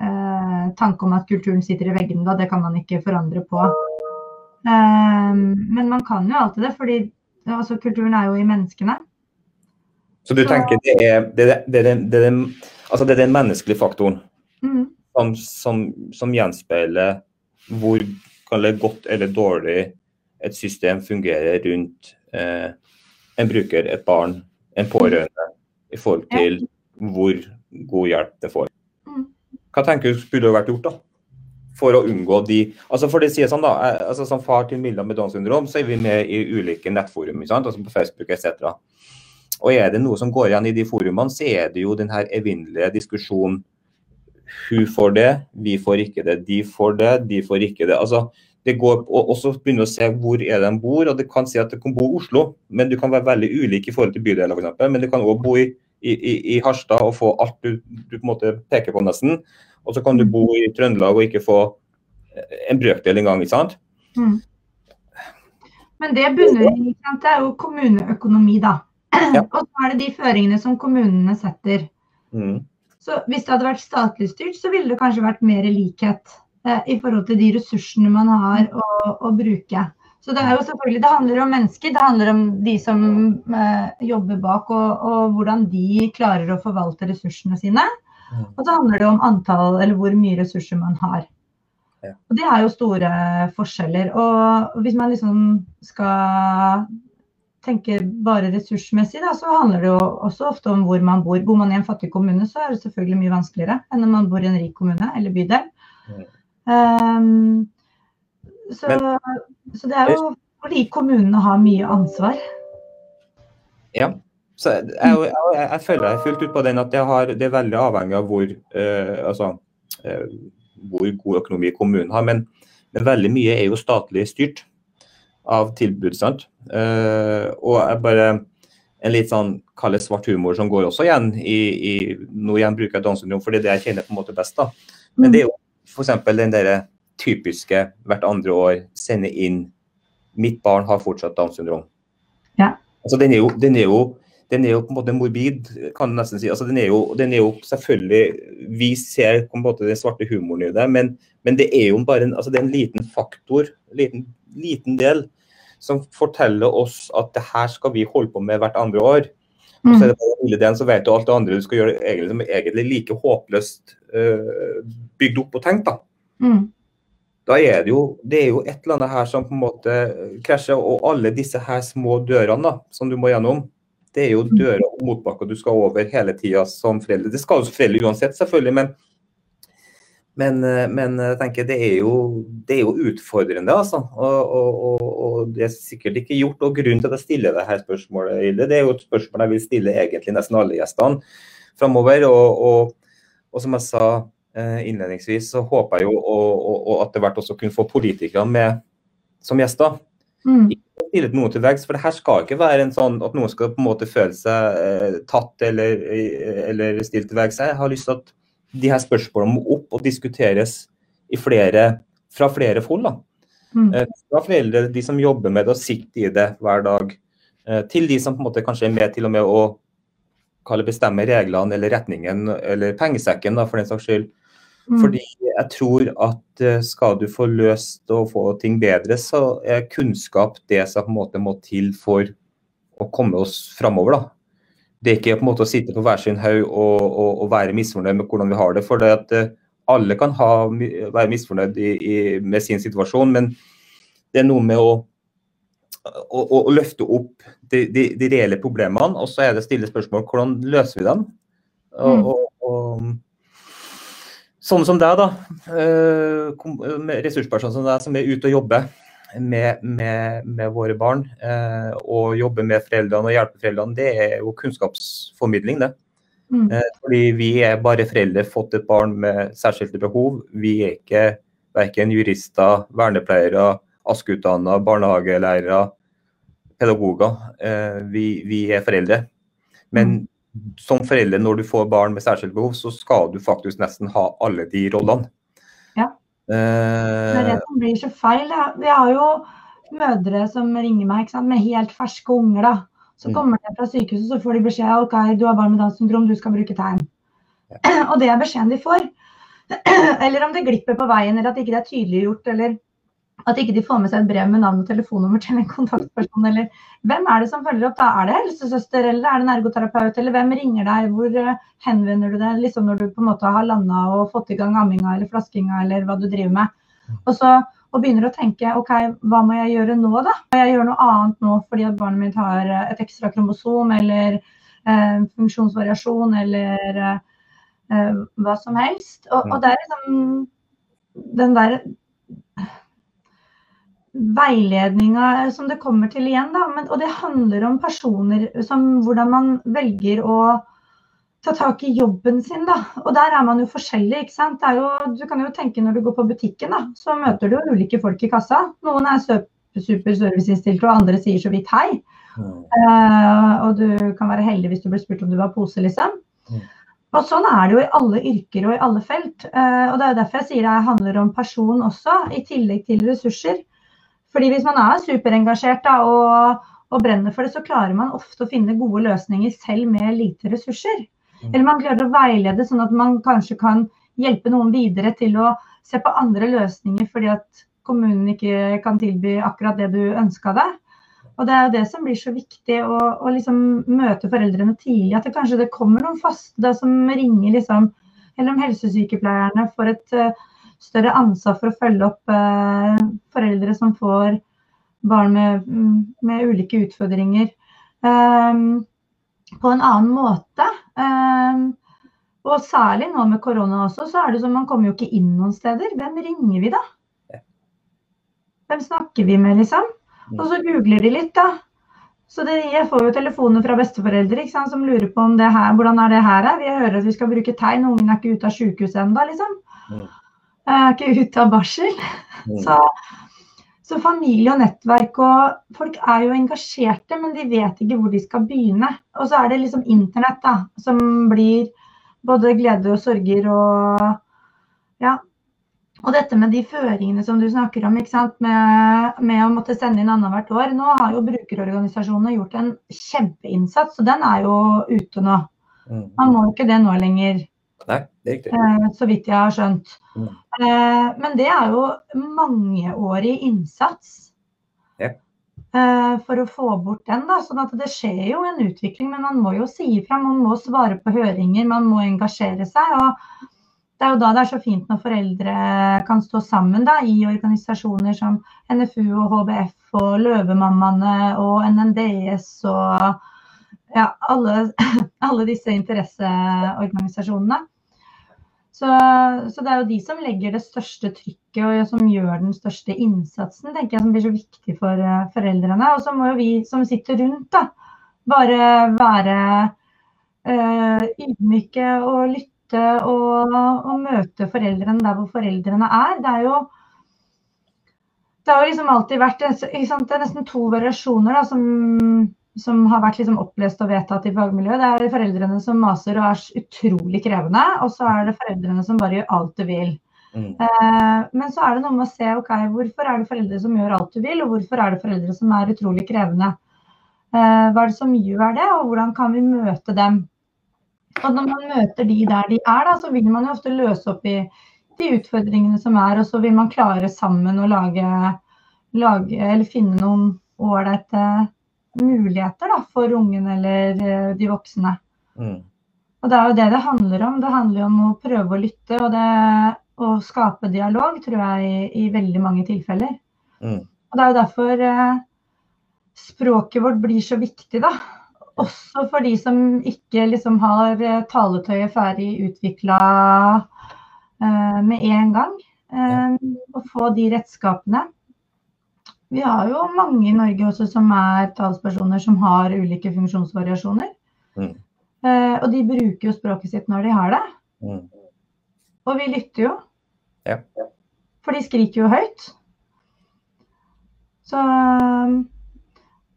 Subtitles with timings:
[0.02, 2.40] eh, tanke om at kulturen sitter i veggene, da.
[2.42, 3.70] Det kan man ikke forandre på.
[4.68, 5.38] Eh,
[5.78, 6.98] men man kan jo alltid det, fordi
[7.48, 8.98] altså, kulturen er jo i menneskene.
[10.24, 12.36] Så du tenker det er, det, er, det, er, det, er,
[12.92, 14.20] altså det den menneskelige faktoren
[14.62, 14.86] Mm.
[15.14, 15.78] som, som,
[16.14, 17.24] som gjenspeiler
[17.82, 18.04] hvor
[18.80, 19.94] godt eller dårlig
[20.46, 22.70] et system fungerer rundt eh,
[23.38, 24.36] en bruker, et barn,
[24.78, 25.48] en pårørende,
[25.94, 27.40] i forhold til hvor
[27.90, 28.70] god hjelp det får.
[29.08, 29.26] Mm.
[29.74, 30.94] Hva tenker du burde vært gjort da?
[31.82, 32.60] For å unngå de
[32.94, 33.74] altså for det sier sånn da,
[34.06, 37.42] altså Som far til Milla med Downs syndrom, så er vi med i ulike nettforum,
[37.42, 37.66] ikke sant?
[37.66, 38.70] altså på Facebook etc.
[39.62, 42.14] Og er det noe som går igjen i de forumene, så er det jo den
[42.14, 43.62] her evinnelige diskusjonen
[44.70, 45.30] hun får det,
[45.64, 46.38] vi får ikke det.
[46.48, 47.96] De får det, de får ikke det.
[47.96, 48.26] Altså,
[48.66, 51.08] det går, og også begynne å se hvor er de bor.
[51.08, 53.50] og det kan si at Du kan bo i Oslo, men du kan være veldig
[53.64, 54.58] ulik i forhold til bydeler.
[54.58, 54.92] Eksempel.
[54.92, 55.72] men du kan også bo i,
[56.02, 59.42] i, i Harstad og få alt du, du på en måte peker på nesten.
[59.86, 61.60] Og så kan du bo i Trøndelag og ikke få
[62.36, 63.44] eh, en brøkdel engang.
[64.18, 64.38] Mm.
[66.02, 68.80] Men det bunner i det er jo kommuneøkonomi, da.
[69.36, 69.46] Ja.
[69.56, 71.88] Og så er det de føringene som kommunene setter.
[72.34, 72.62] Mm.
[73.02, 76.22] Så hvis det hadde vært statlig styrt, så ville det kanskje vært mer likhet
[76.68, 78.86] eh, i forhold til de ressursene man har å,
[79.30, 79.88] å bruke.
[80.22, 83.00] Så det er jo selvfølgelig, det handler om mennesker, det handler om de som
[83.58, 87.88] eh, jobber bak og, og hvordan de klarer å forvalte ressursene sine.
[88.32, 88.48] Mm.
[88.56, 91.28] Og så handler det om antall eller hvor mye ressurser man har.
[92.02, 93.10] Og det er jo store
[93.56, 94.12] forskjeller.
[94.18, 95.42] Og hvis man liksom
[95.86, 96.86] skal
[97.62, 101.38] tenke bare ressursmessig, da, så handler det jo også ofte om hvor man bor.
[101.46, 104.32] Bor man i en fattig kommune, så er det selvfølgelig mye vanskeligere enn når man
[104.32, 105.70] bor i en rik kommune eller bydel.
[106.10, 106.26] Mm.
[106.72, 107.70] Um,
[108.74, 108.98] så,
[109.76, 112.42] så det er jo fordi kommunene har mye ansvar.
[113.98, 114.14] Ja.
[114.62, 117.54] Så jeg, jeg, jeg, jeg føler jeg fullt ut på den at har, det er
[117.56, 119.56] veldig avhengig av hvor, eh, altså,
[120.06, 120.28] eh,
[120.92, 122.26] hvor god økonomi kommunen har.
[122.28, 122.44] Men,
[122.94, 124.62] men, veldig mye er jo statlig styrt
[125.50, 126.14] av tilbud.
[126.18, 126.46] sant?
[126.70, 128.28] Eh, og jeg bare
[129.02, 131.94] en litt sånn kalde svart humor som går også igjen i, i
[132.30, 134.54] Nå igjen bruker jeg Downs for det er det jeg kjenner på en måte best.
[134.60, 134.70] da.
[135.18, 135.56] Men det er jo
[135.90, 136.14] f.eks.
[136.38, 136.72] den der
[137.18, 139.72] typiske hvert andre år sende inn
[140.38, 141.82] Mitt barn har fortsatt Downs syndrom.
[142.56, 142.78] Ja.
[143.04, 143.98] Altså, den, er jo, den, er jo,
[144.52, 146.50] den er jo på en måte morbid, kan du nesten si.
[146.52, 148.24] Altså, den, er jo, den er jo selvfølgelig
[148.80, 151.14] Vi ser på en måte den svarte humoren i det, men,
[151.48, 154.26] men det er jo bare en, altså, det er en liten faktor, en liten,
[154.56, 155.26] liten del,
[155.82, 159.32] som forteller oss at det her skal vi holde på med hvert andre år.
[159.82, 161.64] Og så er det bare den lille delen, så vet du alt det andre du
[161.66, 164.84] skal gjøre egentlig, som er egentlig like håpløst uh,
[165.18, 165.88] bygd opp og tenkt.
[165.88, 165.96] da.
[166.44, 166.68] Mm.
[167.50, 169.96] Da er det jo det er jo et eller annet her som på en måte
[170.46, 173.64] krasjer, og alle disse her små dørene da, som du må gjennom,
[174.16, 177.32] det er jo dører og motbakker du skal over hele tida som foreldre.
[177.32, 178.92] Det skal jo foreldre uansett, selvfølgelig, men
[180.40, 182.14] men, øh, men jeg tenker det er jo,
[182.68, 184.00] det er jo utfordrende, altså.
[184.16, 186.64] Og, og, og, og, det er sikkert ikke gjort.
[186.64, 189.54] Og grunnen til at jeg stiller dette spørsmålet, Hilde, det er jo et spørsmål jeg
[189.54, 191.20] vil stille egentlig nesten alle gjestene
[191.80, 192.28] framover.
[192.30, 192.94] Og,
[193.60, 194.06] som jeg sa
[194.56, 198.80] eh, innledningsvis, så håper jeg jo og, at det hvert også kunne få politikerne med
[199.44, 200.00] som gjester.
[200.48, 200.72] Mm.
[201.02, 203.52] Ikke stille noen til veggs, for det her skal ikke være en sånn at noen
[203.52, 206.06] skal på en måte føle seg eh, tatt eller,
[206.70, 207.60] eller stilt til veggs.
[207.62, 208.32] Jeg har lyst til at
[208.72, 210.86] de her spørsmålene må opp og diskuteres
[211.42, 211.86] flere,
[212.32, 213.04] fra flere hold.
[213.08, 213.16] da.
[213.76, 213.94] Mm.
[213.96, 217.16] Eh, Fra foreldre, de som jobber med det og sitter i det hver dag,
[217.68, 219.64] eh, til de som på en måte kanskje er med til og med å
[220.86, 224.30] bestemme reglene eller retningen eller pengesekken, da, for den saks skyld.
[224.88, 225.00] Mm.
[225.02, 229.88] Fordi jeg tror at eh, skal du få løst og få ting bedre, så er
[229.92, 232.28] kunnskap det som på en måte må til for
[233.02, 234.18] å komme oss framover.
[234.18, 234.22] da.
[235.02, 237.52] Det er ikke på en måte å sitte på hver sin haug og, og, og
[237.52, 238.86] være misfornøyd med hvordan vi har det.
[238.86, 239.54] for det at eh,
[239.90, 243.50] alle kan ha, være misfornøyd i, i, med sin situasjon, men
[244.32, 244.92] det er noe med å,
[246.06, 250.24] å, å løfte opp de, de, de, reelle problemene, og så er det stille spørsmål
[250.30, 251.26] hvordan løser vi dem.
[251.92, 252.24] Og, Mm.
[252.28, 253.02] og,
[254.62, 255.30] sånn som deg, da.
[255.74, 258.88] eh, Ressurspersoner som deg, som er ute og jobber
[259.40, 261.26] med, med, med våre barn.
[261.42, 263.98] eh, og jobber med foreldrene og hjelper foreldrene.
[263.98, 265.94] Det er jo kunnskapsformidling, det.
[266.52, 266.68] Mm.
[266.72, 270.44] Eh, Fordi vi er bare foreldre, fått et barn med særskilte behov.
[270.52, 271.24] Vi er ikke
[271.78, 273.80] verken jurister, vernepleiere,
[274.12, 275.86] ASK-utdanna, barnehagelærere,
[276.82, 277.38] pedagoger.
[278.12, 279.22] Vi, vi er foreldre.
[279.94, 280.26] Men
[280.80, 284.26] som foreldre, når du får barn med særskilte behov, så skal du faktisk nesten ha
[284.44, 285.30] alle de rollene.
[285.98, 286.10] Ja.
[286.50, 288.50] Det er det Eh, som blir så feil.
[288.80, 289.46] Vi har jo
[289.96, 291.48] mødre som ringer meg sant?
[291.48, 292.62] med helt ferske unger.
[292.62, 292.74] da.
[293.18, 293.34] Så Mm.
[293.36, 296.28] kommer de fra sykehuset så får de beskjed ok, du har barn med Downs syndrom,
[296.28, 297.00] du skal bruke tegn.
[298.12, 299.10] Og det er beskjeden de får.
[300.26, 302.78] Eller om det glipper på veien, eller at ikke det er tydeliggjort, eller
[303.50, 306.48] at ikke de får med seg et brev med navn og telefonnummer til en kontaktperson.
[306.50, 306.70] Eller
[307.08, 307.98] hvem er det som følger opp?
[308.00, 308.10] da?
[308.22, 311.12] Er det helsesøster, eller er det en ergoterapeut, eller hvem ringer deg?
[311.18, 314.54] Hvor eh, henvender du deg liksom når du på en måte har landa og fått
[314.54, 316.76] i gang amminga eller flaskinga, eller hva du driver med?
[317.26, 317.60] Og så
[317.92, 318.92] og begynner å tenke ok,
[319.28, 320.34] hva må jeg gjøre nå, da?
[320.54, 323.92] Må jeg gjøre noe annet nå fordi at barnet mitt har eh, et ekstra kromosom
[323.98, 327.18] eller eh, funksjonsvariasjon eller eh,
[327.92, 329.26] eh, hva som helst?
[329.30, 330.22] Og, og det er liksom
[331.42, 331.82] den der
[334.14, 336.68] veiledninga som det kommer til igjen, da.
[336.76, 340.42] Men, og det handler om personer som hvordan man velger å
[341.42, 342.78] ta tak i jobben sin, da.
[343.06, 344.66] Og der er man jo forskjellig, ikke sant.
[344.78, 347.78] Jo, du kan jo tenke når du går på butikken, da, så møter du jo
[347.78, 348.68] ulike folk i kassa.
[348.86, 352.02] Noen er super serviceinnstilte, og andre sier så vidt hei.
[352.38, 356.20] Eh, og du kan være heldig hvis du blir spurt om du ha pose, liksom.
[356.52, 356.62] Mm.
[357.12, 359.48] Og sånn er det jo i alle yrker og i alle felt.
[359.52, 362.86] Uh, og det er jo derfor jeg sier det handler om person også, i tillegg
[362.88, 363.60] til ressurser.
[364.32, 368.46] Fordi hvis man er superengasjert da, og, og brenner for det, så klarer man ofte
[368.46, 371.04] å finne gode løsninger selv med lite ressurser.
[371.42, 371.50] Mm.
[371.50, 373.88] Eller man klarer å veilede sånn at man kanskje kan
[374.22, 375.56] hjelpe noen videre til å
[375.88, 380.78] se på andre løsninger fordi at kommunen ikke kan tilby akkurat det du ønska deg.
[381.40, 383.58] Og Det er jo det som blir så viktig, å, å liksom
[383.90, 385.16] møte foreldrene tidlig.
[385.18, 387.88] At det kanskje det kommer noen faste som ringer, liksom,
[388.38, 390.44] eller om helsesykepleierne får et uh,
[390.82, 393.02] større ansvar for å følge opp eh,
[393.34, 394.40] foreldre som får
[395.02, 395.68] barn med,
[396.22, 397.52] med ulike utfordringer.
[398.06, 398.64] eh,
[399.62, 400.68] på en annen måte.
[400.98, 401.64] Eh,
[402.42, 405.36] og særlig nå med korona også, så er det som man kommer jo ikke inn
[405.38, 405.94] noen steder.
[405.98, 406.82] Hvem ringer vi da?
[408.72, 409.90] Hvem snakker vi med, liksom?
[410.40, 411.60] Og så googler de litt, da.
[412.32, 415.74] Så det, jeg får jo telefoner fra besteforeldre sant, som lurer på om det her,
[415.76, 416.62] hvordan er det her er.
[416.62, 419.58] Vi hører at vi skal bruke tegn, ungen er ikke ute av sykehuset ennå, liksom.
[420.72, 420.78] Mm.
[420.78, 421.98] Er ikke ute av barsel.
[422.48, 422.62] Mm.
[422.64, 422.80] Så,
[423.92, 428.22] Så familie og nettverk og folk er jo engasjerte, men de vet ikke hvor de
[428.24, 428.88] skal begynne.
[429.20, 431.66] Og så er det liksom internett da, som blir
[432.24, 434.06] både glede og sorger og
[435.04, 435.18] ja.
[436.02, 438.40] Og dette med de føringene som du snakker om, ikke sant?
[438.42, 440.72] Med, med å måtte sende inn annethvert år.
[440.74, 444.56] Nå har jo brukerorganisasjonene gjort en kjempeinnsats, og den er jo
[444.88, 445.36] ute nå.
[445.92, 446.08] Mm.
[446.18, 447.44] Man må ikke det nå lenger.
[448.94, 449.96] Så vidt jeg har skjønt.
[450.16, 450.28] Mm.
[450.62, 451.86] Eh, men det er jo
[452.38, 454.32] mangeårig innsats
[455.02, 457.26] eh, for å få bort den.
[457.30, 460.20] da, sånn at Det skjer jo en utvikling, men man må jo si ifra.
[460.22, 462.94] Man må svare på høringer, man må engasjere seg.
[463.00, 463.48] og
[463.98, 465.58] Det er jo da det er så fint når foreldre
[466.06, 473.20] kan stå sammen da, i organisasjoner som NFU og HBF og Løvemammaene og NNDS og
[473.96, 474.72] ja, alle,
[475.28, 477.62] alle disse interesseorganisasjonene.
[478.82, 478.90] Så,
[479.54, 482.96] så, det er jo de som legger det største trykket og som gjør den største
[482.96, 485.90] innsatsen, tenker jeg, som blir så viktig for uh, foreldrene.
[485.94, 487.68] Og så må jo vi som sitter rundt, da,
[488.32, 489.38] bare være
[490.50, 496.18] uh, ydmyke og lytte og, og, møte foreldrene der hvor foreldrene er.
[496.24, 496.60] Det er jo
[498.42, 501.62] det har jo liksom alltid vært er nesten to variasjoner da, som
[502.60, 504.82] som har vært liksom opplest og vedtatt i fagmiljøet.
[504.82, 509.00] Det er foreldrene som maser og er utrolig krevende, og så er det foreldrene som
[509.00, 509.94] bare gjør alt du vil.
[510.32, 510.50] Mm.
[510.64, 513.78] Eh, men så er det noe med å se ok, hvorfor er det foreldre som
[513.80, 516.52] gjør alt du vil, og hvorfor er det foreldre som er utrolig krevende.
[517.32, 520.20] Eh, hva er det som gjør det, og hvordan kan vi møte dem.
[521.22, 524.12] Og når man møter de der de er, da, så vil man jo ofte løse
[524.12, 524.38] opp i
[525.00, 528.06] de utfordringene som er, og så vil man klare sammen å lage,
[529.00, 530.30] lage eller finne noen
[530.62, 531.26] ålreite
[532.00, 534.96] muligheter da, for ungen eller eh, de voksne.
[535.40, 535.60] Mm.
[536.22, 537.40] Og Det er jo det det handler om.
[537.42, 539.28] Det handler om å prøve å lytte og det,
[540.02, 543.16] å skape dialog, tror jeg, i, i veldig mange tilfeller.
[543.62, 543.82] Mm.
[543.82, 545.22] Og Det er jo derfor eh,
[546.28, 547.94] språket vårt blir så viktig, da.
[548.62, 553.00] Også for de som ikke liksom har eh, taletøyet ferdig utvikla
[553.58, 555.56] eh, med en gang.
[555.92, 556.36] Eh,
[556.76, 558.06] å få de redskapene.
[559.32, 564.10] Vi har jo mange i Norge også som er talspersoner som har ulike funksjonsvariasjoner.
[564.60, 564.74] Mm.
[565.24, 567.44] Eh, og de bruker jo språket sitt når de har det.
[567.86, 568.02] Mm.
[569.08, 569.72] Og vi lytter jo.
[570.50, 570.58] Ja.
[571.46, 572.52] For de skriker jo høyt.
[574.52, 574.60] Så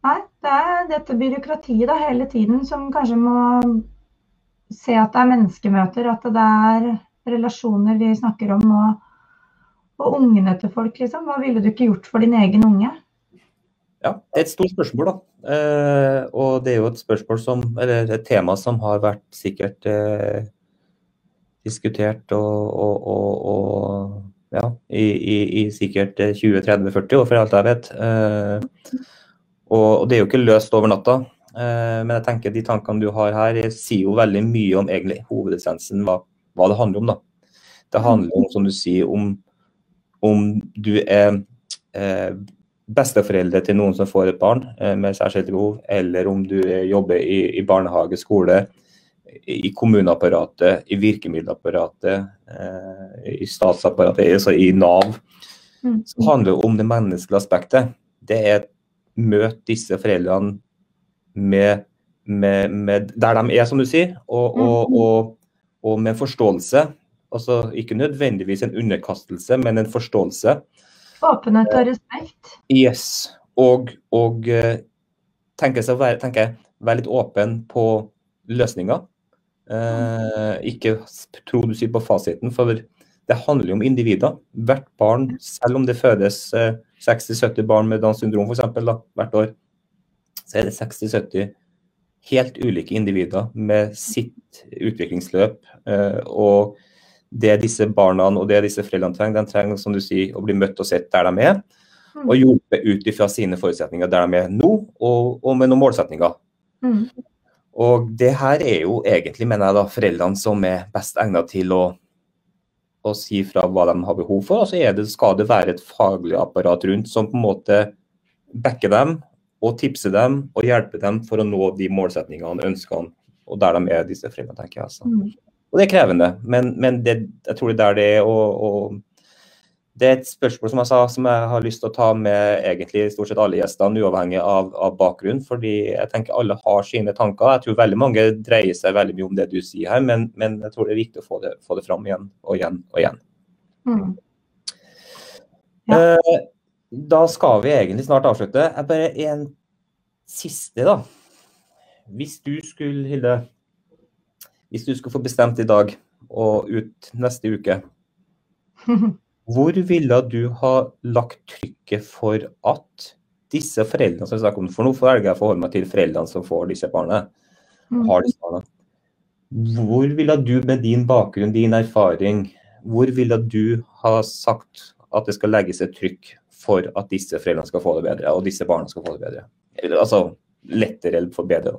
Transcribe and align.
Nei, 0.04 0.18
det 0.44 0.52
er 0.52 0.88
dette 0.90 1.16
byråkratiet 1.16 1.88
da 1.88 1.94
hele 1.96 2.26
tiden 2.28 2.60
som 2.68 2.90
kanskje 2.92 3.16
må 3.16 3.38
se 4.74 4.96
at 5.00 5.14
det 5.14 5.22
er 5.22 5.30
menneskemøter, 5.30 6.08
at 6.12 6.26
det 6.34 6.44
er 6.44 6.88
relasjoner 7.32 7.96
vi 7.96 8.10
snakker 8.18 8.52
om. 8.58 8.66
og 8.68 9.03
og 10.02 10.18
ungene 10.18 10.56
til 10.60 10.72
folk, 10.74 10.98
liksom. 11.00 11.28
Hva 11.28 11.38
ville 11.42 11.62
du 11.62 11.70
ikke 11.70 11.88
gjort 11.88 12.08
for 12.10 12.24
din 12.24 12.34
egen 12.38 12.66
unge? 12.66 12.90
Ja, 14.04 14.18
det 14.34 14.40
er 14.40 14.44
et 14.44 14.52
stort 14.52 14.74
spørsmål, 14.74 15.10
da. 15.10 15.14
Eh, 15.54 16.20
og 16.32 16.64
det 16.64 16.74
er 16.74 16.82
jo 16.82 16.90
et 16.90 17.00
spørsmål 17.00 17.40
som, 17.40 17.64
eller 17.80 18.10
et 18.12 18.26
tema 18.26 18.56
som 18.60 18.80
har 18.84 19.00
vært 19.04 19.24
sikkert 19.32 19.86
eh, 19.88 20.46
diskutert 21.64 22.32
og, 22.36 22.74
og, 22.84 23.06
og, 23.14 23.44
og 23.52 24.54
ja, 24.54 24.68
i, 24.88 25.04
i, 25.04 25.36
i 25.62 25.66
sikkert 25.74 26.20
20-30-40 26.20 27.20
år, 27.20 27.28
for 27.28 27.40
alt 27.40 27.56
jeg 27.56 27.68
vet. 27.68 27.90
Eh, 27.96 28.98
og 29.74 30.08
det 30.08 30.16
er 30.16 30.24
jo 30.24 30.28
ikke 30.28 30.44
løst 30.44 30.74
over 30.76 30.92
natta. 30.92 31.22
Eh, 31.54 32.00
men 32.04 32.16
jeg 32.18 32.26
tenker 32.28 32.54
de 32.54 32.64
tankene 32.66 33.02
du 33.02 33.10
har 33.14 33.34
her, 33.36 33.60
sier 33.74 34.08
jo 34.08 34.18
veldig 34.18 34.44
mye 34.46 34.82
om 34.82 34.90
egentlig 34.90 35.22
hovedessensen, 35.30 36.04
hva, 36.06 36.20
hva 36.58 36.70
det 36.70 36.78
handler 36.80 37.02
om. 37.02 37.14
da. 37.14 37.18
Det 37.94 38.02
handler 38.02 38.36
om, 38.36 38.46
som 38.52 38.66
du 38.66 38.72
sier, 38.74 39.08
om 39.08 39.32
om 40.24 40.46
du 40.74 40.94
er 41.02 41.40
eh, 41.96 42.30
besteforeldre 42.84 43.62
til 43.64 43.78
noen 43.78 43.94
som 43.96 44.08
får 44.08 44.32
et 44.32 44.40
barn 44.40 44.64
eh, 44.78 44.94
med 44.98 45.16
særskilte 45.16 45.52
behov, 45.52 45.78
eller 45.88 46.28
om 46.30 46.42
du 46.48 46.58
jobber 46.88 47.20
i, 47.20 47.58
i 47.58 47.64
barnehage, 47.66 48.18
skole, 48.20 48.64
i 49.50 49.72
kommuneapparatet, 49.74 50.84
i 50.92 50.98
virkemiddelapparatet, 51.00 52.28
eh, 52.54 53.32
i 53.40 53.48
statsapparatet, 53.50 54.30
altså 54.36 54.54
i 54.54 54.70
Nav, 54.76 55.16
så 55.84 56.24
handler 56.24 56.54
handler 56.54 56.64
om 56.64 56.76
det 56.78 56.86
menneskelige 56.88 57.36
aspektet. 57.36 57.90
Det 58.24 58.38
er 58.48 58.62
møte 59.20 59.60
disse 59.68 59.98
foreldrene 60.00 60.56
med, 61.34 61.84
med, 62.24 62.70
med, 62.70 63.12
der 63.20 63.36
de 63.36 63.58
er, 63.58 63.66
som 63.68 63.78
du 63.78 63.84
sier, 63.88 64.14
og, 64.28 64.56
og, 64.56 64.90
mm. 64.90 64.96
og, 65.00 65.34
og 65.84 66.00
med 66.00 66.16
forståelse 66.16 66.86
Altså 67.34 67.70
ikke 67.74 67.96
nødvendigvis 67.98 68.62
en 68.62 68.76
underkastelse, 68.78 69.58
men 69.58 69.78
en 69.78 69.90
forståelse. 69.90 70.58
Åpenhet 71.24 71.72
og 71.74 71.88
respekt. 71.88 72.52
Yes. 72.70 73.32
Og, 73.56 73.90
og 74.14 74.46
uh, 74.50 74.76
tenke, 75.60 75.82
seg, 75.82 75.98
være, 75.98 76.20
tenke, 76.22 76.48
være 76.84 77.02
litt 77.02 77.10
åpen 77.10 77.62
på 77.70 77.86
løsninger. 78.50 79.04
Eh, 79.64 80.56
ikke 80.68 80.98
tro 81.48 81.62
du 81.64 81.72
sier 81.72 81.88
på 81.88 82.02
fasiten, 82.04 82.50
for 82.52 82.68
det 82.68 83.36
handler 83.46 83.70
jo 83.70 83.76
om 83.78 83.84
individer. 83.86 84.36
Hvert 84.52 84.90
barn, 85.00 85.30
selv 85.40 85.78
om 85.78 85.86
det 85.88 85.96
fødes 85.96 86.50
uh, 86.52 86.74
eh, 86.74 86.80
60-70 87.00 87.64
barn 87.70 87.88
med 87.88 88.02
Downs 88.04 88.20
syndrom 88.20 88.50
for 88.50 88.58
eksempel, 88.58 88.90
da, 88.90 88.98
hvert 89.16 89.38
år, 89.40 89.52
så 90.44 90.60
er 90.60 90.68
det 90.68 90.76
60-70 90.76 91.54
helt 92.28 92.58
ulike 92.60 92.96
individer 92.96 93.48
med 93.54 93.96
sitt 93.96 94.64
utviklingsløp. 94.80 95.58
og 96.24 96.76
det 97.34 97.56
disse 97.64 97.86
barna 97.90 98.28
og 98.30 98.46
det 98.48 98.62
disse 98.68 98.84
foreldrene 98.86 99.16
trenger. 99.16 99.42
De 99.42 99.52
trenger 99.52 99.80
som 99.80 99.94
du 99.94 100.00
sier, 100.02 100.34
å 100.36 100.42
bli 100.44 100.56
møtt 100.56 100.80
og 100.80 100.88
sett 100.88 101.10
der 101.12 101.28
de 101.28 101.46
er, 101.48 101.60
mm. 102.14 102.24
og 102.28 102.34
hjulpet 102.38 102.86
ut 102.86 103.10
ifra 103.10 103.28
sine 103.32 103.58
forutsetninger 103.60 104.10
der 104.10 104.26
de 104.26 104.42
er 104.44 104.52
nå, 104.52 104.72
og, 105.00 105.40
og 105.42 105.58
med 105.58 105.72
noen 105.72 105.82
målsetninger. 105.82 106.36
Mm. 106.84 107.02
Og 107.84 108.08
det 108.14 108.30
her 108.38 108.62
er 108.62 108.84
jo 108.84 109.00
egentlig, 109.02 109.48
mener 109.50 109.70
jeg, 109.70 109.78
da, 109.80 109.84
foreldrene 109.90 110.38
som 110.38 110.64
er 110.68 110.86
best 110.94 111.18
egnet 111.18 111.50
til 111.50 111.74
å, 111.74 111.82
å 113.04 113.14
si 113.18 113.42
fra 113.46 113.66
hva 113.66 113.88
de 113.90 113.96
har 114.06 114.18
behov 114.20 114.44
for. 114.46 114.62
Og 114.62 114.70
så 114.70 114.78
det, 114.94 115.08
skal 115.10 115.34
det 115.40 115.48
være 115.50 115.74
et 115.74 115.82
faglig 115.82 116.38
apparat 116.38 116.86
rundt 116.86 117.10
som 117.10 117.26
på 117.30 117.38
en 117.38 117.46
måte 117.48 117.80
backer 118.54 118.92
dem 118.92 119.16
og 119.64 119.78
tipser 119.80 120.12
dem 120.14 120.44
og 120.54 120.68
hjelper 120.68 121.02
dem 121.02 121.18
for 121.26 121.42
å 121.42 121.48
nå 121.48 121.72
de 121.78 121.90
målsetningene, 121.90 122.68
ønskene 122.68 123.10
og 123.44 123.58
der 123.60 123.76
de 123.76 123.90
er, 123.92 124.06
disse 124.08 124.30
foreldrene, 124.30 124.56
tenker 124.56 124.80
jeg. 124.80 124.86
Altså. 124.86 125.08
Mm. 125.08 125.32
Og 125.74 125.80
det 125.80 125.88
er 125.88 125.90
krevende, 125.90 126.28
men, 126.46 126.68
men 126.78 127.00
det, 127.02 127.16
jeg 127.48 127.58
tror 127.58 127.72
det 127.74 127.82
er 127.82 127.96
det. 127.98 128.10
Og, 128.22 128.60
og, 128.62 129.00
det 129.98 130.06
er 130.06 130.12
et 130.20 130.28
spørsmål 130.28 130.70
som 130.70 130.80
jeg 130.80 130.90
sa, 130.90 130.98
som 131.10 131.26
jeg 131.26 131.48
har 131.50 131.64
lyst 131.64 131.80
til 131.82 131.88
å 131.88 131.94
ta 131.96 132.06
med 132.14 132.62
egentlig 132.66 133.08
stort 133.10 133.30
sett 133.30 133.40
alle 133.42 133.58
gjestene, 133.58 133.98
uavhengig 134.02 134.38
av, 134.38 134.70
av 134.78 134.94
bakgrunn. 135.00 135.40
fordi 135.42 135.72
jeg 135.88 136.10
tenker 136.12 136.38
alle 136.38 136.54
har 136.62 136.86
sine 136.86 137.14
tanker. 137.14 137.56
Jeg 137.56 137.64
tror 137.64 137.80
veldig 137.82 137.98
mange 137.98 138.24
dreier 138.46 138.78
seg 138.78 138.94
veldig 138.94 139.16
mye 139.18 139.26
om 139.26 139.34
det 139.40 139.48
du 139.50 139.58
sier 139.66 139.90
her, 139.90 140.02
men, 140.06 140.28
men 140.38 140.60
jeg 140.62 140.76
tror 140.76 140.86
det 140.86 140.94
er 140.94 141.00
viktig 141.00 141.22
å 141.24 141.26
få 141.26 141.40
det, 141.42 141.56
få 141.66 141.78
det 141.78 141.86
fram 141.88 142.06
igjen 142.06 142.30
og 142.46 142.58
igjen 142.58 142.78
og 142.94 143.02
igjen. 143.02 143.18
Mm. 143.90 144.12
Ja. 145.90 145.98
Eh, 145.98 146.42
da 147.10 147.24
skal 147.34 147.66
vi 147.66 147.74
egentlig 147.74 148.06
snart 148.06 148.30
avslutte. 148.30 148.68
Jeg 148.70 148.90
bare 148.94 149.10
en 149.26 149.48
siste, 150.30 150.86
da. 150.86 151.00
Hvis 152.14 152.38
du 152.46 152.54
skulle, 152.62 153.08
Hilde, 153.10 153.40
hvis 154.74 154.86
du 154.88 154.94
skulle 154.98 155.14
få 155.14 155.22
bestemt 155.22 155.60
i 155.62 155.68
dag 155.70 155.92
og 156.34 156.66
ut 156.66 157.10
neste 157.14 157.52
uke, 157.54 157.78
hvor 159.54 159.76
ville 159.86 160.18
du 160.26 160.48
ha 160.58 160.72
lagt 161.14 161.38
trykket 161.52 162.02
for 162.02 162.42
at 162.66 163.12
disse 163.54 163.84
foreldrene 163.86 164.26
som 164.26 164.34
vi 164.34 164.42
snakker 164.42 164.64
om, 164.64 164.70
for 164.74 164.88
nå 164.88 164.94
velger 164.98 165.28
jeg 165.28 165.36
å 165.36 165.38
forholde 165.38 165.62
meg 165.62 165.74
til 165.76 165.86
foreldrene 165.86 166.30
som 166.30 166.46
får 166.46 166.72
disse 166.72 166.90
barna, 166.90 167.26
har 168.08 168.26
disse 168.26 168.40
barna. 168.42 168.64
Hvor 169.86 170.10
ville 170.18 170.36
du 170.42 170.56
med 170.66 170.82
din 170.82 171.04
bakgrunn, 171.06 171.54
din 171.54 171.76
erfaring, 171.76 172.48
hvor 172.82 173.12
ville 173.14 173.38
du 173.46 173.84
ha 174.02 174.16
sagt 174.26 174.90
at 175.14 175.28
det 175.28 175.36
skal 175.36 175.54
legges 175.54 175.84
et 175.84 175.94
trykk 175.94 176.34
for 176.64 176.88
at 176.98 177.12
disse 177.12 177.38
foreldrene 177.38 177.70
skal 177.70 177.84
få 177.84 177.98
det 178.00 178.08
bedre, 178.08 178.34
og 178.34 178.42
disse 178.48 178.66
barna 178.66 178.90
skal 178.90 179.06
få 179.06 179.14
det 179.14 179.28
bedre? 179.28 179.46
Altså 179.92 180.24
lettere 180.66 181.20
eller 181.20 181.30
for 181.36 181.46
bedre. 181.46 181.78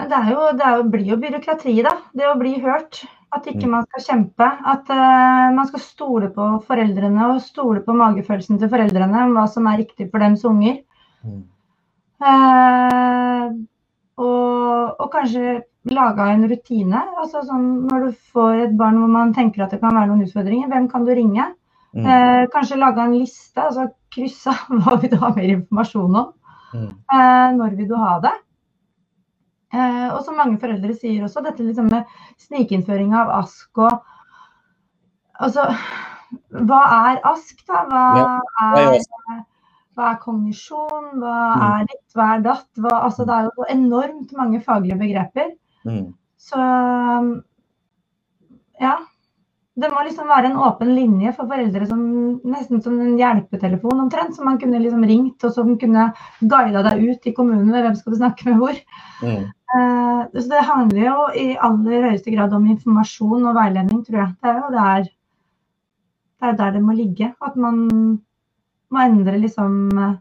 Men 0.00 0.08
det, 0.08 0.20
jo, 0.32 0.44
det 0.56 0.68
jo, 0.76 0.84
blir 0.92 1.10
jo 1.12 1.18
byråkrati, 1.20 1.74
da. 1.84 1.96
Det 2.16 2.28
å 2.28 2.38
bli 2.40 2.54
hørt. 2.62 3.02
At 3.32 3.46
ikke 3.48 3.64
mm. 3.64 3.72
man 3.72 3.86
skal 3.88 4.04
kjempe. 4.06 4.48
At 4.68 4.88
uh, 4.92 5.48
man 5.56 5.68
skal 5.68 5.82
stole 5.84 6.28
på 6.34 6.48
foreldrene 6.68 7.30
og 7.32 7.42
stole 7.44 7.80
på 7.84 7.96
magefølelsen 7.96 8.60
til 8.60 8.70
foreldrene 8.72 9.26
om 9.26 9.36
hva 9.36 9.46
som 9.48 9.68
er 9.70 9.80
riktig 9.80 10.10
for 10.10 10.24
deres 10.24 10.44
unger. 10.48 10.80
Mm. 11.24 11.42
Uh, 12.22 13.46
og, 14.20 15.00
og, 15.00 15.08
kanskje 15.12 15.62
laga 15.90 16.28
en 16.32 16.44
rutine. 16.50 17.00
altså 17.18 17.42
sånn 17.48 17.66
Når 17.88 18.04
du 18.04 18.20
får 18.34 18.66
et 18.66 18.76
barn 18.78 19.00
hvor 19.00 19.10
man 19.10 19.32
tenker 19.36 19.64
at 19.64 19.72
det 19.74 19.80
kan 19.82 19.96
være 19.96 20.12
noen 20.12 20.28
utfordringer, 20.28 20.70
hvem 20.72 20.88
kan 20.92 21.08
du 21.08 21.12
ringe? 21.16 21.48
Mm. 21.92 22.06
Uh, 22.06 22.44
kanskje 22.52 22.80
lage 22.80 23.04
en 23.04 23.16
liste, 23.16 23.60
altså 23.60 23.90
krysse 24.12 24.52
av 24.52 24.72
hva 24.84 25.00
vil 25.00 25.12
du 25.12 25.18
ha 25.20 25.32
mer 25.36 25.56
informasjon 25.58 26.22
om. 26.22 26.32
Mm. 26.72 26.92
når 27.58 27.74
vil 27.76 27.88
du 27.90 27.98
ha 28.00 28.14
det? 28.24 28.30
Eh, 29.72 30.08
og 30.12 30.20
som 30.26 30.36
mange 30.36 30.58
foreldre 30.60 30.94
sier 30.98 31.24
også, 31.24 31.40
dette 31.46 31.64
liksom 31.64 31.88
med 31.92 32.08
snikinnføring 32.44 33.14
av 33.16 33.32
ASK 33.40 33.86
og 33.86 34.00
Altså, 35.42 35.64
hva 36.68 36.80
er 37.08 37.16
ASK, 37.26 37.64
da? 37.66 37.78
Hva 37.90 38.82
er, 38.84 39.40
hva 39.96 40.10
er 40.12 40.18
kognisjon? 40.22 41.08
Hva 41.18 41.36
mm. 41.56 41.64
er 41.66 41.86
ditt, 41.88 42.04
hva 42.14 42.26
er 42.34 42.44
datt? 42.44 42.68
Hva, 42.78 42.92
altså, 43.08 43.26
det 43.26 43.34
er 43.34 43.48
jo 43.48 43.66
enormt 43.72 44.34
mange 44.38 44.60
faglige 44.62 45.00
begreper. 45.00 45.50
Mm. 45.88 46.12
Så 46.38 46.60
ja. 48.82 48.94
Det 49.72 49.88
må 49.88 50.02
liksom 50.04 50.28
være 50.28 50.50
en 50.50 50.58
åpen 50.60 50.90
linje 50.92 51.30
for 51.32 51.48
foreldre, 51.48 51.86
som, 51.88 52.00
nesten 52.44 52.82
som 52.84 52.98
en 53.00 53.14
hjelpetelefon 53.16 54.02
omtrent. 54.04 54.36
Som 54.36 54.50
man 54.50 54.58
kunne 54.60 54.80
liksom 54.82 55.04
ringt, 55.08 55.44
og 55.48 55.54
som 55.56 55.70
kunne 55.80 56.10
guida 56.40 56.82
deg 56.90 57.04
ut 57.08 57.28
i 57.28 57.32
kommunen 57.36 57.70
med 57.72 57.86
hvem 57.86 57.96
skal 57.96 58.12
du 58.12 58.18
snakke 58.20 58.50
med 58.50 58.58
hvor. 58.60 58.80
Mm. 59.24 59.46
Uh, 59.72 60.18
så 60.36 60.44
det 60.50 60.64
handler 60.68 61.06
jo 61.06 61.14
i 61.40 61.46
aller 61.56 62.04
høyeste 62.10 62.34
grad 62.34 62.52
om 62.52 62.66
informasjon 62.68 63.46
og 63.48 63.56
veiledning, 63.56 64.02
tror 64.04 64.18
jeg. 64.20 64.34
Det 64.42 64.50
er 64.50 64.58
jo 64.60 64.74
der 64.74 65.06
det, 65.06 66.50
er 66.50 66.58
der 66.58 66.76
det 66.76 66.82
må 66.84 66.96
ligge. 66.98 67.30
At 67.40 67.56
man 67.56 67.80
må 68.92 69.06
endre 69.06 69.38
liksom 69.40 69.78
uh, 69.96 70.18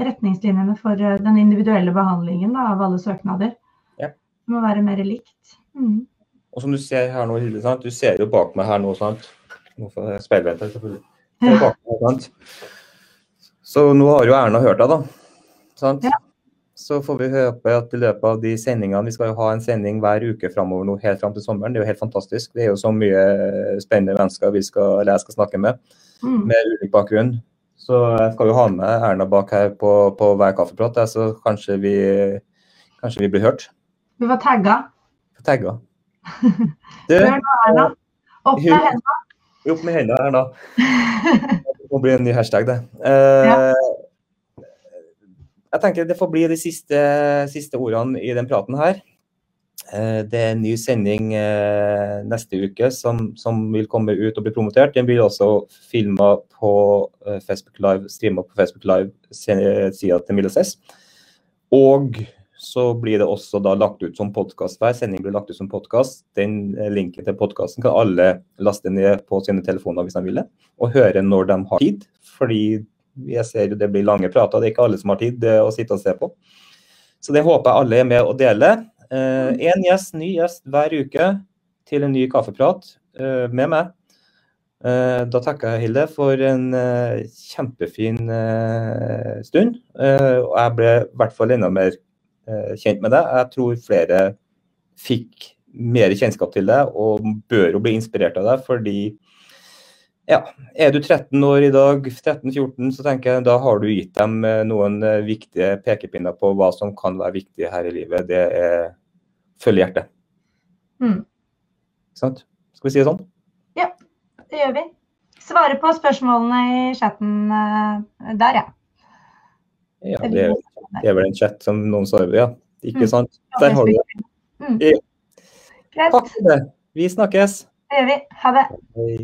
retningslinjene 0.00 0.78
for 0.80 0.96
den 0.96 1.36
individuelle 1.42 1.92
behandlingen 1.92 2.56
da, 2.56 2.70
av 2.72 2.86
alle 2.88 3.02
søknader. 3.02 3.52
Ja. 4.00 4.14
Det 4.14 4.56
må 4.56 4.64
være 4.64 4.86
mer 4.88 5.04
likt. 5.04 5.58
Mm. 5.76 6.06
Og 6.50 6.64
som 6.64 6.72
du 6.74 6.78
ser 6.82 7.10
her 7.14 7.28
nå, 7.30 7.38
Hilde, 7.38 7.62
sant? 7.62 7.84
du 7.84 7.94
ser 7.94 8.18
jo 8.18 8.26
bak 8.30 8.56
meg 8.58 8.66
her 8.66 8.80
nå, 8.82 8.94
sant. 8.98 9.28
Speilvendt 10.24 10.64
her, 10.64 10.72
selvfølgelig. 10.72 11.02
Bak 11.62 11.78
meg, 11.86 12.00
sant? 12.02 12.26
Så 13.70 13.92
nå 13.94 14.08
har 14.10 14.26
jo 14.26 14.34
Erna 14.34 14.62
hørt 14.64 14.80
deg, 14.82 14.90
da. 14.90 14.98
Sant? 15.78 16.04
Ja. 16.04 16.18
Så 16.80 17.02
får 17.04 17.18
vi 17.20 17.28
håpe 17.28 17.72
at 17.76 17.92
i 17.92 17.98
løpet 18.00 18.24
av 18.24 18.38
de 18.40 18.54
sendingene 18.56 19.04
Vi 19.04 19.12
skal 19.12 19.28
jo 19.28 19.34
ha 19.36 19.50
en 19.52 19.60
sending 19.60 19.98
hver 20.00 20.24
uke 20.32 20.48
framover 20.50 20.86
nå, 20.88 20.94
helt 21.02 21.20
fram 21.20 21.34
til 21.36 21.44
sommeren. 21.44 21.74
Det 21.74 21.80
er 21.80 21.84
jo 21.84 21.90
helt 21.90 22.00
fantastisk. 22.00 22.54
Det 22.56 22.64
er 22.64 22.70
jo 22.70 22.78
så 22.80 22.90
mye 22.94 23.20
spennende 23.84 24.16
mennesker 24.16 24.54
vi 24.54 24.62
skal, 24.64 25.02
eller 25.02 25.14
jeg 25.14 25.26
skal 25.26 25.36
snakke 25.36 25.60
med, 25.60 25.78
mm. 26.24 26.40
med 26.50 26.72
ulik 26.72 26.92
bakgrunn. 26.94 27.34
Så 27.80 28.00
jeg 28.16 28.32
skal 28.32 28.50
jo 28.50 28.56
ha 28.56 28.64
med 28.72 29.06
Erna 29.10 29.28
bak 29.28 29.52
her 29.54 29.70
på, 29.76 29.92
på 30.18 30.32
hver 30.40 30.56
kaffeprat, 30.56 30.98
så 31.08 31.30
kanskje 31.44 31.78
vi, 31.84 31.94
kanskje 33.04 33.22
vi 33.22 33.30
blir 33.36 33.44
hørt. 33.44 33.68
Vi 34.20 34.28
var 34.28 34.40
tagga. 34.42 34.80
Tagga. 35.44 35.78
Du, 37.08 37.16
Opp 38.44 38.62
med 38.62 38.76
hendene. 38.76 39.16
Opp 39.68 39.82
med 39.84 39.96
hendene, 39.98 40.18
Erna. 40.24 40.46
Det 41.80 41.90
må 41.90 42.00
bli 42.04 42.12
en 42.14 42.22
ny 42.22 42.32
hashtag, 42.32 42.68
det. 42.68 42.76
Uh, 43.02 43.46
ja. 43.48 44.66
Jeg 45.74 45.82
tenker 45.82 46.06
det 46.06 46.16
får 46.18 46.28
bli 46.30 46.44
de 46.50 46.58
siste, 46.58 47.00
siste 47.50 47.78
ordene 47.82 48.20
i 48.22 48.30
den 48.36 48.46
praten 48.50 48.78
her. 48.78 49.00
Uh, 49.90 50.22
det 50.22 50.38
er 50.38 50.52
en 50.54 50.62
ny 50.62 50.76
sending 50.78 51.32
uh, 51.34 52.22
neste 52.30 52.62
uke 52.62 52.92
som, 52.94 53.32
som, 53.34 53.64
vil 53.74 53.90
komme 53.90 54.14
ut 54.14 54.38
og 54.38 54.46
bli 54.46 54.54
promotert. 54.54 54.94
Den 54.94 55.08
blir 55.10 55.24
også 55.24 55.66
filma 55.90 56.36
på 56.60 56.72
Facebook 57.42 57.82
Live, 57.82 58.06
streama 58.12 58.46
på 58.46 58.62
Facebook 58.62 58.86
Live-sida 58.86 60.22
til 60.22 60.38
Milos 60.38 60.60
S. 60.62 60.76
Og 61.74 62.22
så 62.60 62.90
blir 62.94 63.18
det 63.18 63.26
også 63.26 63.58
da 63.64 63.72
lagt 63.78 64.02
ut 64.04 64.16
som 64.18 64.30
podkast. 64.36 64.76
Hver 64.82 64.92
sending 64.96 65.22
blir 65.24 65.32
lagt 65.32 65.48
ut 65.48 65.56
som 65.56 65.68
podkast. 65.70 66.26
Den 66.36 66.74
eh, 66.76 66.90
linken 66.92 67.24
til 67.24 67.36
podkasten 67.38 67.80
kan 67.84 67.96
alle 67.96 68.26
laste 68.60 68.92
ned 68.92 69.22
på 69.30 69.40
sine 69.46 69.64
telefoner 69.64 70.04
hvis 70.04 70.18
de 70.18 70.24
vil 70.26 70.42
og 70.44 70.92
høre 70.92 71.22
når 71.24 71.48
de 71.48 71.56
har 71.70 71.80
tid. 71.80 72.04
Fordi 72.36 72.64
jeg 73.30 73.44
ser 73.48 73.72
jo 73.72 73.78
det 73.80 73.88
blir 73.92 74.04
lange 74.04 74.28
prater, 74.32 74.60
det 74.60 74.70
er 74.70 74.74
ikke 74.74 74.84
alle 74.84 75.00
som 75.00 75.12
har 75.14 75.20
tid 75.22 75.44
å 75.60 75.70
sitte 75.72 75.96
og 75.96 76.02
se 76.02 76.12
på. 76.20 76.28
Så 77.20 77.32
det 77.36 77.44
håper 77.44 77.70
jeg 77.70 77.84
alle 77.84 78.02
er 78.02 78.10
med 78.10 78.28
og 78.28 78.36
dele. 78.40 78.74
Én 79.10 79.56
eh, 79.56 79.86
gjest, 79.88 80.12
ny 80.20 80.34
gjest 80.36 80.62
hver 80.68 80.92
uke 81.00 81.30
til 81.88 82.04
en 82.04 82.12
ny 82.12 82.26
kaffeprat 82.30 82.92
eh, 83.16 83.48
med 83.48 83.72
meg. 83.72 83.90
Eh, 84.84 85.24
da 85.32 85.42
takker 85.44 85.74
jeg 85.78 85.86
Hilde 85.86 86.06
for 86.12 86.44
en 86.44 86.68
eh, 86.76 87.24
kjempefin 87.48 88.20
eh, 88.36 89.40
stund. 89.48 89.80
og 89.96 90.54
jeg 90.60 90.76
ble 90.76 90.94
i 91.00 91.10
hvert 91.16 91.36
fall 91.40 91.56
enda 91.56 91.72
mer 91.72 91.96
Eh, 91.96 92.09
kjent 92.80 93.02
med 93.04 93.14
det. 93.14 93.22
Jeg 93.36 93.50
tror 93.54 93.82
flere 93.86 94.20
fikk 95.00 95.50
mer 95.70 96.12
kjennskap 96.18 96.52
til 96.54 96.66
det 96.70 96.80
og 96.98 97.24
bør 97.50 97.76
jo 97.76 97.82
bli 97.82 97.94
inspirert 97.98 98.38
av 98.40 98.48
det. 98.48 98.56
Fordi 98.66 98.96
ja, 100.30 100.44
er 100.78 100.92
du 100.94 101.00
13 101.00 101.42
år 101.42 101.66
i 101.66 101.72
dag, 101.74 102.04
13-14, 102.06 102.92
så 102.94 103.06
tenker 103.06 103.36
jeg 103.36 103.46
da 103.48 103.56
har 103.62 103.80
du 103.82 103.88
gitt 103.90 104.12
dem 104.18 104.44
eh, 104.46 104.62
noen 104.68 105.00
eh, 105.02 105.24
viktige 105.26 105.72
pekepinner 105.82 106.36
på 106.38 106.52
hva 106.58 106.70
som 106.76 106.92
kan 106.98 107.18
være 107.18 107.40
viktig 107.40 107.70
her 107.72 107.88
i 107.88 107.94
livet. 107.96 108.28
Det 108.28 108.44
er 108.60 108.92
følge 109.60 109.84
hjertet. 109.84 110.10
Mm. 111.02 111.18
Sant? 112.18 112.44
Skal 112.76 112.88
vi 112.88 112.94
si 112.94 113.02
det 113.02 113.08
sånn? 113.08 113.22
Ja, 113.78 113.90
det 114.52 114.62
gjør 114.62 114.76
vi. 114.76 114.84
Svare 115.40 115.80
på 115.82 115.90
spørsmålene 115.96 116.60
i 116.70 116.82
chatten 116.94 117.50
der, 117.50 118.60
ja. 118.60 118.66
Ja, 120.06 120.20
det 120.32 120.46
er, 120.46 120.54
det 120.98 121.10
er 121.10 121.16
vel 121.16 121.28
en 121.28 121.36
chat 121.36 121.62
som 121.64 121.80
noen 121.92 122.08
svarer 122.08 122.36
ja. 122.36 122.48
Ikke 122.82 123.04
mm. 123.04 123.10
sant? 123.12 123.40
Der 123.60 123.74
har 123.76 123.86
du 123.86 123.92
det. 123.92 124.24
Mm. 124.60 124.78
Ja. 124.82 126.08
Takk 126.10 126.30
for 126.32 126.48
det. 126.48 126.60
Vi 126.96 127.08
snakkes. 127.12 127.60
Det 127.90 128.00
gjør 128.00 128.08
vi. 128.10 128.18
Ha 128.42 128.56
det. 128.56 128.66
Hei. 128.96 129.18